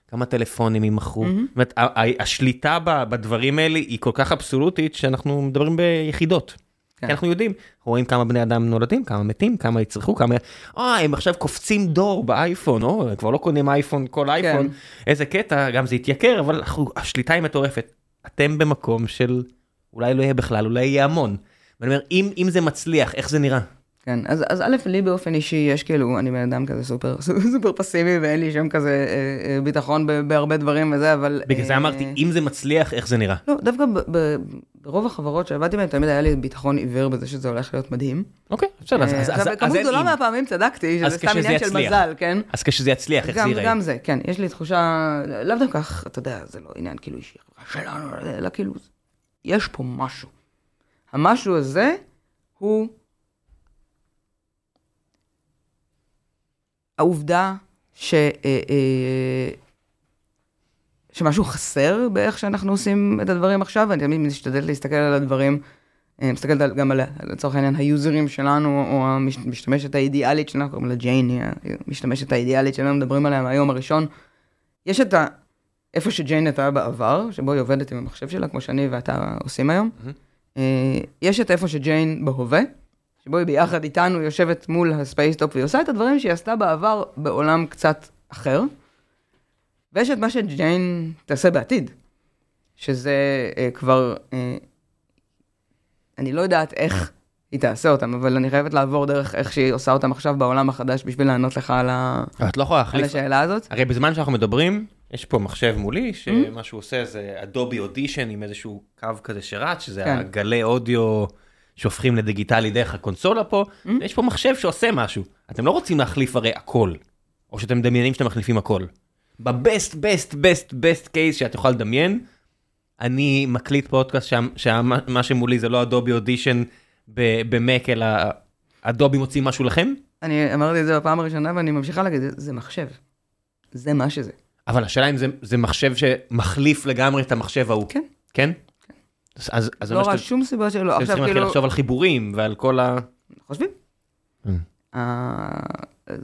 [0.07, 1.23] כמה טלפונים הם מכרו.
[1.23, 1.45] מהמם.
[1.55, 1.73] זאת אומרת,
[2.19, 2.79] השליטה
[3.09, 6.55] בדברים האלה היא כל כך אבסולוטית שאנחנו מדברים ביחידות.
[6.97, 7.07] כן.
[7.07, 10.35] כי אנחנו יודעים, אנחנו רואים כמה בני אדם נולדים, כמה מתים, כמה יצרכו, כמה...
[10.77, 14.69] אה, הם עכשיו קופצים דור באייפון, או, כבר לא קונים אייפון, כל אייפון,
[15.07, 17.91] איזה קטע, גם זה יתייקר, אבל אנחנו, השליטה היא מטורפת.
[18.25, 19.43] אתם במקום של
[19.93, 21.37] אולי לא יהיה בכלל, אולי יהיה המון.
[21.79, 23.59] ואני אומר, אם, אם זה מצליח, איך זה נראה?
[24.03, 27.15] כן, אז, אז א', לי באופן אישי יש כאילו, אני בן אדם כזה סופר,
[27.53, 31.41] סופר פסימי ואין לי שם כזה אה, אה, ביטחון ב- בהרבה דברים וזה, אבל...
[31.47, 33.35] בגלל זה אה, אמרתי, אם זה מצליח, איך זה נראה?
[33.47, 34.35] לא, דווקא ב- ב-
[34.81, 38.23] ברוב החברות שעבדתי בהן, תמיד היה לי ביטחון עיוור בזה שזה הולך להיות מדהים.
[38.51, 40.05] אוקיי, בסדר, אז- אה, אז- אז אז כמות אין אם.
[40.05, 41.87] מהפעמים צדקתי, שזה סתם עניין של יצליח.
[41.93, 42.37] מזל, כן?
[42.53, 43.63] אז כשזה יצליח, איך זה ייראה?
[43.65, 47.37] גם זה, כן, יש לי תחושה, לאו דווקא, אתה יודע, זה לא עניין כאילו אישי
[47.71, 48.73] שלנו, אלא כאילו,
[49.45, 50.29] יש פה משהו.
[51.13, 51.95] המשהו הזה
[52.57, 52.87] הוא
[57.01, 57.55] העובדה
[57.93, 59.49] ש, אה, אה,
[61.11, 65.59] שמשהו חסר באיך שאנחנו עושים את הדברים עכשיו, ואני תמיד משתדלת להסתכל על הדברים,
[66.21, 71.29] אה, מסתכלת גם על, לצורך העניין, היוזרים שלנו, או המשתמשת האידיאלית שלנו, קוראים לה ג'יין,
[71.29, 71.41] היא
[71.87, 74.05] המשתמשת האידיאלית שלנו, מדברים עליה מהיום הראשון.
[74.85, 75.25] יש את ה...
[75.93, 79.89] איפה שג'יין הייתה בעבר, שבו היא עובדת עם המחשב שלה, כמו שאני ואתה עושים היום.
[80.57, 82.61] אה, יש את איפה שג'יין בהווה,
[83.25, 87.03] שבו היא ביחד איתנו יושבת מול ה Spacetop והיא עושה את הדברים שהיא עשתה בעבר
[87.17, 88.61] בעולם קצת אחר.
[89.93, 91.91] ויש את מה שג'יין תעשה בעתיד,
[92.75, 93.11] שזה
[93.57, 94.57] אה, כבר, אה,
[96.17, 97.11] אני לא יודעת איך
[97.51, 101.03] היא תעשה אותם, אבל אני חייבת לעבור דרך איך שהיא עושה אותם עכשיו בעולם החדש
[101.05, 102.23] בשביל לענות לך על, ה...
[102.49, 103.05] את לא יכולה על להחליף.
[103.05, 103.67] השאלה הזאת.
[103.69, 108.43] הרי בזמן שאנחנו מדברים, יש פה מחשב מולי, שמה שהוא עושה זה Adobe Audition עם
[108.43, 110.17] איזשהו קו כזה שרץ, שזה כן.
[110.17, 111.25] הגלי אודיו
[111.75, 113.65] שהופכים לדיגיטלי דרך הקונסולה פה,
[114.01, 115.23] יש פה מחשב שעושה משהו.
[115.51, 116.93] אתם לא רוצים להחליף הרי הכל,
[117.51, 118.85] או שאתם מדמיינים שאתם מחליפים הכל.
[119.39, 122.19] ב best, best, best, best case שאת יכולה לדמיין,
[123.01, 126.63] אני מקליט פודקאסט שם, שמה שמולי זה לא Adobe Audition
[127.07, 128.05] ב Mac, אלא
[128.81, 129.93] Adobe מוציא משהו לכם,
[130.23, 132.87] אני אמרתי את זה בפעם הראשונה ואני ממשיכה להגיד, זה מחשב.
[133.71, 134.31] זה מה שזה.
[134.67, 137.85] אבל השאלה אם זה, זה מחשב שמחליף לגמרי את המחשב ההוא.
[137.89, 138.03] כן.
[138.33, 138.51] כן?
[139.35, 140.91] אז, אז, אז זה לא רואה שאתם שום סיבה שלא.
[140.91, 142.95] עכשיו צריכים כאילו, לחשוב על חיבורים ועל כל ה...
[143.47, 143.69] חושבים.
[144.45, 144.49] Mm.
[144.95, 145.59] אה,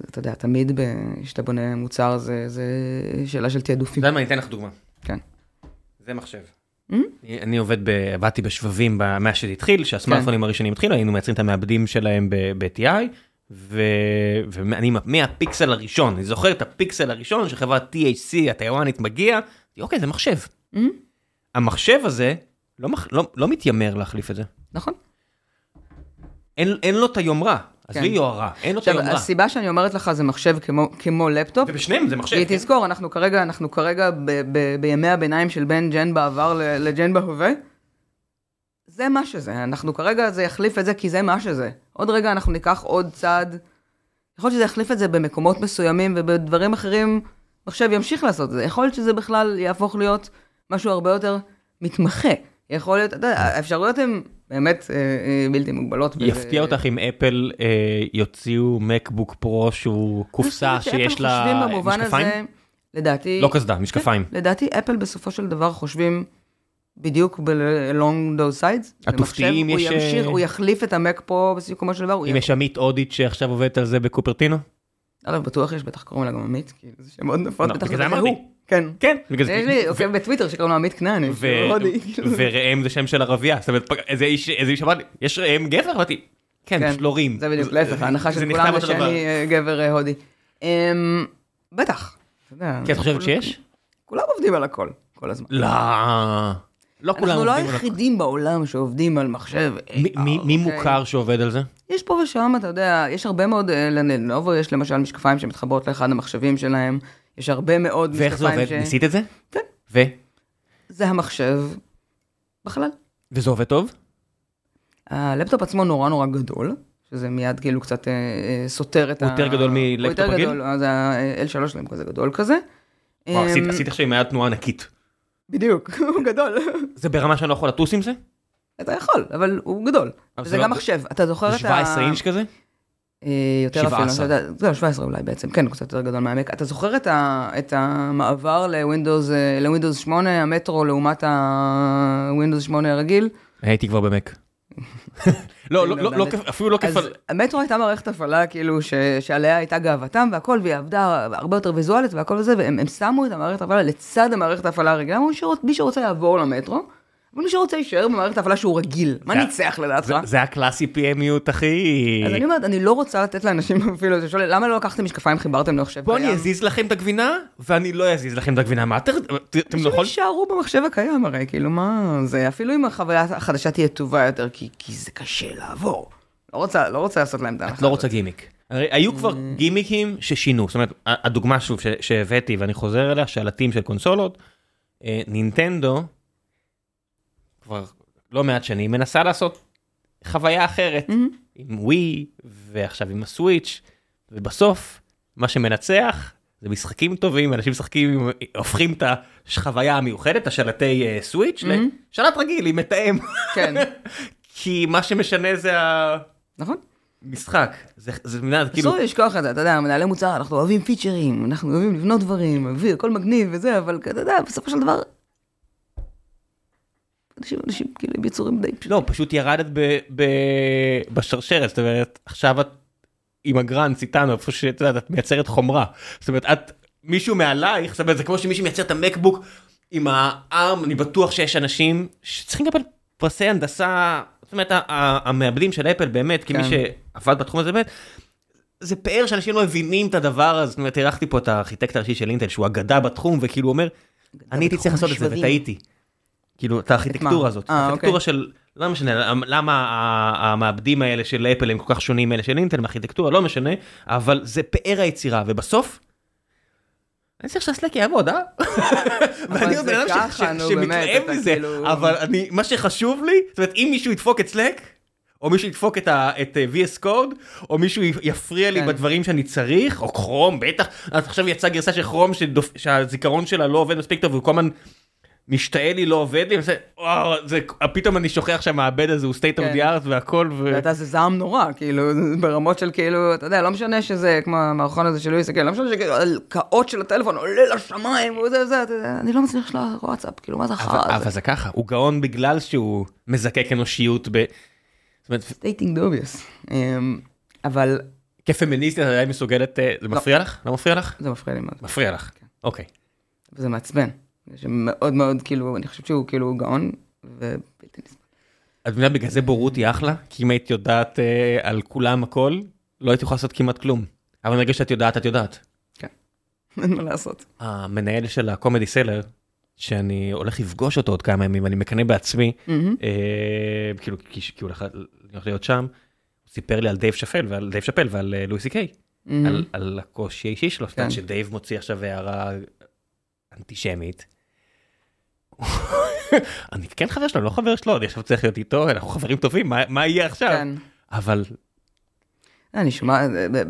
[0.09, 0.79] אתה יודע, תמיד
[1.23, 2.63] כשאתה בונה מוצר זה זה
[3.25, 4.01] שאלה של תעדופים.
[4.03, 4.69] אתה יודע מה, אני אתן לך דוגמה.
[5.01, 5.17] כן.
[6.05, 6.39] זה מחשב.
[6.91, 6.95] Mm?
[7.23, 7.89] אני- אני עובד, ב...
[7.89, 13.03] עבדתי בשבבים מאז שזה התחיל, שהסמארטפונים הראשונים התחילו, היינו מייצרים את המעבדים שלהם ב-TI,
[13.51, 13.81] ו...
[14.51, 19.39] ואני מהפיקסל הראשון, אני זוכר את הפיקסל הראשון שחברת THC הטיוואנית מגיע,
[19.79, 20.35] אוקיי, זה מחשב.
[20.75, 20.79] Mm?
[21.55, 22.35] המחשב הזה
[22.79, 23.07] לא, מח...
[23.11, 24.43] לא, לא מתיימר להחליף את זה.
[24.73, 24.93] נכון.
[26.57, 28.13] אין, אין לו את היומרה, עזבי כן.
[28.15, 29.15] יוהרה, אין לו את עכשיו, היומרה.
[29.17, 32.35] הסיבה שאני אומרת לך זה מחשב כמו- כמו לפטופ, ובשניהם זה מחשב.
[32.35, 32.55] כי כן?
[32.55, 34.15] תזכור, אנחנו כרגע, אנחנו כרגע ב-
[34.51, 37.49] ב- בימי הביניים של בין ג'ן בעבר לג'ן בהווה.
[38.87, 41.71] זה מה שזה, אנחנו כרגע, זה יחליף את זה כי זה מה שזה.
[41.93, 43.57] עוד רגע אנחנו ניקח עוד צעד,
[44.39, 47.21] יכול להיות שזה יחליף את זה במקומות מסוימים ובדברים אחרים,
[47.67, 48.63] מחשב ימשיך לעשות את זה.
[48.63, 50.29] יכול להיות שזה בכלל יהפוך להיות
[50.69, 51.37] משהו הרבה יותר
[51.81, 52.29] מתמחה.
[52.69, 56.15] יכול להיות, אתה יודע, האפשרויות הן באמת אה, אה, בלתי מוגבלות.
[56.19, 62.45] יפתיע אותך אם אפל אה, יוציאו מקבוק פרו שהוא קופסה שיש לה משקפיים?
[62.93, 64.23] לדעתי, לא קסדה, משקפיים.
[64.31, 66.23] לדעתי אפל בסופו של דבר חושבים
[66.97, 69.11] בדיוק ב-along those sides.
[69.11, 72.25] במחשב, יש, הוא ימשיך, הוא יחליף את המק פה בסיכומו של דבר.
[72.31, 74.57] אם יש עמית הודית שעכשיו עובדת על זה בקופרטינו?
[75.25, 77.87] אגב, בטוח יש, בטח קוראים לה גם עמית, כי זה שם מאוד נפוץ, לא, בטח
[77.87, 78.05] זה.
[78.05, 78.56] הוא.
[78.67, 78.83] כן.
[78.99, 79.17] כן.
[79.39, 81.99] יש לי עוקב בטוויטר שקוראים לו עמית כנעני, ו- שהוא הודי.
[81.99, 82.31] כאילו.
[82.37, 85.91] וראם זה שם של ערבייה, זאת אומרת, איזה איש אמר לי, יש ראם גבר?
[85.91, 86.21] אמרתי,
[86.65, 87.37] כן, כן, פשוט לא רים.
[87.39, 88.87] זה בדיוק, להפך, ההנחה של כולם זה.
[88.87, 90.13] שאני אה, גבר אה, הודי.
[90.63, 91.25] אמ,
[91.71, 92.17] בטח.
[92.59, 93.59] כן, את חושבת שיש?
[94.05, 95.47] כולם עובדים על הכל, כל הזמן.
[95.49, 95.67] לא.
[97.01, 97.85] לא כולם אנחנו לא עובדים על הכל.
[97.85, 99.73] היחידים בעולם שעובדים על מחשב.
[99.95, 100.57] מי אוקיי.
[100.57, 101.61] מוכר שעובד על זה?
[101.89, 106.11] יש פה ושם, אתה יודע, יש הרבה מאוד, אה, לנובו יש למשל משקפיים שמתחברות לאחד
[106.11, 106.99] המחשבים שלהם,
[107.37, 108.69] יש הרבה מאוד ואיך זה משקפיים עובד?
[108.69, 108.79] ש...
[108.79, 109.21] ניסית את זה?
[109.51, 109.59] כן.
[109.93, 109.99] ו?
[110.89, 111.61] זה המחשב
[112.65, 112.89] בחלל.
[113.31, 113.91] וזה עובד טוב?
[115.09, 116.75] הלפטופ עצמו נורא נורא גדול,
[117.09, 120.45] שזה מיד כאילו קצת אה, אה, סותר את הוא יותר גדול מלפטופ הוא יותר רגיל?
[120.45, 122.57] גדול, אז ה-L3 שלהם כזה גדול כזה.
[123.29, 124.87] וואו, עשית- אמ, עשית עכשיו עם היד תנועה ענקית.
[125.49, 126.57] בדיוק, הוא גדול.
[126.95, 128.11] זה ברמה שאני לא יכול לטוס עם זה?
[128.81, 130.11] אתה יכול, אבל הוא גדול.
[130.37, 131.67] אבל וזה זה לא- גם מחשב, אתה זוכר זה את ה...
[131.85, 132.43] 17 אינץ' כזה?
[133.25, 133.29] אה,
[133.63, 134.25] יותר אפילו, 17.
[134.25, 136.53] אתה יודע, זהו, 17 אולי בעצם, כן, קצת יותר גדול מה-Mac.
[136.53, 143.29] אתה זוכר את, ה, את המעבר לווינדוס, אה, לווינדוס 8, המטרו, לעומת הווינדוס 8 הרגיל?
[143.61, 144.35] הייתי כבר ב-Mac.
[145.71, 146.97] לא, לא, לא, לא, אפילו לא כיף.
[146.97, 151.71] אז ה-Metro הייתה מערכת הפעלה, כאילו, ש, שעליה הייתה גאוותם והכל, והיא עבדה הרבה יותר
[151.75, 155.59] ויזואלית והכל וזה, והם הם שמו את המערכת ההפעלה לצד המערכת ההפעלה הרגילה, אמרו שרוצ-
[155.63, 156.83] מי שרוצה יעבור ל-Metro,
[157.35, 159.17] אבל מי שרוצה יישאר במערכת ההפעלה שהוא רגיל.
[159.25, 160.07] מה ניצח לדעתך?
[160.07, 162.23] זה- זה הקלאסי PMיות הכי...
[162.27, 165.39] אז אני אומרת, אני לא רוצה לתת לאנשים אפילו, אתה שואל, למה לא לקחתם משקפיים,
[165.39, 166.27] חיברתם למחשב בוא קיים?
[166.29, 168.85] אני אזיז לכם את הגבינה, ואני לא אזיז לכם את הגבינה.
[168.85, 169.11] מה אתם...
[169.73, 170.05] לא יכולים...
[170.05, 174.69] שיישארו במחשב הקיים הרי, כאילו מה זה, אפילו אם החוויה החדשה תהיה טובה יותר, כי,
[174.79, 176.09] כי זה קשה לעבור.
[176.53, 177.87] לא רוצה, לא רוצה לעשות להם את ההנחה את לא.
[177.87, 178.47] רוצה גימיק.
[178.69, 183.81] הרי היו כבר גימיקים ששינו, זאת אומרת, הדוגמה שוב שהבאתי ואני חוזר אליה, שעלתים של
[183.81, 184.37] קונסולות,
[185.05, 186.03] אה, נינטנדו,
[187.67, 187.83] כבר
[188.31, 189.63] לא מעט שנים, מנסה לעשות
[190.27, 191.29] חוויה אחרת, מהמם.
[191.55, 193.81] עם ווי, ועכשיו עם הסוויץ',
[194.31, 195.01] ובסוף,
[195.35, 196.31] מה שמנצח,
[196.61, 199.03] זה משחקים טובים, אנשים משחקים, הופכים את
[199.47, 201.89] החוויה המיוחדת, השלטי אה, סוויץ', מהמם.
[202.13, 203.17] לשלט רגיל עם מתאם,
[203.55, 203.73] כן,
[204.55, 205.71] כי מה שמשנה זה
[206.57, 206.77] נכון.
[207.25, 210.81] המשחק, זה, זה, זה כאילו, אסור לשכוח את זה, אתה יודע, מנהלי מוצר, אנחנו אוהבים
[210.81, 215.01] פיצ'רים, אנחנו אוהבים לבנות דברים, אוהבים, הכל מגניב וזה, אבל אתה יודע, בסופו של דבר...
[217.41, 218.91] אנשים, אנשים כאילו הם יצורים די פשוטים.
[218.91, 220.23] לא, פשוט ירדת ב, ב,
[221.11, 222.67] בשרשרת, זאת אומרת, עכשיו את
[223.43, 225.85] עם הגרנץ איתנו, איפה שאת יודעת, את מייצרת חומרה.
[226.19, 226.71] זאת אומרת, את,
[227.03, 229.45] מישהו מעלייך, זאת אומרת, זה כמו שמישהו מייצר את המקבוק
[229.91, 232.81] עם הארם, אני בטוח שיש אנשים שצריכים לקבל
[233.17, 234.71] פרסי הנדסה, זאת אומרת,
[235.25, 236.69] המעבדים של אפל באמת, כמי כן.
[237.15, 237.89] שעבד בתחום הזה באמת,
[238.79, 242.15] זה פאר שאנשים לא מבינים את הדבר הזה, זאת אומרת, אירחתי פה את הארכיטקט הראשי
[242.15, 243.87] של אינטל, שהוא אגדה בתחום, וכאילו אומר,
[244.51, 245.37] אני הייתי צריך לעשות את זה.
[245.37, 245.77] וטעיתי.
[246.57, 247.47] כאילו, את הארכיטקטורה?
[247.47, 248.25] הזאת, אה, הארכיטקטורה אוקיי.
[248.33, 249.73] של, לא משנה, למה
[250.37, 253.69] המעבדים האלה של אפל הם כל כך שונים מאלה של אינטל, מארכיטקטורה, לא משנה,
[254.07, 255.99] אבל זה פאר היצירה, ובסוף,
[257.43, 258.39] אני צריך שהסלק יעבוד, אה?
[259.49, 260.29] ואני עוד בן אדם
[260.69, 264.81] שמתלהב מזה, כאילו- אבל אני, מה שחשוב לי, זאת אומרת, אם מישהו ידפוק את סלק,
[265.41, 267.35] או מישהו ידפוק את ה- את אה, VS Code,
[267.69, 268.87] או מישהו יפריע לי כן.
[268.87, 273.67] בדברים שאני צריך, או כרום, בטח, אז עכשיו יצאה גרסה של כרום שדופ- שהזיכרון שלה
[273.67, 274.69] לא עובד מספיק טוב, והוא כל הזמן
[275.49, 277.59] משתעל לי, לא עובד לי, עושה, וואו, זה-
[277.93, 279.73] פתאום אני שוכח שהמעבד הזה הוא state of כן.
[279.73, 280.63] the art והכל, ו...
[280.73, 282.03] ואתה זה זעם נורא, כאילו,
[282.39, 285.71] ברמות של כאילו, אתה יודע, לא משנה שזה כמו המערכון הזה של לואיס, כן, לא
[285.71, 285.85] משנה
[286.45, 288.83] הקאות של הטלפון עולה לשמיים, וזה, זה,
[289.21, 291.29] אני לא מצליח לשלוח וואטסאפ, כאילו, מה זה אבל החרא אבל הזה?
[291.29, 294.43] זה ככה, הוא גאון בגלל שהוא מזקק אנושיות ב...
[295.39, 296.43] סטייטינג דוביוס.
[296.71, 297.19] אמ,
[297.65, 297.99] אבל
[298.45, 300.57] כפמיניסטית את עדיין מסוגלת, אה, זה מפריע לך?
[300.65, 301.15] לא מפריע לך?
[301.19, 302.31] זה מפריע לי מאוד, מפריע לך.
[302.63, 302.85] אוקיי.
[303.53, 304.07] וזה מעצבן.
[304.55, 306.91] שמאוד מאוד, כאילו, אני חושבת שהוא כאילו גאון,
[307.23, 308.17] ובלתי נסבל.
[308.87, 310.15] את מבינה בגלל זה בורות היא אחלה?
[310.29, 312.59] כי אם היית יודעת אה, על כולם הכל,
[313.01, 314.05] לא הייתי יכולה לעשות כמעט כלום.
[314.45, 315.59] אבל ברגע שאת יודעת, את יודעת.
[316.83, 317.45] אין מה לעשות.
[317.59, 319.21] המנהל של ה-Comedy Cellar,
[319.77, 322.95] שאני הולך לפגוש אותו עוד כמה ימים, אני מקנא בעצמי, מהמם.
[323.03, 324.71] אה, כאילו, כי כי הוא
[325.33, 325.85] הולך להיות שם,
[326.43, 328.87] הוא סיפר לי על דייב שאפל ועל דייב שאפל ועל אה, לואי סי קיי.
[329.45, 331.09] על- על הקושי האישי שלו, כן.
[331.09, 332.51] שדייב מוציא עכשיו הערה
[333.57, 334.25] אנטישמית.
[336.73, 339.69] אני כן חבר שלו, לא חבר שלו, אני עכשיו צריך להיות איתו, אנחנו חברים טובים,
[339.69, 340.49] מה- מה יהיה עכשיו?
[340.49, 340.67] כן.
[341.11, 341.43] אבל
[342.73, 343.63] אני שומע, ב-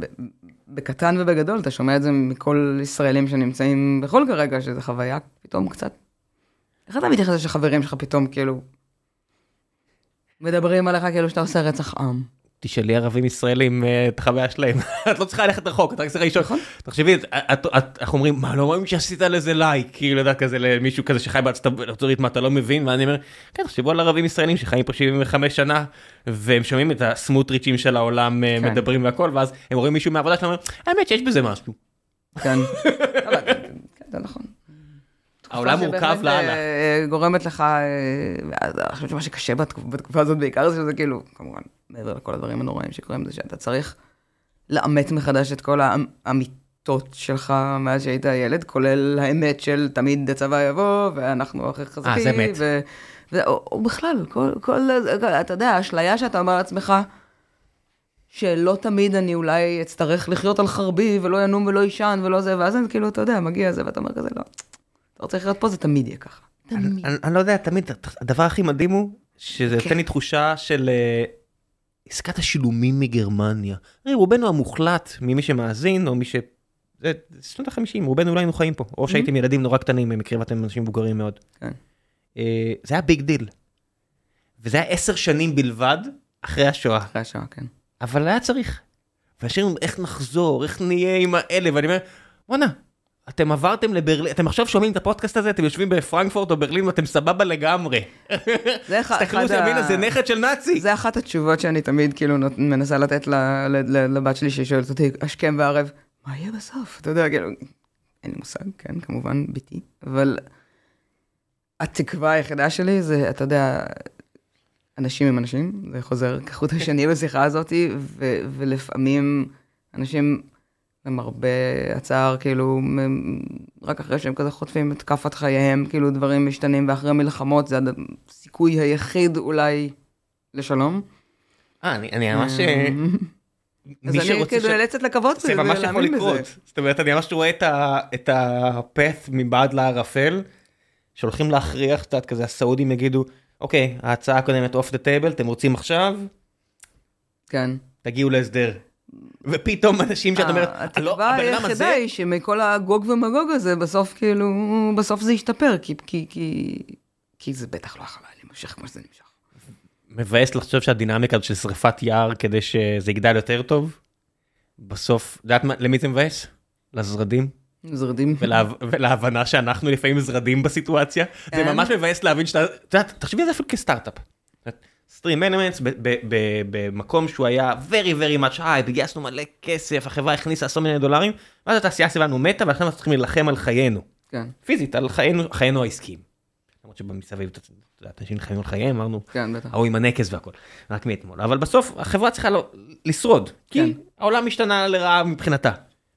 [0.68, 5.94] בקטן ובגדול, אתה שומע את זה מכל ישראלים שנמצאים בחו"ל כרגע, שזו חוויה פתאום קצת...
[6.88, 8.62] איך אתה מתייחס לזה שחברים שלך פתאום כאילו...
[10.42, 12.24] מדברים עליך כאילו שאתה עושה רצח עם.
[12.60, 14.78] תשאלי ערבים ישראלים אה, את החוויה שלהם,
[15.12, 16.46] את לא צריכה ללכת רחוק, את רק צריכה לשאול,
[16.84, 17.16] תחשבי,
[18.02, 22.02] אנחנו אומרים, מה, לא רואים שעשית לזה לייק, כאילו, יודע, כזה למישהו כזה שחי בארצות
[22.02, 22.88] הברית, מה, אתה לא מבין?
[22.88, 23.18] ואני אומר,
[23.54, 25.86] כן, תחשבו על ערבים ישראלים שחיים פה 75 שנה,
[26.28, 28.72] והם שומעים את הסמוטריצ'ים של העולם אה, כן.
[28.72, 30.56] מדברים והכל, ואז הם רואים מישהו מהעבודה שלהם,
[30.88, 31.74] האמת שיש בזה משהו.
[32.44, 32.60] כן.
[33.98, 34.57] כן, זה נכון.
[35.50, 36.54] העולם מורכב לאללה.
[36.54, 37.86] אה, גורמת לך, אה,
[38.62, 42.62] אני חושבת שמה שקשה בתקופ- בתקופה הזאת בעיקר זה שזה כאילו, כמובן, מעבר לכל הדברים
[42.62, 43.96] הנוראים שקורים, זה שאתה צריך
[44.70, 50.70] לאמת מחדש את כל האמ- האמיתות שלך מאז שהיית ילד, כולל האמת של תמיד הצבא
[50.70, 52.12] יבוא, ואנחנו הכי חזקים.
[52.14, 52.50] אה, זה אמת.
[52.58, 52.80] ו-
[53.34, 54.80] ו- או או בכלל, כל, כל,
[55.42, 56.94] אתה יודע, האשליה שאתה אומר לעצמך,
[58.30, 62.76] שלא תמיד אני אולי אצטרך לחיות על חרבי, ולא ינום ולא יישן ולא זה, ואז
[62.76, 64.42] אני כאילו, אתה יודע, מגיע זה, ואתה אומר כזה, לא,
[65.18, 66.42] אתה רוצה לחיות פה, זה תמיד יהיה ככה.
[66.68, 67.06] תמיד.
[67.06, 67.92] אני אני לא יודע, תמיד,
[68.22, 69.84] הדבר הכי מדהים הוא, שזה כן.
[69.84, 71.24] נותן לי תחושה של אה,
[72.10, 73.76] עסקת השילומים מגרמניה.
[74.06, 76.36] הרי רובנו המוחלט ממי שמאזין, או מי ש...
[77.00, 77.12] זה
[77.42, 80.84] שנות החמישים, רובנו לא היינו חיים פה, או שהייתם ילדים נורא קטנים, במקרה ואתם אנשים
[80.84, 81.40] מבוגרים מאוד.
[81.60, 81.72] כן.
[82.38, 83.50] אה, זה היה big deal.
[84.60, 85.98] וזה היה עשר שנים בלבד
[86.42, 87.66] אחרי השואה, אחרי השואה, כן.
[88.02, 88.82] אבל היה צריך.
[89.58, 91.98] אומרים, איך נחזור, איך נהיה עם האלה, ואני אומר,
[92.50, 92.68] וואנה,
[93.30, 97.06] אתם עברתם לברלין, אתם עכשיו שומעים את הפודקאסט הזה, אתם יושבים בפרנקפורט או ברלין ואתם
[97.06, 98.04] סבבה לגמרי.
[98.88, 100.80] זה אחד תסתכלו ה- ימינה, זה נכד של נאצי.
[100.82, 103.28] זה אחת התשובות שאני תמיד כאילו מנסה לתת
[103.88, 105.92] לבת שלי ששואלת אותי השכם והערב,
[106.28, 107.00] מה יהיה בסוף?
[107.02, 107.48] אתה יודע, כאילו,
[108.24, 110.38] אין לי מושג, כן, כמובן, ביתי, אבל
[111.80, 113.84] התקווה היחידה שלי זה, אתה יודע,
[114.98, 117.74] אנשים הם אנשים, זה חוזר כחוט השני בשיחה הזאת,
[118.58, 119.46] ולפעמים
[119.94, 120.42] אנשים,
[121.08, 121.48] למרבה
[121.96, 122.80] הצער, כאילו,
[123.84, 127.80] רק אחרי שהם כזה חוטפים את כאפת חייהם, כאילו דברים משתנים, ואחרי מלחמות זה
[128.30, 129.90] הסיכוי היחיד אולי
[130.54, 131.02] לשלום.
[131.84, 132.60] אה, אני אני ממש...
[132.60, 133.18] אמ,
[134.08, 136.16] אז אני כאילו נאלצת לקוות זה ממש יכול בזה.
[136.16, 136.46] לקרות.
[136.66, 140.44] זאת אומרת, אני ממש רואה את ה- את הפת מבעד לערפל,
[141.14, 143.26] שהולכים להכריח קצת כזה, הסעודים יגידו,
[143.62, 146.20] אוקיי, ההצעה הקודמת off the table, אתם רוצים עכשיו,
[147.50, 147.70] כן.
[148.02, 148.72] תגיעו להסדר.
[149.46, 154.14] ופתאום אנשים שאת אומרת, "הלא, התקווה הבן אדם היחידה היא שמכל הגוג ומגוג הזה, בסוף
[154.14, 154.48] כאילו,
[154.98, 156.78] בסוף זה ישתפר, כי- כי- כי
[157.40, 159.24] כי זה בטח לא יכול היה להימשך כמו שזה נמשך.
[160.10, 163.98] מבאס לחשוב שהדינמיקה של שריפת יער כדי שזה יגדל יותר טוב,
[164.80, 166.48] בסוף, את יודעת מה- למי זה מבאס?
[166.94, 167.48] לזרדים.
[167.94, 168.36] זרדים.
[168.40, 171.26] ולה, ולהבנה שאנחנו לפעמים זרדים בסיטואציה.
[171.46, 171.74] זה כן.
[171.74, 174.14] ממש מבאס להבין שאתה, את יודעת, תחשבי על זה אפילו כסטארט-אפ.
[175.10, 175.82] סטרים אלמנטס
[176.70, 181.32] במקום שהוא היה very very much high, גייסנו מלא כסף, החברה הכניסה עשרות מיליוני דולרים,
[181.68, 184.02] ואז התעשייה שלנו מתה ועכשיו אנחנו צריכים להילחם על חיינו.
[184.30, 184.48] כן.
[184.66, 186.20] פיזית, על חיינו, חיינו העסקיים.
[186.84, 187.60] למרות שבמסביב, אתה
[188.02, 189.70] יודע, אנשים נלחמים על חייהם, אמרנו, כן, בטח.
[189.74, 190.52] ההוא עם הנקז והכל,
[190.92, 191.42] רק מאתמול.
[191.42, 192.68] אבל בסוף החברה צריכה לא-
[193.06, 194.00] לשרוד, כי כן.
[194.20, 195.72] העולם השתנה לרעה מבחינתה.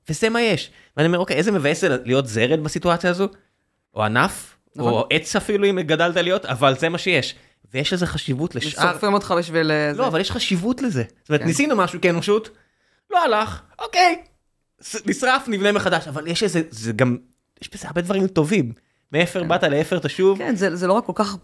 [0.09, 0.71] וזה מה יש.
[0.97, 3.29] ואני אומר, אוקיי, איזה מבאס להיות זרד בסיטואציה הזו,
[3.95, 4.93] או ענף, נכון.
[4.93, 7.35] או עץ אפילו אם גדלת להיות, אבל זה מה שיש.
[7.75, 8.83] ויש לזה חשיבות לשאר...
[8.83, 9.71] שורפים אותך בשביל...
[9.71, 9.93] אה.
[9.93, 11.05] לא, אבל יש חשיבות לזה.
[11.21, 11.47] זאת אומרת, כן.
[11.47, 12.51] ניסינו משהו כאנושות,
[13.11, 14.23] לא הלך, אוקיי,
[15.07, 17.17] נשרף, נבנה מחדש, אבל יש איזה, זה גם,
[17.63, 18.73] יש בזה הרבה דברים טובים.
[19.13, 21.37] מאפר באת לאפר תשוב, כן, זה, לא רק כל כך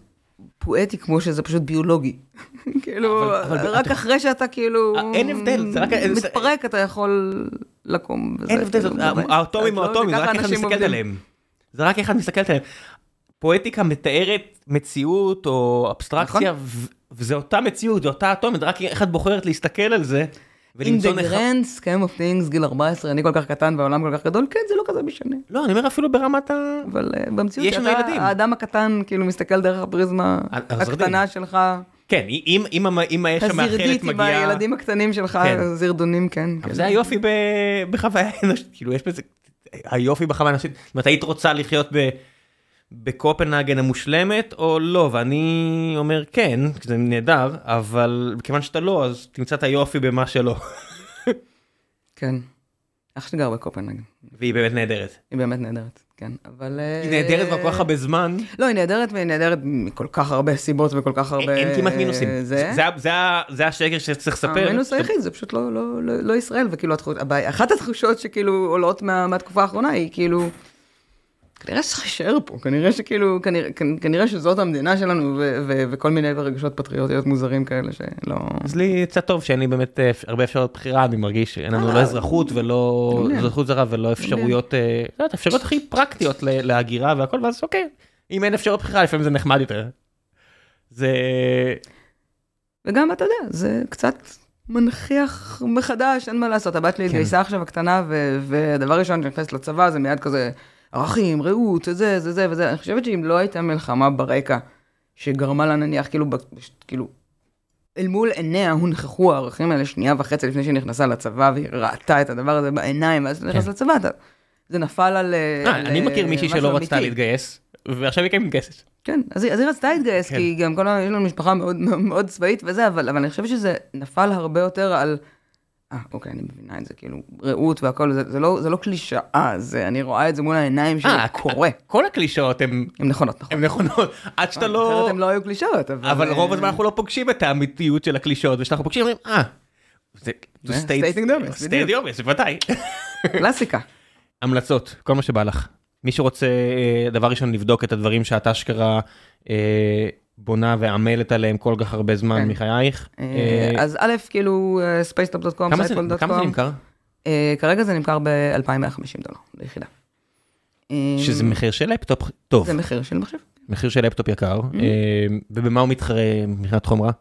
[0.57, 2.15] פואטי כמו שזה פשוט ביולוגי.
[2.83, 4.95] כאילו, רק אחרי שאתה כאילו...
[4.97, 7.43] אה, אין הבדל, זה רק- מתפרק, אתה יכול
[7.85, 8.37] לקום.
[8.49, 9.25] אין הבדל, כאילו, באמת.
[9.29, 10.81] האטומים האטומים, זה רק אחד אנשים מסתכלת.
[10.81, 11.15] עליהם.
[11.73, 12.63] זה רק אחד מסתכלת עליהם.
[13.39, 16.87] פואטיקה מתארת מציאות או אבסטרקציה, נכון.
[17.11, 20.25] וזה אותה מציאות, זה אותה אטומית, רק איך את בוחרת להסתכל על זה,
[20.77, 24.25] In the grand scheme of things, גיל 14, אני כל כך קטן והעולם כל כך
[24.25, 25.35] גדול, כן, זה לא כזה משנה.
[25.49, 26.79] לא, אני אומר אפילו ברמת ה...
[26.91, 28.21] אבל אה, במציאות יש לנו שאתה, ילדים.
[28.21, 30.39] האדם הקטן כאילו מסתכל דרך הפריזמה.
[30.51, 31.57] הקטנה שלך,
[32.07, 34.27] כן, אם- אם אם האש המאכלת הזרדית עם מגיעה...
[34.39, 35.75] הילדים הקטנים שלך, כן.
[35.75, 36.49] זרדונים, כן.
[36.61, 36.75] אבל כן.
[36.75, 37.27] זה היופי ב...
[37.89, 39.21] בחוויה אנושית, כאילו יש בזה,
[39.85, 42.09] היופי בחוויה אנושית, זאת אומרת היית רוצה לחיות ב...
[42.91, 49.55] בקופנהגן המושלמת או לא, ואני אומר כן, זה נהדר, אבל כיוון שאתה לא, אז תמצא
[49.55, 50.55] את היופי במה שלא,
[52.15, 52.35] כן.
[53.15, 54.01] אח שלי גר בקופנהגן,
[54.39, 55.15] והיא באמת נהדרת.
[55.31, 56.79] היא באמת נהדרת, כן, אבל...
[57.03, 60.55] היא נהדרת כבר כל כך הרבה זמן, לא, היא נהדרת והיא נהדרת מכל כך הרבה
[60.55, 61.55] סיבות וכל כך הרבה...
[61.55, 62.29] אין כמעט מינוסים.
[62.43, 62.71] זה.
[63.49, 64.67] זה השקר שצריך לספר.
[64.67, 66.95] המינוס היחיד זה פשוט לא, לא, לא, לא ישראל, וכאילו
[67.49, 70.49] אחת התחושות שכאילו עולות מה, מהתקופה האחרונה היא כאילו,
[71.59, 73.69] כנראה שצריך להישאר פה, כנראה שכאילו, כנראה,
[74.01, 78.35] כנראה שזאת המדינה שלנו, ו, ו, וכל מיני רגשות פטריוטיות מוזרים כאלה שלא...
[78.63, 81.89] אז לי יצא טוב שאין לי באמת אה, הרבה אפשרויות בחירה, אני מרגיש שאין לנו
[81.89, 83.27] אה, לא אזרחות ולא.
[83.37, 87.89] אזרחות זרה ולא אפשרויות, אה, לא יודעת, אפשרויות הכי פרקטיות להגירה והכל, ואז אוקיי,
[88.31, 89.85] אם אין אפשרויות בחירה לפעמים זה נחמד יותר.
[90.91, 91.13] זה...
[92.85, 94.15] וגם, אתה יודע, זה קצת
[94.69, 96.75] מנכיח מחדש, אין מה לעשות.
[96.75, 100.51] הבת שלי התגייסה עכשיו הקטנה, ו- והדבר ראשון שנכנסת לצבא זה מיד כזה
[100.91, 102.69] ערכים, רעות, זה, זה, זה וזה.
[102.69, 104.57] אני חושבת שאם לא הייתה מלחמה ברקע,
[105.15, 106.25] שגרמה לה נניח, כאילו,
[106.87, 107.07] כאילו,
[107.97, 112.29] אל מול עיניה הונכחו הערכים האלה שנייה וחצי לפני שהיא נכנסה לצבא, והיא ראתה את
[112.29, 113.69] הדבר הזה בעיניים, ואז כן.
[113.69, 114.09] לצבא, אתה...
[114.69, 115.33] זה נפל על...
[115.33, 116.99] אה, אני מכיר אה, מישהי שלא רצתה.
[116.99, 118.83] להתגייס, ועכשיו היא כן מתגייסת.
[119.03, 120.37] כן, אז היא, אז היא רצתה להתגייס, כן.
[120.37, 121.01] כי גם כל ה...
[121.01, 124.93] יש לנו משפחה מאוד מאוד צבאית וזה, אבל, אבל אני חושבת שזה נפל הרבה יותר
[124.93, 125.17] על...
[125.91, 129.53] אה, אוקיי, אני מבינה את זה, כאילו, רעות והכל, זה, זה, לא, זה לא קלישאה,
[129.57, 131.69] זה, אני רואה את זה מול העיניים שלי, אה, קורה.
[131.87, 133.57] כל הקלישאות הן הן נכונות, נכון.
[133.57, 134.99] הן נכונות, עד שאתה לא...
[134.99, 136.09] אחרת הן לא היו קלישאות, אבל...
[136.09, 139.43] אבל אה, רוב הזמן אנחנו לא פוגשים את האמיתיות של הקלישאות, וכשאנחנו פוגשים אומרים, אה,
[140.21, 140.31] זה...
[140.63, 141.89] state בדיוק.
[141.89, 142.57] the obvious, בוודאי.
[143.37, 143.79] קלאסיקה.
[144.41, 145.67] המלצות, כל מה שבא לך.
[146.03, 148.99] מי שרוצה, אה, דבר ראשון, לבדוק את הדברים שאת אשכרה
[149.49, 152.47] אה, בונה ועמלת עליהם כל כך הרבה זמן כן.
[152.47, 153.09] מחייך.
[153.19, 153.23] אה,
[153.77, 154.79] אה, אז א', כאילו,
[155.11, 156.69] spacetop.com, כמה זה- כמה זה נמכר?
[157.27, 159.85] אה, כרגע זה נמכר ב-2,150 דולר ליחידה.
[160.91, 163.37] אה, שזה מחיר של לפטופ טוב, זה מחיר של מחשב.
[163.69, 164.75] מחיר של לפטופ יקר, Mm-hmm.
[164.79, 167.11] אה, ובמה הוא מתחרה מבחינת חומרה?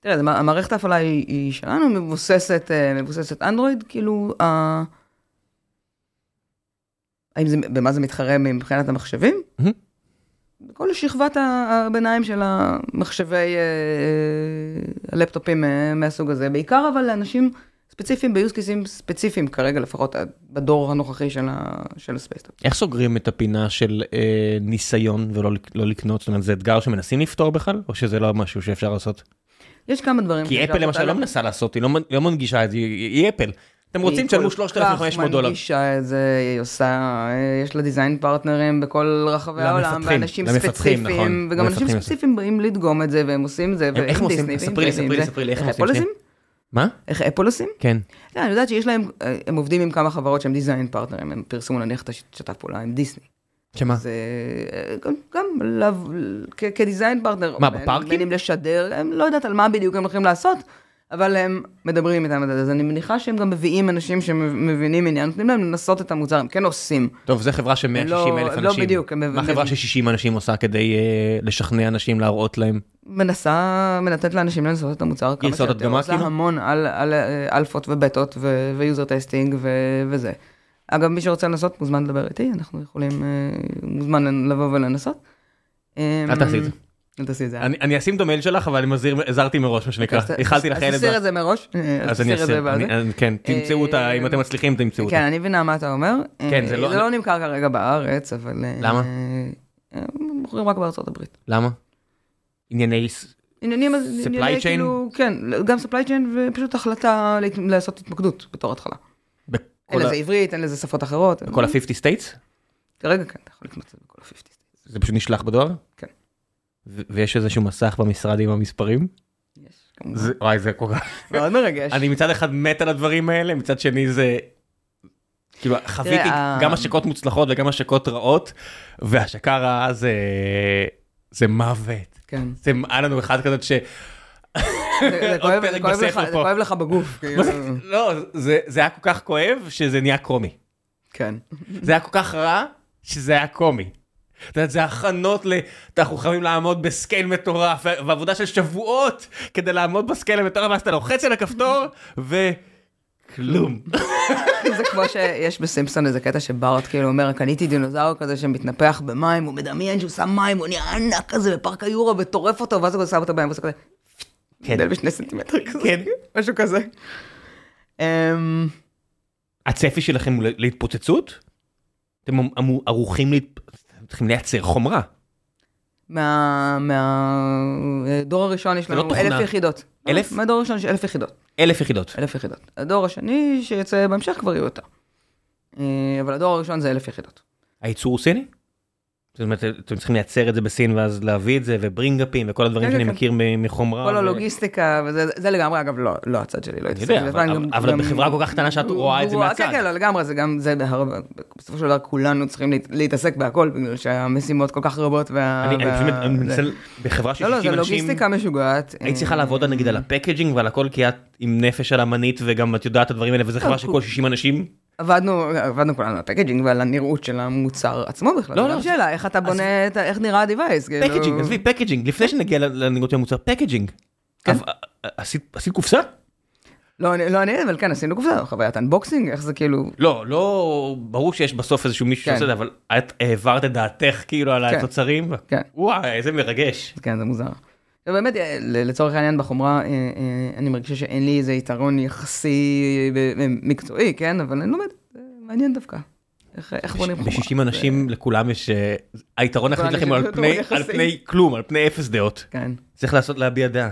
[0.00, 4.34] תראה, זה- המערכת ההפעלה היא, היא שלנו, מבוססת, אה, מבוססת אנדרואיד, כאילו.
[7.36, 9.34] האם זה, במה זה מתחרה מבחינת המחשבים?
[9.58, 9.72] מהמם.
[10.60, 17.50] בכל שכבת הביניים של המחשבי אה, אה, הלפטופים אה, מהסוג הזה, בעיקר אבל לאנשים
[17.90, 20.16] ספציפיים, ב-use caseים ספציפיים כרגע, לפחות
[20.50, 22.54] בדור הנוכחי של, ה- של ה-Spacetop.
[22.64, 26.20] איך סוגרים את הפינה של אה, ניסיון ולא לא לקנות?
[26.20, 29.22] זאת אומרת, זה אתגר שמנסים לפתור בכלל, או שזה לא משהו שאפשר לעשות?
[29.88, 30.46] יש כמה דברים.
[30.46, 31.04] כי אפל למשל.
[31.04, 33.50] לא מנסה לעשות, היא לא לא מנגישה את זה, היא אפל.
[33.90, 35.42] אתם רוצים, היא תשלמו כל 3,500 דולר.
[35.42, 37.30] כך מנגישה את זה, היא עושה, אה,
[37.64, 42.60] יש לה דיזיין פרטנרים בכל רחבי העולם, ואנשים למפתחים, ספציפיים, נכון, וגם אנשים ספציפיים באים
[42.60, 44.58] לדגום את זה, והם עושים את זה, הם- איך ועם הם עושים?
[44.58, 45.26] ספרי לי, ספרי לי.
[45.26, 46.04] ספרי לי, איך הם עושים?
[46.72, 46.88] מה?
[47.08, 47.68] איך אפל עושים?
[47.78, 47.96] כן.
[48.34, 51.42] כן, אני יודעת שיש להם, אה, הם עובדים עם כמה חברות שהם דיזיין פרטנרים, הם
[51.48, 53.24] פרסמו נניח את השיתף פעולה עם דיסני.
[53.76, 53.96] שמה?
[53.96, 54.10] זה
[54.72, 56.04] אה, גם, גם לב-
[56.56, 57.56] כ- כדיזיין פרטנר.
[57.58, 58.08] מה, בפארקים?
[58.08, 60.58] בין אם לשדר, הם לא יודעת על מה בדיוק הם הולכים לעשות,
[61.12, 65.26] אבל הם מדברים איתם על זה, אז אני מניחה שהם גם מביאים אנשים שמבינים עניין,
[65.26, 67.08] נותנים להם לנסות את המוצר, הם כן עושים.
[67.24, 68.84] טוב, זה חברה של 160 אלף לא- לא אנשים.
[68.84, 71.00] בדיוק, הם- מה חברה של 60 אנשים עושה כדי אה,
[71.42, 72.80] לשכנע אנשים להראות להם?
[73.06, 73.58] מנסה,
[74.02, 76.26] מנתת לאנשים לנסות את המוצר כמה שיותר, הדגמה, עושה כאילו?
[76.26, 78.38] המון על, על אה, אלפות ובטות
[78.78, 79.56] ו-user testing
[80.10, 80.32] וזה.
[80.88, 83.26] אגב, מי שרוצה לנסות מוזמן לדבר איתי, אנחנו יכולים, אה,
[83.82, 85.18] מוזמן לבוא ולנסות.
[85.98, 86.70] אל תעשי את זה.
[87.20, 87.60] אל תעשי את זה.
[87.60, 90.18] אני אני אשים את המייל שלך, אבל אני מזהיר- הזהרתי מראש, מה שנקרא.
[90.18, 90.96] אז איחלתי אז לך ילד.
[90.96, 91.68] תסיר את זה מראש.
[91.74, 92.34] אה, אז אני
[92.84, 95.28] אני- כן, תמצאו אותה, אם אתם מצליחים, תמצאו כן, אותה.
[95.28, 96.14] אני מבינה מה אתה אומר.
[96.38, 98.64] כן, אה, זה לא- זה לא נמכר כרגע בארץ, אבל...
[98.64, 99.02] אה, למה?
[99.94, 101.38] אה, מוכרים רק בארצות הברית.
[101.48, 101.68] למה?
[102.70, 103.06] ענייני...
[103.62, 104.62] עניינים, Supply ענייני chain?
[104.62, 105.34] כאילו, כן,
[105.64, 108.94] גם supply chain ופשוט החלטה לעשות התמקדות בתור התחלה.
[109.90, 111.42] אין לזה עברית, אין לזה שפות אחרות.
[111.42, 111.70] בכל ה-50
[112.00, 112.24] states?
[113.00, 114.42] כרגע כן, אתה יכול לקנות את זה בכל ה-50.
[114.86, 115.68] זה פשוט נשלח בדואר?
[115.96, 116.06] כן.
[117.10, 119.06] ויש איזשהו מסך במשרד עם המספרים?
[119.56, 119.64] יש,
[119.96, 120.18] כמובן.
[120.18, 121.02] זה- וואי, זה כל כך...
[121.30, 121.92] מאוד מרגש.
[121.92, 124.38] אני מצד אחד מת על הדברים האלה, מצד שני זה...
[125.60, 128.52] כאילו חוויתי ה- גם השקות מוצלחות וגם השקות רעות,
[128.98, 130.12] והשקה רעה זה...
[131.30, 132.18] זה מוות.
[132.28, 132.48] כן.
[132.62, 133.72] זה היה לנו אחד כזה ש...
[133.72, 133.80] זה-
[135.00, 136.42] זה עוד כואב- פרק זה כואב לך- בספר זה פה.
[136.42, 137.18] כואב לך בגוף.
[137.20, 137.36] כאילו.
[137.36, 140.56] מה זה- לא, זה זה היה כל כך כואב שזה נהיה קומי.
[141.12, 141.34] כן.
[141.82, 142.64] זה היה כל כך רע
[143.02, 143.90] שזה היה קומי.
[144.50, 145.52] את יודעת, זה הכנות ל...
[145.98, 151.24] אנחנו חייבים לעמוד ב-scale מטורף, ועבודה של שבועות כדי לעמוד ב-scale המטורף, ואז אתה לוחץ
[151.24, 151.84] על הכפתור,
[152.18, 153.80] וכלום.
[154.76, 159.54] זה כמו שיש בסימפסון איזה קטע שבארט כאילו אומר, קניתי דינוזאור כזה שמתנפח במים, הוא
[159.54, 163.16] מדמיין שהוא שם מים, הוא נהיה ענק כזה בפארק היורה וטורף אותו, ואז הוא שם
[163.16, 163.72] אותו בים ועושה כזה,
[164.62, 164.88] כן.
[164.88, 166.00] בשני סנטימטר כזה, כן.
[166.38, 166.78] משהו כזה.
[168.00, 168.68] אמ,
[169.66, 171.38] הצפי שלכם הוא להתפוצצות?
[172.24, 173.60] אתם אמ- ערוכים להת...
[174.08, 175.00] צריכים לייצר חומרה.
[176.08, 179.20] מה- מהדור הראשון יש לא לנו תוכנה.
[179.36, 179.84] אלף יחידות.
[180.08, 180.32] אלף?
[180.32, 181.32] מהדור הראשון יש אלף יחידות.
[181.60, 182.14] אלף יחידות.
[182.18, 182.60] אלף יחידות.
[182.76, 184.82] הדור השני שיצא בהמשך כבר יהיו יותר.
[185.80, 185.84] אה,
[186.20, 187.42] אבל הדור הראשון זה אלף יחידות.
[187.82, 188.44] הייצור הוא סיני?
[189.38, 192.86] זאת אומרת, אתם צריכים לייצר את זה בסין ואז להביא את זה, וברינגאפים וכל הדברים
[192.86, 193.10] כן, שאני כן.
[193.10, 194.04] מכיר מחומרה.
[194.04, 197.42] כל הלוגיסטיקה, וזה זה לגמרי, אגב, לא, לא הצד שלי, לא אני התעסק יודע, בזה.
[197.72, 199.64] אבל- בחברה כל כך קטנה שאת רואה את זה מהצד.
[199.64, 200.74] כן, כן, לא, לגמרי, זה גם, זה
[201.58, 205.30] בסופו של דבר כולנו צריכים להת- להתעסק בהכל, בגלל שהמשימות כל כך רבות.
[205.30, 206.62] אני פשוט מנסה,
[207.02, 208.94] בחברה של לא, לא, 60 זה אנשים, לוגיסטיקה משוגעת.
[209.00, 212.40] היית צריכה אה, לעבוד נגיד על הפקג'ינג ועל הכל, כי את עם נפש על המנית
[212.44, 214.64] וגם את יודעת את הדברים האלה, וזו חברה של כל 60 אנשים.
[214.98, 218.56] עבדנו, עבדנו כולנו על הפקג'ינג ועל הנראות של המוצר עצמו בכלל.
[218.56, 221.06] לא, לא, גם שאלה, איך אתה בונה, את ה- איך נראה ה-device, כאילו.
[221.06, 223.90] פקג'ינג, עזבי פקג'ינג, לפני שנגיע לנראות של המוצר, פקג'ינג.
[224.44, 224.52] כן.
[225.16, 226.00] עשית עשית קופסה?
[227.00, 229.90] לא, אני- לא אני, אבל כן, עשינו קופסה, חוויית אנבוקסינג, איך זה כאילו...
[229.98, 232.30] לא, לא, ברור שיש בסוף איזשהו מישהו כן.
[232.30, 234.76] שעושה את זה, אבל את העברת את דעתך כאילו על כן.
[234.78, 235.32] התוצרים?
[235.48, 235.60] כן.
[235.74, 236.94] וואי, איזה מרגש.
[237.02, 237.44] כן, זה מוזר.
[238.08, 240.10] ובאמת, אה, לצורך העניין בחומרה, אה, אה,
[240.56, 242.82] אני מרגישה שאין לי איזה יתרון יחסי
[243.62, 244.40] מקצועי, כן?
[244.40, 245.96] אבל אני לומדת, זה מעניין דווקא.
[246.56, 247.30] איך איך בונים חומרה.
[247.30, 248.70] ב-60 אנשים לכולם יש,
[249.36, 250.74] היתרון היחיד יש הוא על יתרון פני- יחסי.
[250.74, 252.44] על פני כלום, על פני אפס דעות.
[252.50, 252.72] כן.
[252.94, 253.90] צריך לעשות להביע דעה.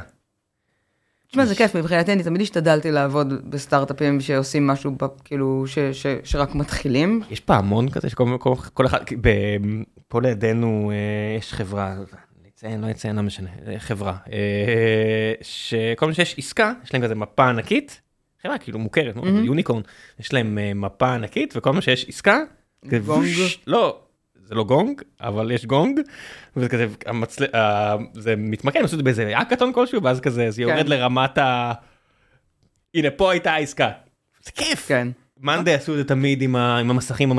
[1.28, 4.92] תשמע, זה כיף, מבחינתי אני תמיד השתדלתי לעבוד בסטארט-אפים שעושים משהו,
[5.24, 7.20] כאילו, ש- ש- שרק מתחילים.
[7.30, 8.98] יש פעמון כזה שכל כל, כל אחד,
[10.08, 10.92] פה לידינו
[11.38, 11.96] יש חברה,
[12.56, 17.14] נציין, לא נציין, לא משנה, אה, חברה, אה, שכל פעם שיש עסקה, יש להם כזה
[17.14, 18.00] מפה ענקית,
[18.42, 19.44] חברה כאילו מוכרת, מהמם.
[19.44, 19.82] יוניקורן,
[20.20, 22.40] יש להם אה, מפה ענקית, וכל פעם שיש עסקה,
[23.06, 23.26] גונג.
[23.66, 24.00] לא,
[24.44, 26.00] זה לא גונג, אבל יש גונג,
[26.56, 27.44] וזה כזה, המצל...
[28.14, 30.86] זה מתמקד, עשו את זה באיזה האקתון כלשהו, ואז כזה, זה יורד כן.
[30.86, 31.72] לרמת ה...
[32.94, 33.90] הנה, פה הייתה העסקה.
[34.44, 34.88] זה כיף.
[34.88, 35.08] כן.
[35.42, 37.32] מאנדי עשו את זה תמיד עם, המסכים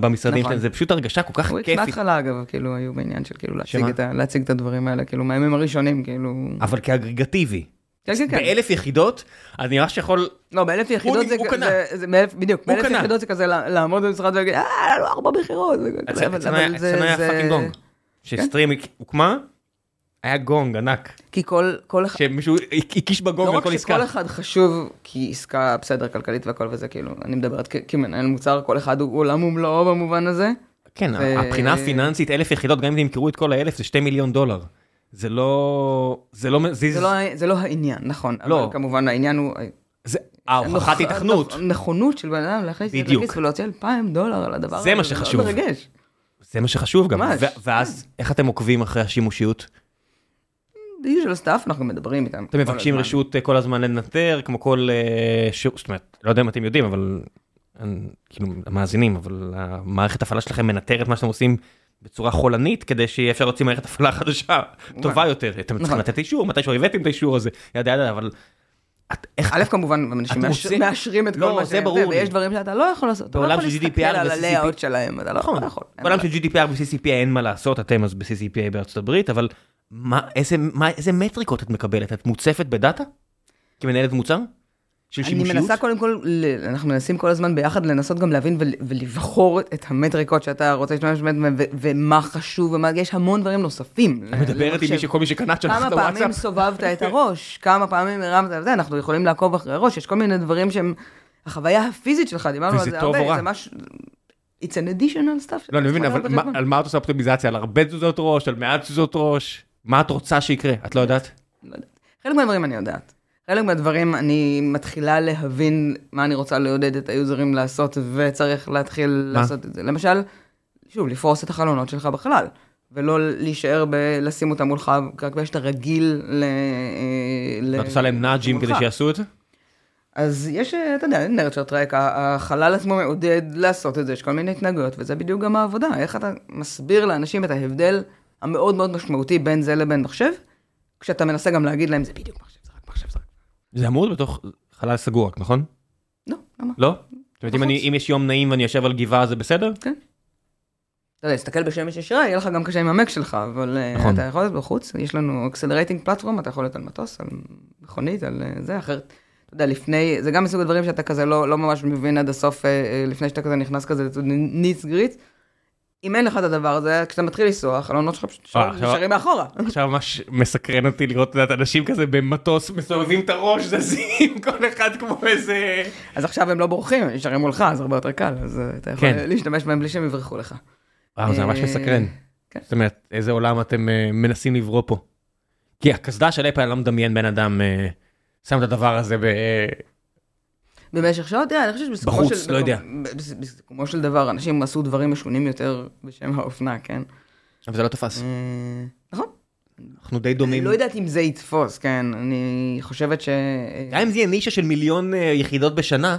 [0.00, 0.50] במשרדים נכון.
[0.52, 1.76] שלהם, זה פשוט הרגשה כל כך כיפית.
[1.76, 3.56] מההתחלה, אגב, כאילו, היו בעניין של כאילו
[4.12, 4.42] להציג?
[4.42, 6.34] את הדברים האלה, כאילו, מהימים הראשונים, כאילו...
[6.60, 7.64] אבל כאגרגטיבי.
[8.04, 8.36] כן, כן, כן.
[8.36, 9.24] באלף יחידות,
[9.58, 11.66] אני ממש יכול, לא, באלף יחידות זה, הוא כ- קנה.
[12.38, 12.90] בדיוק, הוא באלף.
[12.90, 15.78] יחידות זה כזה לעמוד במשרד ולהגיד, אה, היה לנו ארבע מכירות.
[16.08, 16.56] כזה, אבל- אצלנו
[17.04, 17.70] היה- fucking gong.
[18.22, 19.36] כש-Stream הוקמה,
[20.24, 22.56] היה גונג ענק, כי כל, כל אחד, שמישהו
[22.96, 24.04] הקיש בגונג לא על רק כל שכל עסקה.
[24.04, 28.78] אחד חשוב, כי עסקה בסדר כלכלית והכל וזה, כאילו, אני מדברת כ- כמנהל מוצר, כל
[28.78, 30.50] אחד הוא עולם ומלואו במובן הזה.
[30.94, 34.32] כן, ו- הבחינה הפיננסית, אלף יחידות, גם אם ימכרו את כל האלף, זה שתי מיליון
[34.32, 34.60] דולר.
[35.12, 38.36] זה לא, זה לא מזיז, זה לא, זה לא העניין, נכון.
[38.46, 38.64] לא.
[38.64, 39.54] אבל כמובן העניין הוא...
[40.04, 40.18] זה
[40.48, 41.52] ההוכחת היתכנות.
[41.52, 43.08] הנכונות של בן אדם להכניס את.
[43.08, 44.84] לכיס ולהוציא אלפיים דולר על הדבר הזה.
[44.84, 45.40] זה מה שחשוב.
[45.42, 45.88] מרגש.
[46.50, 47.20] זה מה שחשוב גם.
[47.64, 49.66] ואז, איך אתם עוקבים אחרי השימושיות?
[51.04, 52.44] Usual stuff, אנחנו מדברים איתם.
[52.50, 52.98] אתם מבקשים.
[52.98, 56.64] רשות אה, כל הזמן לנטר, כמו כל אה, שירות, זאת אומרת, לא יודע אם אתם
[56.64, 57.20] יודעים, אבל,
[57.80, 61.56] אני- כאילו, המאזינים, אבל המערכת הפעלה שלכם מנטרת מה שאתם עושים
[62.02, 64.60] בצורה חולנית, כדי שיהיה אפשר להוציא מערכת הפעלה חדשה,
[65.02, 65.50] טובה יותר.
[65.50, 65.98] אתם צריכים נכון.
[65.98, 68.30] לתת אישור, מתישהו הבאתם את האישור הזה, ידה ידה, אבל...
[69.12, 69.52] את- איך...
[69.52, 70.42] א', כמובן, אנשים
[70.80, 72.06] מאשרים את כל לא, מה זה שהם, ברור לי.
[72.06, 73.34] ויש דברים שאתה לא יכול לעשות.
[73.34, 74.46] לא בעולם של GDPR על ו-CCP.
[74.46, 75.84] ה-layout שלהם, אתה לא נכון, יכול.
[76.02, 79.48] בעולם של GDPR ו-CCPA אין מה לעשות, אתם אז ב-CCPA בארצות הברית, אבל
[79.96, 82.12] מה, איזה, מה, איזה מטריקות את מקבלת?
[82.12, 83.04] את מוצפת בדאטה?
[83.80, 84.38] כמנהלת מוצר?
[85.10, 85.56] של אני שימושיות?
[85.56, 86.18] מנסה קודם כל,
[86.68, 91.20] אנחנו מנסים כל הזמן ביחד לנסות גם להבין ול- ולבחור את המטריקות שאתה רוצה להשתמש
[91.20, 94.24] בהן, ומה חשוב, ומה, יש המון דברים נוספים.
[94.28, 94.90] את מדברת עם.
[94.90, 96.42] מי שכל מי שקנה שלך כמה את פעמים הוואטסאפ?
[96.42, 100.14] סובבת את הראש, כמה פעמים הרמת את זה, אנחנו יכולים לעקוב אחרי הראש, יש כל
[100.14, 100.94] מיני דברים שהם,
[101.46, 103.36] החוויה הפיזית שלך, דיברנו על זה הרבה?
[103.36, 103.70] זה משהו,
[104.64, 105.68] it's an additional stuff.
[105.72, 106.22] לא, אני מבין, אבל.
[106.54, 107.48] על מה את עושה אופטימיזציה?
[107.48, 108.48] על הרבה תזוזות ראש?
[108.48, 109.64] על מעט תזוזות ראש?
[109.84, 110.72] מה את רוצה שיקרה?
[110.86, 111.30] את לא יודעת?
[111.62, 111.98] לא יודעת.
[112.22, 113.14] חלק מהדברים אני יודעת.
[113.50, 119.40] חלק מהדברים אני מתחילה להבין מה אני רוצה לעודד את היוזרים לעשות, וצריך להתחיל מה?
[119.40, 119.82] לעשות את זה.
[119.82, 120.22] למשל,
[120.88, 122.46] שוב, לפרוס את החלונות שלך בחלל,
[122.92, 124.92] ולא להישאר בלשים אותם מולך
[125.22, 126.42] רק בגלל שאתה רגיל ל...
[126.42, 128.72] אה, ל- ואת עושה להם נאג'ים כדי.
[128.78, 129.22] שיעשו את זה?
[130.16, 134.32] אז יש, אה, אתה יודע, nature track, החלל עצמו מעודד לעשות את זה, יש כל
[134.32, 138.02] מיני התנהגויות, וזה בדיוק גם העבודה, איך אתה מסביר לאנשים את ההבדל
[138.44, 140.30] המאוד מאוד משמעותי בין זה לבין מחשב,
[141.00, 143.24] כשאתה מנסה גם להגיד להם, זה בדיוק מחשב, זה רק מחשב, זה רק...
[143.72, 144.40] זה אמור להיות בתוך
[144.72, 145.64] חלל סגור, נכון?
[146.26, 146.72] לא, למה?
[146.78, 146.88] לא?
[146.88, 147.62] זאת אומרת, אם בחוץ.
[147.62, 149.72] אני- אם יש יום נעים ואני יושב על גבעה זה בסדר?
[149.78, 149.96] אתה יודע,
[151.34, 154.14] להסתכל בשמש ישירה, יהיה לך גם קשה עם ה-Mac שלך, אבל אה, נכון.
[154.14, 157.26] אתה יכול להיות בחוץ, יש לנו accelerating platform, אתה יכול להיות על מטוס, על
[157.82, 159.12] מכונית, על אה, זה, אחרת,
[159.46, 162.64] אתה יודע, לפני, זה גם מסוג הדברים שאתה כזה לא, לא ממש מבין עד הסוף,
[162.64, 165.16] אה, לפני שאתה כזה נכנס כזה ניץ גריץ.
[166.04, 169.46] אם אין לך את הדבר הזה, כשאתה מתחיל לנסוע, החלונות שלך פשוט אה, נשארים מאחורה.
[169.56, 174.68] עכשיו ממש מסקרן אותי לראות את יודעת, אנשים כזה במטוס מסובבים את הראש זזים כל
[174.68, 175.82] אחד כמו איזה
[176.14, 178.90] אז עכשיו הם לא בורחים, הם נשארים מולך, אז הרבה יותר קל, אז אה, אתה
[178.90, 179.28] יכול כן.
[179.28, 180.54] להשתמש בהם בלי שהם יברחו לך.
[181.18, 182.06] וואו זה ממש אה, מסקרן.
[182.50, 182.60] כן.
[182.62, 184.96] זאת אומרת איזה עולם אתם מנסים לברוא פה.
[185.80, 187.60] כי הקסדה של אפל אני לא מדמיין בן אדם
[188.48, 189.16] שם את הדבר הזה.
[190.94, 192.52] במשך שעות, תראה, אני חושב שבסיכומו בחוץ, של...
[192.52, 192.78] לא יודע.
[193.02, 197.02] בס- בסיכומו של דבר, אנשים עשו דברים משונים יותר בשם האופנה, כן?
[197.68, 198.22] אבל זה לא תפס.
[198.22, 198.26] אה,
[199.12, 199.26] נכון.
[200.02, 200.64] אנחנו די אני דומים.
[200.64, 202.06] לא יודעת אם זה יתפוס, כן?
[202.14, 203.28] אני חושבת ש...
[203.90, 206.16] גם אם זה יהיה נישה של מיליון אה, יחידות בשנה,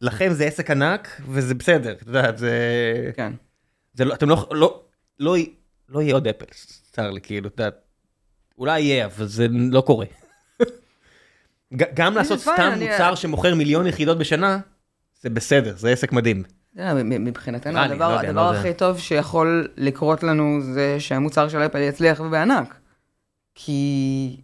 [0.00, 1.92] לכם זה עסק ענק וזה בסדר.
[1.92, 2.52] את יודעת זה...
[3.16, 3.32] כן.
[3.94, 4.82] זה לא, אתם לא, לא,
[5.20, 5.36] לא,
[5.88, 6.44] לא יהיה עוד אפל,
[6.92, 7.76] צר לי, כאילו, אתה יודע,
[8.58, 10.06] אולי יהיה, אבל זה לא קורה.
[11.74, 14.58] ג- גם לעשות פיין, סתם מוצר שמוכר מיליון יחידות בשנה,
[15.20, 16.42] זה בסדר, זה עסק מדהים.
[17.04, 18.60] מבחינתנו, הדבר לא יודע, הדבר לא יודע.
[18.60, 22.74] הכי טוב שיכול לקרות לנו זה שהמוצר של אפל יצליח ובענק.
[23.54, 24.36] כי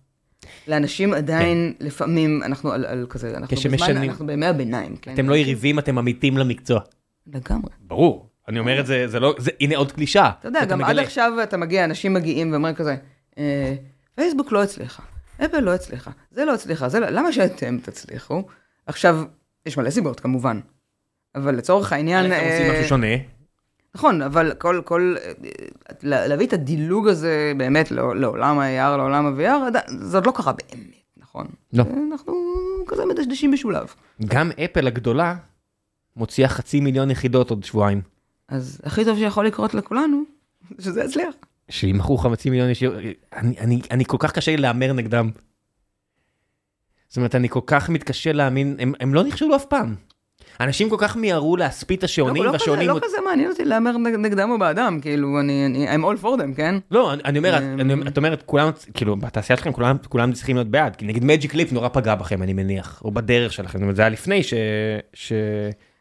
[0.68, 5.14] לאנשים עדיין, לפעמים, אנחנו על על כזה, אנחנו בזמן, כשמשנים- אנחנו בימי הביניים, כן?
[5.14, 6.80] אתם לא יריבים, אתם עמיתים למקצוע.
[7.26, 7.70] לגמרי.
[7.80, 8.28] ברור.
[8.48, 10.30] אני אומר את זה, זה לא, זה, הנה עוד קלישה.
[10.40, 12.96] אתה יודע, גם עד עכשיו אתה מגיע, אנשים מגיעים ואומרים כזה,
[13.38, 13.74] אה,
[14.14, 15.02] פייסבוק לא הצליחה,
[15.44, 18.42] אפל לא הצליחה, זה לא הצליחה, זה לא, למה שאתם תצליחו?
[18.86, 19.22] עכשיו,
[19.66, 20.60] יש מלא סיבות כמובן,
[21.34, 23.06] אבל לצורך העניין, אתם עושים אה, משהו שונה.
[23.94, 25.32] נכון, אבל כל, כל, אה,
[26.02, 30.52] לה- להביא את הדילוג הזה באמת לא- לעולם ה-AR, לעולם ה-VR, זה עוד לא קרה
[30.52, 30.86] באמת,
[31.16, 31.46] נכון?
[31.72, 31.84] לא.
[32.12, 32.34] אנחנו
[32.86, 33.94] כזה מדשדשים בשולב.
[34.24, 35.34] גם אפל הגדולה
[36.16, 38.00] מוציאה חצי מיליון יחידות עוד שבועיים.
[38.48, 40.22] אז הכי טוב שיכול לקרות לכולנו,
[40.78, 41.34] שזה יצליח.
[41.68, 42.96] שימכרו חצי מיליון ישירות,
[43.36, 45.30] אני, אני, אני כל כך קשה לי להמר נגדם.
[47.08, 49.94] זאת אומרת, אני כל כך מתקשה להאמין, הם, הם לא נכשלו אף פעם.
[50.60, 52.88] אנשים כל כך מיהרו להספיד את השעונים, לא, לא, כזה, והשעונים...
[52.88, 56.40] לא כזה מעניין אותי להמר נג- נגדם או בעדם, כאילו, אני, אני, I'm all for
[56.40, 56.74] them, כן?
[56.90, 60.56] לא, אני, אני אומר, אמ, אני, את אומרת, כולם, כאילו, בתעשייה שלכם כולם, כולם צריכים
[60.56, 63.82] להיות בעד, כי נגיד מג'יק ליפ נורא פגע בכם, אני מניח, או בדרך שלכם, זאת
[63.82, 64.54] אומרת, זה היה לפני ש...
[65.14, 65.32] ש...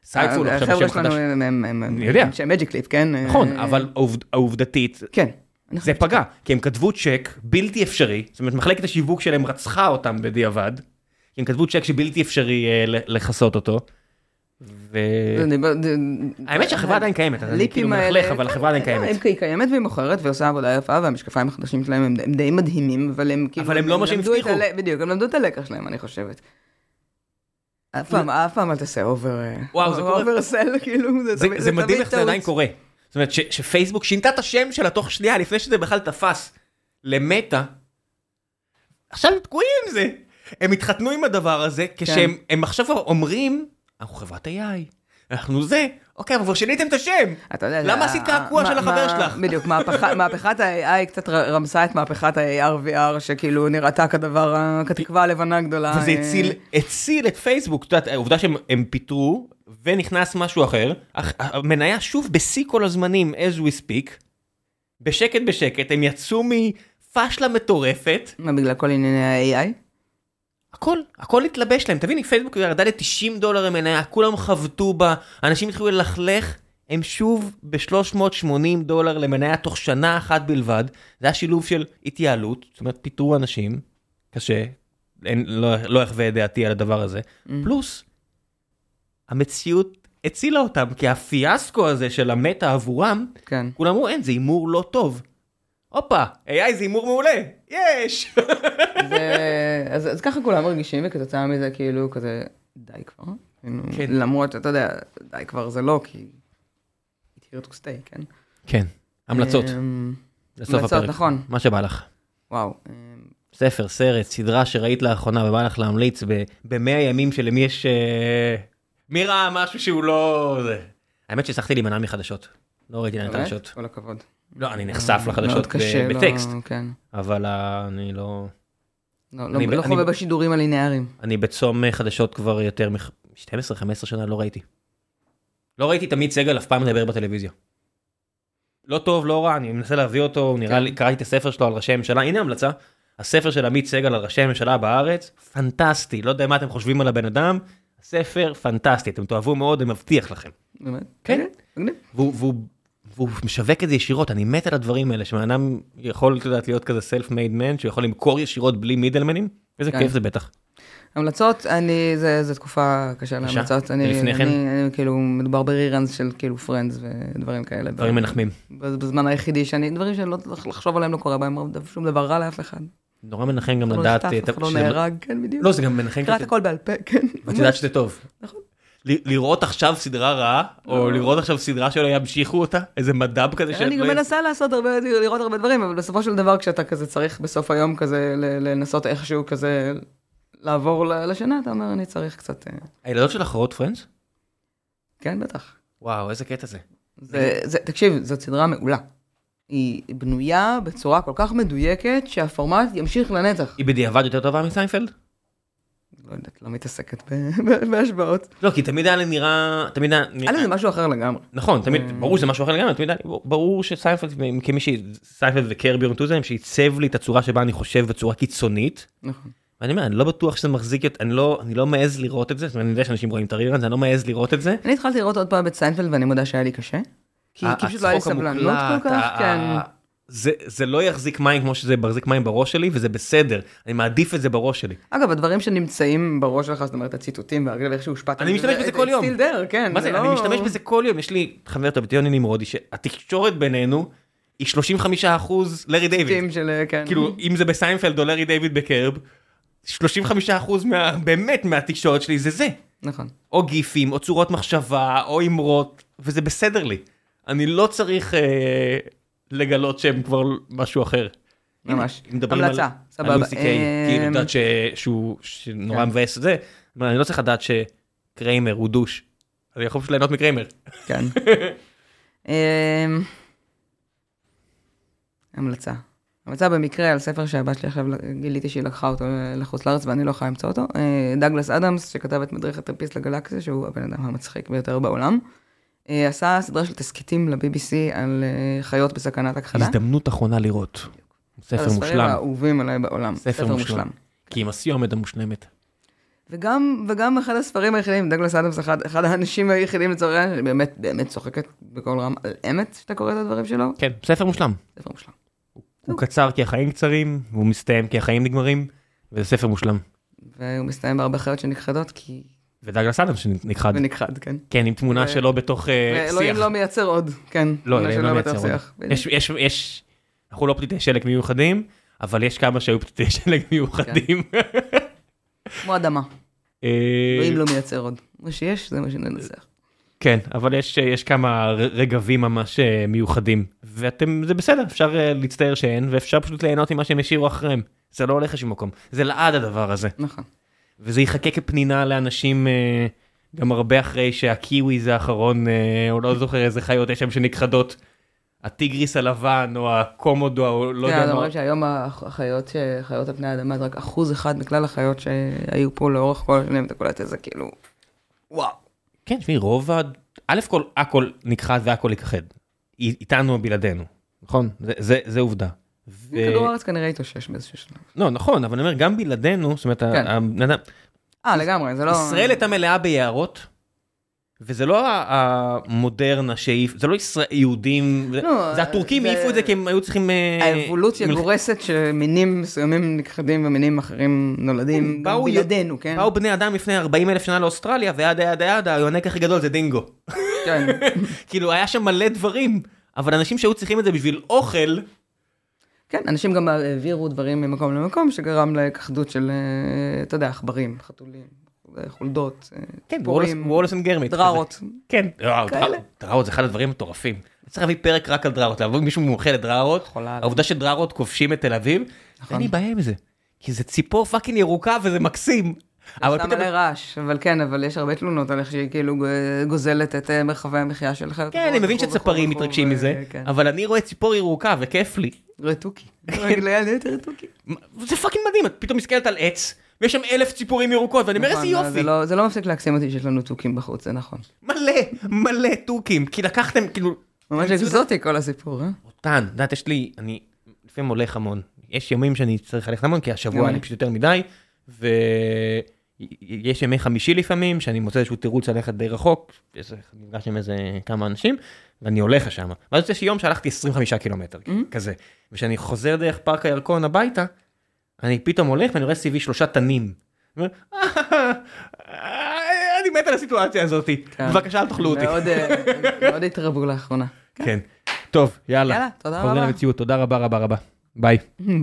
[0.04, 1.20] סייפול עכשיו החבר'ה בשם שלנו חדש.
[1.20, 2.30] הם, הם, הם, אני יודע.
[2.32, 3.26] שהם מג'יק קליפ, כן?
[3.26, 5.28] נכון, אה, אבל העובד- העובדתית, כן.
[5.72, 9.88] אני זה פגע, כי הם כתבו צ'ק בלתי אפשרי, זאת אומרת מחלקת השיווק שלהם רצחה
[9.88, 10.72] אותם בדיעבד,
[11.35, 13.80] כי הם כתבו צ'ק שבלתי אפשרי אה, לכסות אותו.
[14.61, 14.99] ו...
[16.48, 19.23] האמת שהחברה עדיין קיימת, אני כאילו מלכלך, אבל כן, החברה עדיין כן, קיימת.
[19.23, 23.48] היא קיימת והיא מוכרת ועושה עבודה יפה, והמשקפיים החדשים שלהם הם די מדהימים, אבל הם
[23.52, 23.68] כאילו...
[23.68, 24.49] אבל הם לא מה שהם הבטיחו.
[24.76, 26.41] בדיוק, הם למדו את הלקח שלהם, אני חושבת.
[27.91, 29.40] אף פעם, אף פעם אל תעשה over...
[29.73, 30.19] וואו, זה קורה.
[30.19, 31.10] over sell, כאילו,
[31.57, 32.22] זה מדהים איך זה.
[32.22, 32.65] עדיין קורה.
[33.12, 36.54] זאת אומרת ש- שפייסבוק שינתה את השם שלה תוך שנייה לפני שזה בכלל תפס
[37.03, 37.64] למטא.
[39.10, 40.10] עכשיו הם תקועים עם זה.
[40.62, 43.66] הם התחתנו עם הדבר הזה כשהם הם עכשיו אומרים
[44.02, 44.94] אנחנו חברת AI.
[45.32, 47.34] אנחנו זה, אוקיי, אבל כבר שיניתם את השם.
[47.56, 49.36] אתה יודע, למה עשית קעקוע של החבר שלך?
[49.38, 49.66] בדיוק,
[50.18, 54.56] מהפכת ה-AI קצת רמסה את מהפכת ה-AR-VR, שכאילו נראתה כדבר,
[54.86, 55.94] כתקווה הלבנה הגדולה.
[56.02, 56.20] וזה אה,
[56.74, 59.50] הציל, את פייסבוק, את יודעת, העובדה שהם הם פיטרו
[59.84, 60.93] ונכנס משהו אחר,
[61.39, 64.11] המניה שוב בשיא כל הזמנים as we speak,
[65.02, 69.68] בשקט בשקט, הם יצאו מפשלה מטורפת, מה, בגלל כל ענייני ה-AI?
[70.73, 75.89] הכל, הכל התלבש להם, תביני, פייסבוק ירדה ל-90 דולר המניה, כולם חבטו בה, אנשים התחילו
[75.89, 76.56] ללכלך,
[76.89, 80.84] הם שוב ב-380 דולר למניה תוך שנה אחת בלבד,
[81.19, 83.80] זה היה שילוב של התייעלות, זאת אומרת פיטרו אנשים,
[84.31, 84.65] קשה,
[85.26, 87.22] אין, לא, לא אחווה את דעתי על הדבר הזה,
[87.64, 88.03] פלוס,
[89.32, 93.66] המציאות הצילה אותם, כי הפיאסקו הזה של המטה עבורם, כן.
[93.74, 95.22] כולם אמרו אין, זה הימור לא טוב.
[95.90, 98.36] הופה, AI זה הימור מעולה, יש!
[99.10, 102.44] זה- אז אז ככה כולם מרגישים, וכתוצאה מזה כאילו כזה,
[102.78, 103.34] די כבר.
[103.62, 104.06] כאילו, כן.
[104.10, 104.90] למרות, אתה יודע,
[105.24, 106.26] די כבר זה לא, כי
[107.41, 108.22] here to stay, כן?
[108.68, 108.86] כן.
[109.28, 110.14] המלצות, אמ,
[110.58, 111.10] לסוף המלצות, הפרק.
[111.10, 111.41] נכון.
[111.49, 112.03] מה שבא לך.
[112.52, 112.74] וואו.
[112.90, 112.94] אמ,
[113.53, 116.24] ספר, סרט, סדרה שראית לאחרונה ובא לך להמליץ
[116.68, 117.86] ב-100 ימים שלמי יש...
[117.86, 118.56] אה,
[119.12, 120.58] מי ראה משהו שהוא לא...
[120.64, 120.82] זה.
[121.30, 122.48] האמת שהצלחתי להימנע מחדשות.
[122.90, 123.36] לא ראיתי להם את?
[123.36, 123.68] החדשות.
[123.76, 124.18] כל הכבוד.
[124.56, 126.86] לא, אני נחשף לחדשות קשה, לא- בטקסט, כן.
[127.14, 128.48] אבל אה, אני לא...
[129.34, 131.06] לא אני לא אני- חווה בשידורים הלינאריים.
[131.24, 134.60] אני בצום אה, חדשות כבר יותר מ-12-15 שנה לא ראיתי.
[135.80, 137.52] לא ראיתי את עמית סגל אף פעם מדבר בטלוויזיה.
[138.88, 140.84] לא טוב, לא רע, אני מנסה להביא אותו, נראה כן.
[140.84, 142.70] לי, קראתי את הספר שלו על ראשי הממשלה, הנה המלצה.
[143.20, 147.08] הספר של עמית סגל על ראשי הממשלה בארץ, פנטסטי, לא יודע מה אתם חושבים על
[147.08, 147.60] הבן אדם,
[148.03, 150.49] ספר פנטסטי, אתם תאהבו מאוד, אני מבטיח לכם.
[150.82, 151.03] באמת?
[151.23, 151.45] כן.
[151.78, 151.95] מגניב.
[152.15, 156.68] והוא, משווק את זה ישירות, אני מת על הדברים האלה, שבן אדם יכול, את יודעת,
[156.68, 159.48] להיות כזה סלף מייד מן, שהוא יכול למכור ישירות בלי מידלמנים,
[159.80, 159.99] איזה כן.
[159.99, 160.52] כיף זה בטח.
[161.15, 163.40] המלצות, אני, זה, זה תקופה קשה?
[163.40, 163.91] להמלצות.
[163.91, 164.48] אני, ולפני כן?
[164.48, 167.91] אני, אני, כאילו, מדובר בריראנס של כאילו פרנדס ודברים כאלה.
[167.91, 168.49] דברים מנחמים.
[168.72, 171.57] בזמן היחידי שאני, דברים שאני לא צריך לחשוב עליהם לא קורה בהם
[171.94, 172.82] שום דבר רע לאף אחד.
[173.23, 175.64] נורא מנחם גם לא לדעת, אה, אף אחד לא שזה- נהרג, כן בדיוק.
[175.65, 177.27] לא זה גם מנחם, קרא את קצת- הכל בעל פה, כן.
[177.45, 178.19] ואת יודעת שזה טוב.
[178.41, 178.61] נכון.
[179.06, 181.14] לראות עכשיו סדרה רעה, או לא.
[181.14, 184.99] לראות עכשיו סדרה שלא ימשיכו אותה, איזה מדב כזה אני גם לא- מנסה לעשות הרבה,
[184.99, 189.45] לראות הרבה דברים, אבל בסופו של דבר כשאתה כזה צריך בסוף היום כזה לנסות איכשהו
[189.45, 189.93] כזה
[190.61, 192.73] לעבור לשנה, אתה אומר אני צריך קצת, אה,
[193.03, 194.07] הילדות שלך רואות פרנדס?
[195.19, 195.73] כן בטח.
[196.02, 196.77] וואו איזה קטע זה,
[197.85, 198.98] תקשיב, זאת סדרה מעולה.
[199.72, 203.76] היא בנויה בצורה כל כך מדויקת שהפורמט ימשיך לנצח.
[203.77, 205.11] היא בדיעבד יותר טובה מסיינפלד?
[206.30, 207.23] לא יודעת, לא מתעסקת
[207.91, 208.48] בהשוואות.
[208.64, 211.41] לא כי תמיד היה לי נראה, תמיד היה, היה לזה משהו אחר לגמרי.
[211.53, 212.14] נכון תמיד אה.
[212.19, 214.34] ברור שזה משהו אחר לגמרי, תמיד היה ברור שסיינפלד
[214.64, 219.07] כמי שסיינפלד וקרבי אונטוזם שעיצב לי את הצורה שבה אני חושב בצורה קיצונית.
[219.23, 219.52] נכון.
[219.81, 222.68] ואני אומר אני לא בטוח שזה מחזיק אני לא אני לא מעז לראות את זה
[222.68, 224.76] זאת אומרת, אני יודע שאנשים רואים את הרירנס אני לא מעז לראות את זה.
[224.85, 226.99] אני התחלתי לראות עוד פעם את סיינפלד ואני מודה שהיה לי קשה.
[227.80, 229.60] כי פשוט לא היה לי סבלנות כל כך, כן.
[230.28, 234.34] זה זה לא יחזיק מים כמו שזה מחזיק מים בראש שלי וזה בסדר אני מעדיף
[234.34, 234.96] את זה בראש שלי.
[235.10, 238.42] אגב, הדברים שנמצאים בראש שלך, זאת אומרת, הציטוטים והרגל ואיך שהושפעת.
[238.42, 239.26] אני משתמש בזה כל יום.
[239.26, 239.92] still there, כן.
[239.94, 242.66] מה זה לא- אני משתמש בזה כל יום יש לי חבר טוב את יוני נמרודי
[242.66, 244.10] שהתקשורת בינינו
[244.60, 247.04] היא 35 אחוז לארי דיוויד של, כן.
[247.06, 249.14] כאילו אם זה בסיינפלד או לארי דיוויד בקרב
[249.86, 252.68] 35 אחוז מה באמת מהתקשורת שלי זה זה
[253.04, 253.28] נכון.
[253.52, 256.98] או גיפים או צורות מחשבה או אמרות וזה בסדר לי
[257.47, 258.97] אני לא צריך אה,
[259.51, 261.27] לגלות שהם כבר משהו אחר.
[261.85, 262.22] ממש.
[262.31, 263.38] על- המלצה, על סבבה.
[263.38, 264.57] לוסי קיי, כאילו, אמ, יודעת ש-
[264.95, 266.09] שהוא שנורא כן.
[266.09, 266.55] מבאס את זה,
[266.97, 269.23] אבל אני לא צריך לדעת שקריימר הוא דוש.
[269.77, 270.65] אני יכול פשוט ליהנות מקריימר.
[271.05, 271.26] כן.
[272.49, 272.53] אמ,
[275.53, 275.93] המלצה.
[276.45, 278.05] המלצה במקרה על ספר שהבת שלי עכשיו
[278.41, 279.26] גיליתי שהיא לקחה אותו
[279.57, 280.81] לחוץ לארץ ואני לא יכולה למצוא אותו.
[280.95, 285.39] אה, דגלס אדמס שכתב את מדריך הטרפיסט לגלקסיה שהוא הבן אדם המצחיק ביותר בעולם.
[286.10, 289.86] אה, עשה סדרה של תסכיתים ל-BBC על אה, חיות בסכנת הכחדה.
[289.86, 291.07] הזדמנות אחרונה לראות.
[291.61, 292.19] ספר הספרים מושלם.
[292.19, 293.36] האהובים עליי בעולם.
[293.36, 294.07] ספר מושלם.
[294.49, 295.65] כי עם הסיומת המושלמת.
[296.49, 301.28] וגם, וגם אחד הספרים היחידים, דגלס אדמס, אחד, אחד האנשים היחידים לצורך העניין, שבאמת באמת
[301.28, 304.73] צוחקת בקול רם על אמת, שאתה קורא את הדברים שלו, כן, ספר מושלם.
[304.99, 305.34] ספר מושלם.
[306.06, 308.88] הוא קצר כי החיים קצרים, והוא מסתיים כי החיים נגמרים,
[309.32, 309.98] וזה ספר מושלם.
[310.60, 312.44] והוא מסתיים בהרבה חיות שנכחדות, כי...
[312.84, 313.94] ודגלס אדם שנכחד.
[313.95, 314.56] ונכחד, כן.
[314.70, 316.58] כן, עם תמונה שלו בתוך אה, שיח.
[316.58, 317.68] לא מייצר עוד, כן.
[317.86, 318.82] לא, אלוהים לא מייצר עוד.
[319.10, 320.03] יש, יש, יש,
[320.52, 321.84] אנחנו לא פתיתי שלג מיוחדים,
[322.22, 324.44] אבל יש כמה שהיו פתיתי שלג מיוחדים.
[325.84, 326.22] כמו אדמה.
[326.84, 326.90] אה,
[327.36, 328.22] אלוהים לא מייצר עוד.
[328.40, 329.66] מה שיש, זה מה שננסח.
[330.20, 336.08] כן, אבל יש, יש כמה רגבים ממש אה, מיוחדים, ואתם, זה בסדר, אפשר להצטער שאין,
[336.12, 337.82] ואפשר פשוט ליהנות ממה שהם השאירו אחריהם.
[338.12, 340.10] זה לא הולך לשום מקום, זה לעד הדבר הזה.
[340.20, 340.44] נכון.
[341.02, 343.07] וזה יחכה כפנינה לאנשים אה,
[343.56, 347.95] גם הרבה אחרי שהקיוויז האחרון, אה, או לא זוכר איזה חיות יש שם שנכחדות,
[348.64, 351.32] הטיגריס הלבן, או הקומודו, או לא כן, יודע מה.
[351.32, 352.72] אומרים שהיום החיות,
[353.02, 356.86] חיות על פני האדמה, זה רק אחוז אחד מכלל החיות שהיו פה לאורך כל השנים,
[356.86, 357.72] אתה קולט את זה כאילו...
[358.52, 358.72] וואו.
[359.26, 360.02] כן, תשמעי, רוב ה...
[360.48, 362.41] א' כל, הכל נכחד והכל ייכחד.
[362.99, 364.03] אי- איתנו או בלעדינו,
[364.44, 364.69] נכון?
[364.80, 365.68] זה, זה, זה עובדה.
[366.07, 366.36] ו...
[366.49, 367.98] כדור הארץ כנראה יתאושש באיזשהו שלב.
[368.15, 370.28] לא, נכון, אבל אני אומר, גם בלעדינו, זאת אומרת, כן.
[370.28, 370.78] הבן אדם-
[371.45, 372.11] אה, לגמרי, זה לא...
[372.11, 373.60] ישראל הייתה מלאה ביערות,
[374.64, 379.56] וזה לא המודרנה שהעיף, זה לא ישראל, יהודים, זה- לא, זה הטורקים זה- העיפו את
[379.56, 380.30] זה כי הם היו צריכים...
[380.30, 386.15] אה, האבולוציה מלח- גורסת שמינים מסוימים נכחדים ומינים אחרים נולדים גם בלעדינו, כן?
[386.18, 389.61] באו בני אדם לפני 40 אלף שנה לאוסטרליה, ו yada yada yada, היונק הכי גדול
[389.61, 390.06] זה דינגו.
[390.65, 390.88] כן.
[391.49, 392.82] כאילו, היה שם מלא דברים,
[393.18, 394.98] אבל אנשים שהיו צריכים את זה בשביל אוכל,
[396.12, 401.42] כן, אנשים גם העבירו דברים ממקום למקום, שגרם לכחדות של, אה, אתה יודע, עכברים, חתולים.
[401.98, 403.22] אה, חולדות, אה, כן,
[403.65, 404.32] Wallace and Gromit.
[404.32, 404.80] דררות.
[405.10, 405.28] כן,
[405.68, 405.98] כאלה.
[406.22, 407.36] דררות- זה אחד הדברים מטורפים.
[407.70, 410.10] צריך להביא פרק רק על דררות, להביא מישהו מומחה לדררות.
[410.16, 412.02] העובדה שדררות כובשים את תל אביב,
[412.42, 412.56] נכון.
[412.56, 413.14] אין לי בעיה עם זה.
[413.60, 415.74] כי זה ציפור fucking ירוקה וזה מקסים.
[416.24, 419.16] אבל פתאום, מלא רעש, אבל כן, אבל יש הרבה תלונות על איך שהיא כאילו
[419.68, 421.54] גוזלת את אה, מרחבי המחיה של חיות.
[421.54, 423.44] כן, אני מבין שצפרים מתרגשים מזה, כן.
[423.48, 425.30] אבל אני רואה ציפור ירוקה וכיף לי.
[425.62, 426.06] רתוקי.
[426.62, 427.48] לילד רתוקי.
[428.08, 431.48] זה fucking מדהים, את פתאום מסתכלת על עץ, ויש שם אלף ציפורים ירוקות, ואני אומר
[431.50, 431.92] איזה נכון, יופי.
[431.92, 434.40] זה לא- זה לא מפסיק להקסים אותי שיש לנו תוכים בחוץ, זה נכון.
[434.64, 437.16] מלא, מלא תוכים, כי לקחתם, כאילו...
[437.52, 438.90] ממש אקזוטי כל הסיפור, אה?
[439.06, 440.40] אותן, את יודעת, יש לי, אני
[440.86, 441.62] לפעמים הולך המון.
[441.90, 443.80] יש ימים שאני צריך ללכת המון, כי השבוע אני.
[443.80, 444.42] פשוט יותר מדי,
[444.88, 450.76] ויש ימי חמישי לפעמים, שאני מוצא איזשהו תירוץ ללכת די רחוק, נפגש עם איזה
[451.06, 451.58] כמה אנשים,
[452.02, 452.69] ואני הולך לשם.
[452.91, 454.60] ואז יש יום שהלכתי 25 קילומטר,
[454.91, 455.14] כזה.
[455.52, 457.45] וכשאני חוזר דרך פארק הירקון הביתה,
[458.23, 460.14] אני פתאום הולך ואני רואה סביבי שלושה תנים.
[460.57, 461.52] אני אומר, "אה,
[463.02, 464.49] אני מת על הסיטואציה הזאת, כן.
[464.49, 465.26] בבקשה אל תאכלו אותי.
[465.26, 465.76] מאוד, אה,
[466.32, 467.26] מאוד התרבו לאחרונה.
[467.56, 467.80] כן.
[468.32, 468.94] טוב, יאללה.
[468.94, 469.53] יאללה, תודה רבה.
[469.53, 470.76] למציאות, תודה רבה רבה רבה.
[471.15, 471.38] ביי.
[471.60, 471.82] ביי